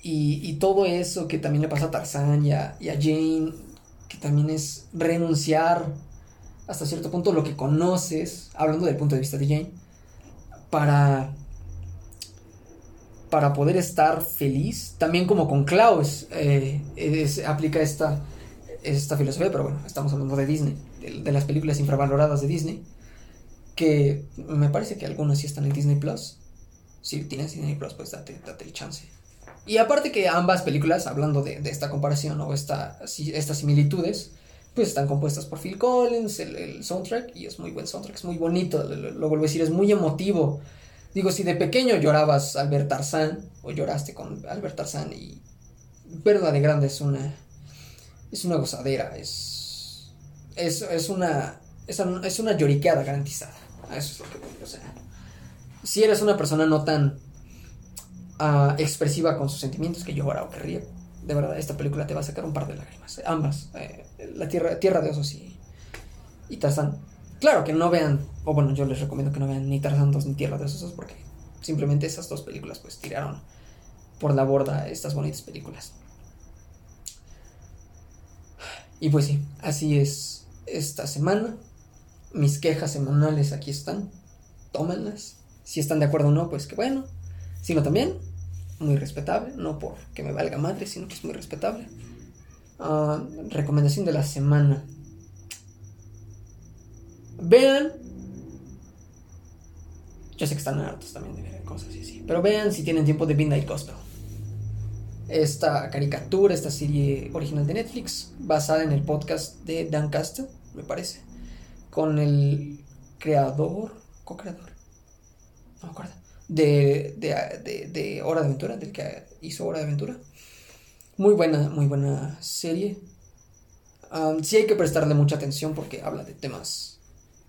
Y, 0.00 0.54
todo 0.54 0.86
eso 0.86 1.28
que 1.28 1.38
también 1.38 1.62
le 1.62 1.68
pasa 1.68 1.86
a 1.86 1.90
Tarzan 1.90 2.44
y 2.46 2.52
a, 2.52 2.76
y 2.80 2.88
a 2.88 2.94
Jane, 2.94 3.52
que 4.08 4.16
también 4.16 4.48
es 4.48 4.86
renunciar 4.94 5.92
hasta 6.66 6.86
cierto 6.86 7.10
punto 7.10 7.32
lo 7.32 7.44
que 7.44 7.56
conoces, 7.56 8.50
hablando 8.54 8.86
del 8.86 8.96
punto 8.96 9.16
de 9.16 9.20
vista 9.20 9.36
de 9.36 9.46
Jane 9.46 9.70
para 10.70 11.32
para 13.30 13.52
poder 13.52 13.76
estar 13.76 14.22
feliz, 14.22 14.94
también 14.98 15.26
como 15.26 15.48
con 15.48 15.64
Klaus, 15.64 16.26
eh, 16.30 16.80
aplica 17.46 17.80
esta, 17.80 18.20
esta 18.82 19.16
filosofía, 19.16 19.50
pero 19.50 19.64
bueno, 19.64 19.80
estamos 19.86 20.12
hablando 20.12 20.36
de 20.36 20.46
Disney, 20.46 20.76
de, 21.00 21.32
las 21.32 21.44
películas 21.44 21.78
infravaloradas 21.78 22.40
de 22.40 22.46
Disney, 22.46 22.82
que 23.74 24.24
me 24.36 24.70
parece 24.70 24.96
que 24.96 25.06
algunas 25.06 25.38
sí 25.38 25.46
están 25.46 25.64
en 25.64 25.72
Disney 25.72 25.96
Plus. 25.96 26.38
Si 27.02 27.22
tienes 27.24 27.52
Disney 27.52 27.76
Plus, 27.76 27.94
pues 27.94 28.10
date, 28.10 28.40
date 28.44 28.64
el 28.64 28.72
chance. 28.72 29.08
Y 29.66 29.76
aparte 29.76 30.10
que 30.10 30.28
ambas 30.28 30.62
películas, 30.62 31.06
hablando 31.06 31.42
de, 31.42 31.60
esta 31.64 31.90
comparación 31.90 32.40
o 32.40 32.54
esta, 32.54 32.98
estas 33.02 33.58
similitudes, 33.58 34.32
pues 34.78 34.90
están 34.90 35.08
compuestas 35.08 35.44
por 35.44 35.58
Phil 35.58 35.76
Collins, 35.76 36.38
el, 36.38 36.84
soundtrack, 36.84 37.34
y 37.34 37.46
es 37.46 37.58
muy 37.58 37.72
buen 37.72 37.88
soundtrack, 37.88 38.14
es 38.14 38.24
muy 38.24 38.38
bonito, 38.38 38.84
lo, 38.84 39.28
vuelvo 39.28 39.44
a 39.44 39.48
decir, 39.48 39.60
es 39.60 39.70
muy 39.70 39.90
emotivo. 39.90 40.60
Digo, 41.14 41.32
si 41.32 41.42
de 41.42 41.56
pequeño 41.56 41.96
llorabas 41.96 42.54
al 42.54 42.68
ver 42.68 42.86
Tarzán, 42.86 43.40
o 43.62 43.72
lloraste 43.72 44.14
con 44.14 44.46
Albert 44.48 44.76
Tarzán, 44.76 45.12
y 45.12 45.42
Verla 46.22 46.52
de 46.52 46.60
grande 46.60 46.86
es 46.86 47.00
una. 47.00 47.34
Es 48.30 48.44
una 48.44 48.54
gozadera, 48.54 49.16
es. 49.16 50.12
Es, 50.54 50.82
es 50.82 51.08
una. 51.08 51.58
Es, 51.88 52.38
una 52.38 52.56
lloriqueada 52.56 53.02
garantizada. 53.02 53.54
Eso 53.96 54.12
es 54.12 54.20
lo 54.20 54.30
que 54.30 54.38
voy. 54.38 54.48
Si 55.82 56.04
eres 56.04 56.22
una 56.22 56.36
persona 56.36 56.66
no 56.66 56.84
tan 56.84 57.18
uh, 58.38 58.74
expresiva 58.78 59.36
con 59.36 59.48
sus 59.48 59.58
sentimientos 59.58 60.04
que 60.04 60.14
llora 60.14 60.44
o 60.44 60.50
que 60.50 60.60
ríe, 60.60 60.86
de 61.28 61.34
verdad, 61.34 61.58
esta 61.58 61.76
película 61.76 62.06
te 62.06 62.14
va 62.14 62.20
a 62.20 62.24
sacar 62.24 62.46
un 62.46 62.54
par 62.54 62.66
de 62.66 62.74
lágrimas. 62.74 63.20
Ambas. 63.26 63.68
Eh, 63.74 64.06
la 64.34 64.48
tierra, 64.48 64.80
tierra 64.80 65.02
de 65.02 65.10
Osos 65.10 65.34
y, 65.34 65.58
y 66.48 66.56
Tarzán. 66.56 66.96
Claro 67.38 67.64
que 67.64 67.74
no 67.74 67.90
vean, 67.90 68.26
o 68.46 68.54
bueno, 68.54 68.72
yo 68.72 68.86
les 68.86 68.98
recomiendo 68.98 69.30
que 69.30 69.38
no 69.38 69.46
vean 69.46 69.68
ni 69.68 69.78
Tarzán 69.78 70.10
2 70.10 70.24
ni 70.24 70.34
Tierra 70.34 70.56
de 70.56 70.64
Osos 70.64 70.92
porque 70.92 71.14
simplemente 71.60 72.06
esas 72.06 72.30
dos 72.30 72.40
películas 72.40 72.78
pues 72.78 72.96
tiraron 72.96 73.42
por 74.18 74.34
la 74.34 74.42
borda 74.42 74.88
estas 74.88 75.14
bonitas 75.14 75.42
películas. 75.42 75.92
Y 78.98 79.10
pues 79.10 79.26
sí, 79.26 79.44
así 79.60 79.98
es 79.98 80.46
esta 80.64 81.06
semana. 81.06 81.56
Mis 82.32 82.58
quejas 82.58 82.90
semanales 82.90 83.52
aquí 83.52 83.70
están. 83.70 84.10
Tómenlas. 84.72 85.36
Si 85.62 85.78
están 85.78 86.00
de 86.00 86.06
acuerdo 86.06 86.28
o 86.28 86.32
no, 86.32 86.48
pues 86.48 86.66
que 86.66 86.74
bueno. 86.74 87.04
Si 87.60 87.74
no 87.74 87.82
también, 87.82 88.16
muy 88.78 88.96
respetable. 88.96 89.54
No 89.56 89.78
porque 89.78 90.22
me 90.22 90.32
valga 90.32 90.58
madre, 90.58 90.86
sino 90.86 91.08
que 91.08 91.14
es 91.14 91.24
muy 91.24 91.32
respetable. 91.32 91.88
Ah, 92.78 93.22
recomendación 93.50 94.04
de 94.04 94.12
la 94.12 94.22
semana. 94.22 94.84
Vean. 97.40 97.92
Yo 100.36 100.46
sé 100.46 100.54
que 100.54 100.58
están 100.58 100.78
hartos 100.78 101.12
también 101.12 101.42
de 101.42 101.62
cosas 101.64 101.88
así, 101.88 102.22
Pero 102.26 102.40
vean 102.42 102.72
si 102.72 102.84
tienen 102.84 103.04
tiempo 103.04 103.26
de 103.26 103.34
Midnight 103.34 103.68
Gospel 103.68 103.96
esta 105.28 105.90
caricatura, 105.90 106.54
esta 106.54 106.70
serie 106.70 107.30
original 107.34 107.66
de 107.66 107.74
Netflix, 107.74 108.32
basada 108.38 108.82
en 108.82 108.92
el 108.92 109.02
podcast 109.02 109.62
de 109.64 109.88
Dan 109.88 110.08
Castle, 110.08 110.46
me 110.74 110.82
parece, 110.82 111.20
con 111.90 112.18
el 112.18 112.80
creador, 113.18 113.94
co-creador, 114.24 114.70
no 115.80 115.88
me 115.88 115.90
acuerdo, 115.90 116.12
de, 116.48 117.14
de, 117.18 117.88
de, 117.92 118.22
Hora 118.22 118.40
de 118.40 118.46
Aventura, 118.46 118.76
del 118.76 118.92
que 118.92 119.24
hizo 119.40 119.66
Hora 119.66 119.78
de 119.78 119.84
Aventura. 119.84 120.16
Muy 121.16 121.34
buena, 121.34 121.68
muy 121.68 121.86
buena 121.86 122.38
serie. 122.40 122.98
Um, 124.10 124.42
sí 124.42 124.56
hay 124.56 124.66
que 124.66 124.74
prestarle 124.74 125.14
mucha 125.14 125.36
atención 125.36 125.74
porque 125.74 126.02
habla 126.02 126.24
de 126.24 126.32
temas 126.32 126.98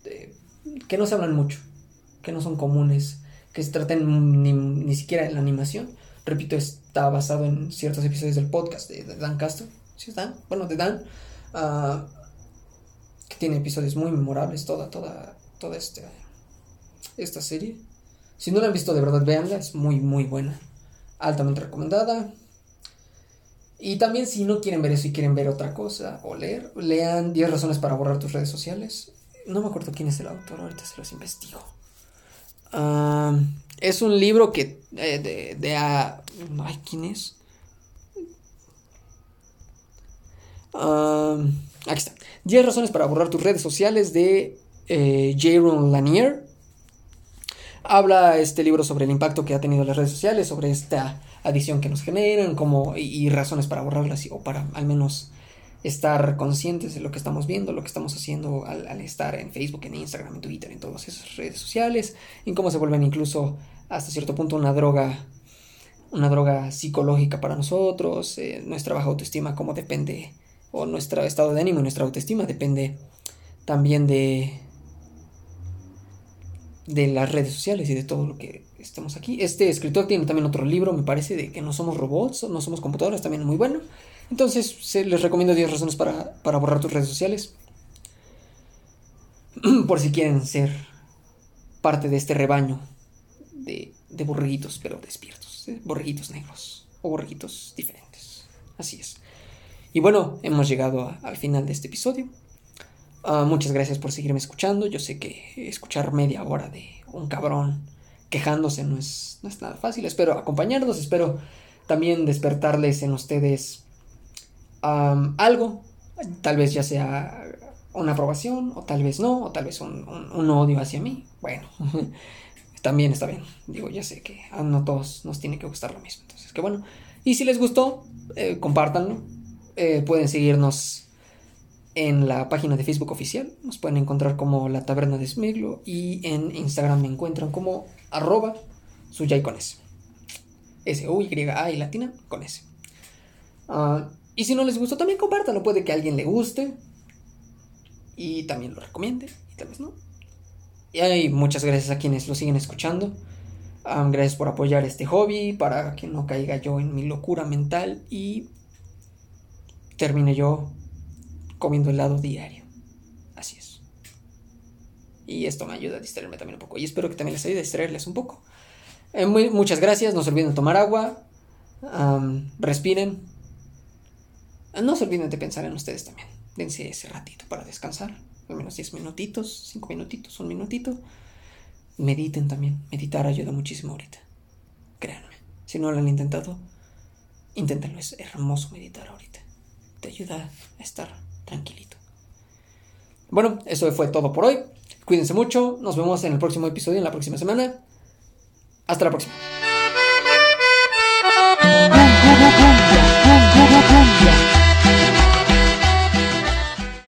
de, 0.04 0.34
que 0.88 0.98
no 0.98 1.06
se 1.06 1.16
hablan 1.16 1.34
mucho, 1.34 1.60
que 2.22 2.32
no 2.32 2.42
son 2.42 2.58
comunes, 2.58 3.20
que 3.54 3.64
se 3.64 3.72
traten 3.72 4.44
ni, 4.44 4.52
ni 4.52 4.96
siquiera 4.96 5.26
en 5.26 5.36
la 5.36 5.40
animación 5.40 5.98
repito, 6.30 6.56
está 6.56 7.10
basado 7.10 7.46
en 7.46 7.72
ciertos 7.72 8.06
episodios 8.06 8.36
del 8.36 8.50
podcast 8.50 8.90
de, 8.90 9.04
Dan 9.04 9.38
Castro. 9.38 9.68
¿Sí 9.98 10.12
Dan? 10.12 10.36
Bueno, 10.48 10.68
de 10.68 10.78
Dan. 10.78 11.04
Ah, 11.54 12.06
que 13.28 13.36
tiene 13.36 13.58
episodios 13.58 13.96
muy 13.96 14.12
memorables, 14.12 14.66
toda, 14.66 14.90
toda, 14.90 15.36
toda 15.60 15.78
este, 15.78 16.04
esta 17.18 17.42
serie. 17.42 17.78
Si 18.40 18.52
no 18.52 18.62
la 18.62 18.68
han 18.68 18.74
visto, 18.74 18.94
de 18.94 19.02
verdad, 19.02 19.24
véanla, 19.24 19.58
es 19.58 19.76
muy, 19.76 20.00
muy 20.00 20.24
buena. 20.24 20.58
Altamente 21.20 21.60
recomendada. 21.60 22.32
Y 23.78 23.98
también 23.98 24.26
si 24.26 24.46
no 24.46 24.62
quieren 24.62 24.82
ver 24.82 24.94
eso 24.94 25.08
y 25.08 25.12
quieren 25.12 25.36
ver 25.36 25.50
otra 25.50 25.74
cosa 25.74 26.22
o 26.24 26.36
leer, 26.36 26.72
lean 26.78 27.34
10 27.34 27.52
razones 27.52 27.80
para 27.80 27.96
borrar 27.96 28.18
tus 28.18 28.32
redes 28.32 28.50
sociales. 28.50 29.12
No 29.46 29.62
me 29.62 29.68
acuerdo 29.68 29.92
quién 29.92 30.08
es 30.08 30.20
el 30.22 30.28
autor, 30.28 30.62
ahorita 30.62 30.86
se 30.86 30.98
los 30.98 31.12
investigo. 31.12 31.60
Ah, 32.72 33.38
es 33.80 34.02
un 34.02 34.18
libro 34.18 34.54
que 34.54 34.82
eh, 34.96 35.20
de, 35.20 35.56
de 35.60 35.76
ay, 35.76 36.80
¿quién 36.90 37.06
es? 37.06 37.36
Ah, 40.74 41.38
aquí 41.88 41.98
está. 41.98 42.14
10 42.46 42.66
razones 42.66 42.92
para 42.92 43.06
borrar 43.06 43.30
tus 43.30 43.44
redes 43.44 43.62
sociales 43.62 44.14
de 44.14 44.58
eh, 44.88 45.36
Jaron 45.38 45.92
Lanier. 45.92 46.49
Habla 47.84 48.38
este 48.38 48.64
libro 48.64 48.84
sobre 48.84 49.06
el 49.06 49.12
impacto 49.12 49.46
que 49.46 49.54
ha 49.54 49.62
tenido 49.62 49.84
las 49.84 49.96
redes 49.96 50.12
sociales, 50.12 50.48
sobre 50.48 50.70
esta 50.70 51.22
adición 51.44 51.80
que 51.80 51.90
nos 51.90 52.02
generan, 52.02 52.56
como, 52.56 52.96
y, 52.98 53.30
razones 53.30 53.68
para 53.68 53.82
borrarlas, 53.82 54.28
o 54.32 54.40
para 54.40 54.68
al 54.74 54.86
menos 54.86 55.32
estar 55.84 56.36
conscientes 56.36 56.94
de 56.94 57.00
lo 57.00 57.12
que 57.12 57.18
estamos 57.18 57.48
viendo, 57.48 57.72
lo 57.72 57.82
que 57.82 57.88
estamos 57.88 58.14
haciendo 58.14 58.66
al, 58.66 59.00
estar 59.00 59.36
en 59.36 59.52
Facebook, 59.52 59.86
en 59.86 59.96
Instagram, 59.96 60.36
en 60.36 60.42
Twitter, 60.42 60.72
en 60.72 60.80
todas 60.80 61.08
esas 61.08 61.38
redes 61.38 61.58
sociales, 61.58 62.16
en 62.46 62.54
cómo 62.54 62.70
se 62.70 62.78
vuelven 62.78 63.04
incluso 63.04 63.58
hasta 63.88 64.12
cierto 64.12 64.36
punto 64.36 64.58
una 64.58 64.74
droga, 64.74 65.26
una 66.12 66.28
droga 66.28 66.72
psicológica 66.72 67.40
para 67.40 67.56
nosotros, 67.56 68.38
eh, 68.38 68.62
nuestra 68.66 68.94
baja 68.94 69.08
autoestima, 69.08 69.56
cómo 69.56 69.74
depende, 69.74 70.34
o 70.72 70.86
nuestro 70.86 71.24
estado 71.24 71.54
de 71.54 71.62
ánimo, 71.62 71.82
nuestra 71.82 72.04
autoestima 72.04 72.44
depende 72.44 72.98
también 73.64 74.06
de 74.06 74.60
de 76.90 77.08
las 77.08 77.32
redes 77.32 77.54
sociales 77.54 77.90
y 77.90 77.94
de 77.94 78.04
todo 78.04 78.26
lo 78.26 78.38
que 78.38 78.64
estemos 78.80 79.16
aquí. 79.16 79.42
Este 79.42 79.70
escritor 79.70 80.08
tiene 80.08 80.26
también 80.26 80.46
otro 80.46 80.66
libro, 80.66 80.92
me 80.92 81.04
parece, 81.04 81.36
de 81.36 81.52
que 81.52 81.62
no 81.62 81.72
somos 81.72 81.96
robots, 81.98 82.44
no 82.50 82.62
somos 82.62 82.82
computadoras, 82.82 83.22
también 83.22 83.46
muy 83.46 83.58
bueno. 83.58 83.80
Entonces, 84.32 84.76
se, 84.82 85.06
les 85.06 85.22
recomiendo 85.22 85.54
10 85.54 85.72
razones 85.72 85.96
para, 85.96 86.34
borrar 86.44 86.80
tus 86.80 86.92
redes 86.92 87.08
sociales. 87.08 87.54
Por 89.88 90.00
si 90.00 90.12
quieren 90.12 90.46
ser 90.46 90.72
parte 91.82 92.10
de 92.10 92.18
este 92.18 92.34
rebaño 92.34 92.80
de, 93.54 93.94
de 94.10 94.24
borreguitos, 94.24 94.80
pero 94.82 95.00
despiertos. 95.00 95.68
Borreguitos 95.84 96.32
negros 96.32 96.88
o 97.04 97.10
borreguitos 97.10 97.76
diferentes. 97.78 98.46
Así 98.80 99.00
es. 99.00 99.18
Y 99.94 100.00
bueno, 100.00 100.40
hemos 100.42 100.68
llegado 100.68 101.16
al 101.22 101.38
final 101.38 101.68
de 101.68 101.74
este 101.74 101.88
episodio. 101.88 102.28
Ah, 103.24 103.44
muchas 103.46 103.72
gracias 103.72 104.00
por 104.00 104.12
seguirme 104.12 104.40
escuchando. 104.40 104.88
Yo 104.88 105.00
sé 105.00 105.20
que 105.20 105.54
escuchar 105.68 106.14
media 106.14 106.44
hora 106.44 106.70
de 106.70 106.90
un 107.12 107.28
cabrón 107.28 107.82
quejándose 108.30 108.84
no 108.84 108.98
es, 108.98 109.40
no 109.42 109.50
es 109.50 109.62
nada 109.62 109.76
fácil. 109.76 110.06
Espero 110.06 110.34
acompañarlos, 110.38 111.00
espero 111.00 111.40
también 111.88 112.26
despertarles 112.26 113.02
en 113.04 113.14
ustedes 113.14 113.84
algo, 114.82 115.84
tal 116.42 116.56
vez 116.56 116.74
ya 116.74 116.84
sea 116.84 117.44
una 117.94 118.14
aprobación, 118.14 118.72
o 118.76 118.84
tal 118.84 119.04
vez 119.04 119.20
no, 119.20 119.44
o 119.44 119.52
tal 119.52 119.66
vez 119.66 119.82
un, 119.82 120.06
odio 120.50 120.80
hacia 120.80 121.02
mí. 121.02 121.26
Bueno, 121.42 121.68
también 122.82 123.12
está 123.12 123.26
bien. 123.26 123.44
Digo, 123.68 123.90
ya 123.90 124.04
sé 124.04 124.22
que 124.22 124.42
a 124.52 124.64
no 124.64 124.86
todos 124.86 125.26
nos 125.26 125.40
tiene 125.40 125.60
que 125.60 125.68
gustar 125.68 125.94
lo 125.94 126.00
mismo. 126.00 126.24
Entonces, 126.24 126.54
que 126.54 126.62
bueno. 126.62 126.84
Y 127.26 127.36
si 127.36 127.44
les 127.44 127.60
gustó, 127.60 128.06
eh, 128.36 128.60
compártanlo. 128.60 129.22
Eh, 129.76 130.04
pueden 130.06 130.30
seguirnos 130.30 131.09
en 131.96 132.28
la 132.28 132.50
página 132.50 132.78
de 132.78 132.84
Facebook 132.84 133.12
oficial. 133.12 133.52
Nos 133.64 133.78
pueden 133.78 133.98
encontrar 133.98 134.36
como 134.36 134.70
La 134.70 134.86
Taberna 134.86 135.18
de 135.18 135.28
Smiglo. 135.28 135.82
Y 135.86 136.26
en 136.28 136.56
Instagram 136.56 137.02
me 137.02 137.08
encuentran 137.08 137.52
como 137.52 137.86
arroba 138.12 138.56
suyay 139.12 139.42
con 139.42 139.56
S. 139.56 139.78
S-U-Y-A 140.86 141.72
y 141.72 141.78
latina 141.78 142.14
con 142.28 142.44
S. 142.44 142.64
Ah, 143.68 144.10
y 144.36 144.46
si 144.46 144.56
no 144.56 144.64
les 144.64 144.78
gustó, 144.78 144.98
también 144.98 145.20
compártanlo. 145.20 145.64
Puede 145.64 145.84
que 145.84 145.92
alguien 145.92 146.16
le 146.16 146.24
guste. 146.24 146.74
Y 148.16 148.44
también 148.44 148.76
lo 148.76 148.82
recomiende. 148.82 149.28
Y 149.54 149.56
tal 149.56 149.68
vez 149.68 149.80
no. 149.80 149.94
Y 150.94 151.00
hay 151.00 151.30
muchas 151.30 151.64
gracias 151.64 151.92
a 151.92 152.00
quienes 152.00 152.28
lo 152.28 152.36
siguen 152.36 152.56
escuchando. 152.56 153.12
gracias 153.84 154.36
por 154.36 154.48
apoyar 154.48 154.86
este 154.86 155.06
hobby. 155.06 155.54
Para 155.54 155.96
que 155.96 156.08
no 156.08 156.26
caiga 156.28 156.58
yo 156.58 156.80
en 156.80 156.94
mi 156.96 157.04
locura 157.04 157.46
mental. 157.46 158.04
Y 158.10 158.50
termine 159.98 160.34
yo 160.34 160.70
comiendo 161.60 161.92
helado 161.92 162.18
diario. 162.18 162.64
Así 163.36 163.58
es. 163.58 163.82
Y 165.28 165.46
esto 165.46 165.68
me 165.68 165.74
ayuda 165.74 165.98
a 165.98 166.00
distraerme 166.00 166.38
también 166.38 166.56
un 166.56 166.60
poco. 166.60 166.78
Y 166.80 166.86
espero 166.86 167.10
que 167.10 167.16
también 167.16 167.34
les 167.34 167.46
ayude 167.46 167.60
a 167.60 167.62
distraerles 167.62 168.08
un 168.08 168.16
poco. 168.16 168.42
Eh, 169.14 169.28
muchas 169.28 169.80
gracias. 169.80 170.16
No 170.16 170.24
se 170.24 170.32
olviden 170.32 170.50
de 170.50 170.56
tomar 170.56 170.76
agua. 170.78 171.24
respiren 172.60 173.30
no 174.82 174.96
se 174.96 175.04
olviden 175.04 175.30
de 175.30 175.38
pensar 175.38 175.66
en 175.66 175.74
ustedes 175.74 176.06
también. 176.06 176.28
Dense 176.56 176.88
ese 176.88 177.10
ratito 177.10 177.46
para 177.48 177.64
descansar. 177.64 178.18
Al 178.48 178.56
menos 178.56 178.76
10 178.76 178.94
minutitos, 178.94 179.70
5 179.72 179.88
minutitos, 179.90 180.40
un 180.40 180.48
minutito. 180.48 180.98
Mediten 181.98 182.48
también. 182.48 182.80
Meditar 182.92 183.28
ayuda 183.28 183.52
muchísimo 183.52 183.92
ahorita. 183.94 184.20
Créanme. 185.00 185.36
Si 185.66 185.80
no 185.80 185.92
lo 185.92 186.00
han 186.00 186.08
intentado, 186.08 186.58
inténtenlo. 187.56 188.00
Es 188.00 188.16
hermoso 188.20 188.70
meditar 188.72 189.08
ahorita. 189.08 189.40
Te 190.02 190.10
ayuda 190.10 190.50
a 190.80 190.84
estar 190.84 191.10
tranquilito. 191.50 191.98
Bueno, 193.30 193.60
eso 193.66 193.92
fue 193.92 194.08
todo 194.08 194.32
por 194.32 194.46
hoy. 194.46 194.60
Cuídense 195.06 195.34
mucho. 195.34 195.78
Nos 195.82 195.98
vemos 195.98 196.24
en 196.24 196.34
el 196.34 196.40
próximo 196.40 196.68
episodio, 196.68 197.00
en 197.00 197.04
la 197.04 197.12
próxima 197.12 197.38
semana. 197.38 197.84
Hasta 198.88 199.06
la 199.06 199.12
próxima. 199.12 199.34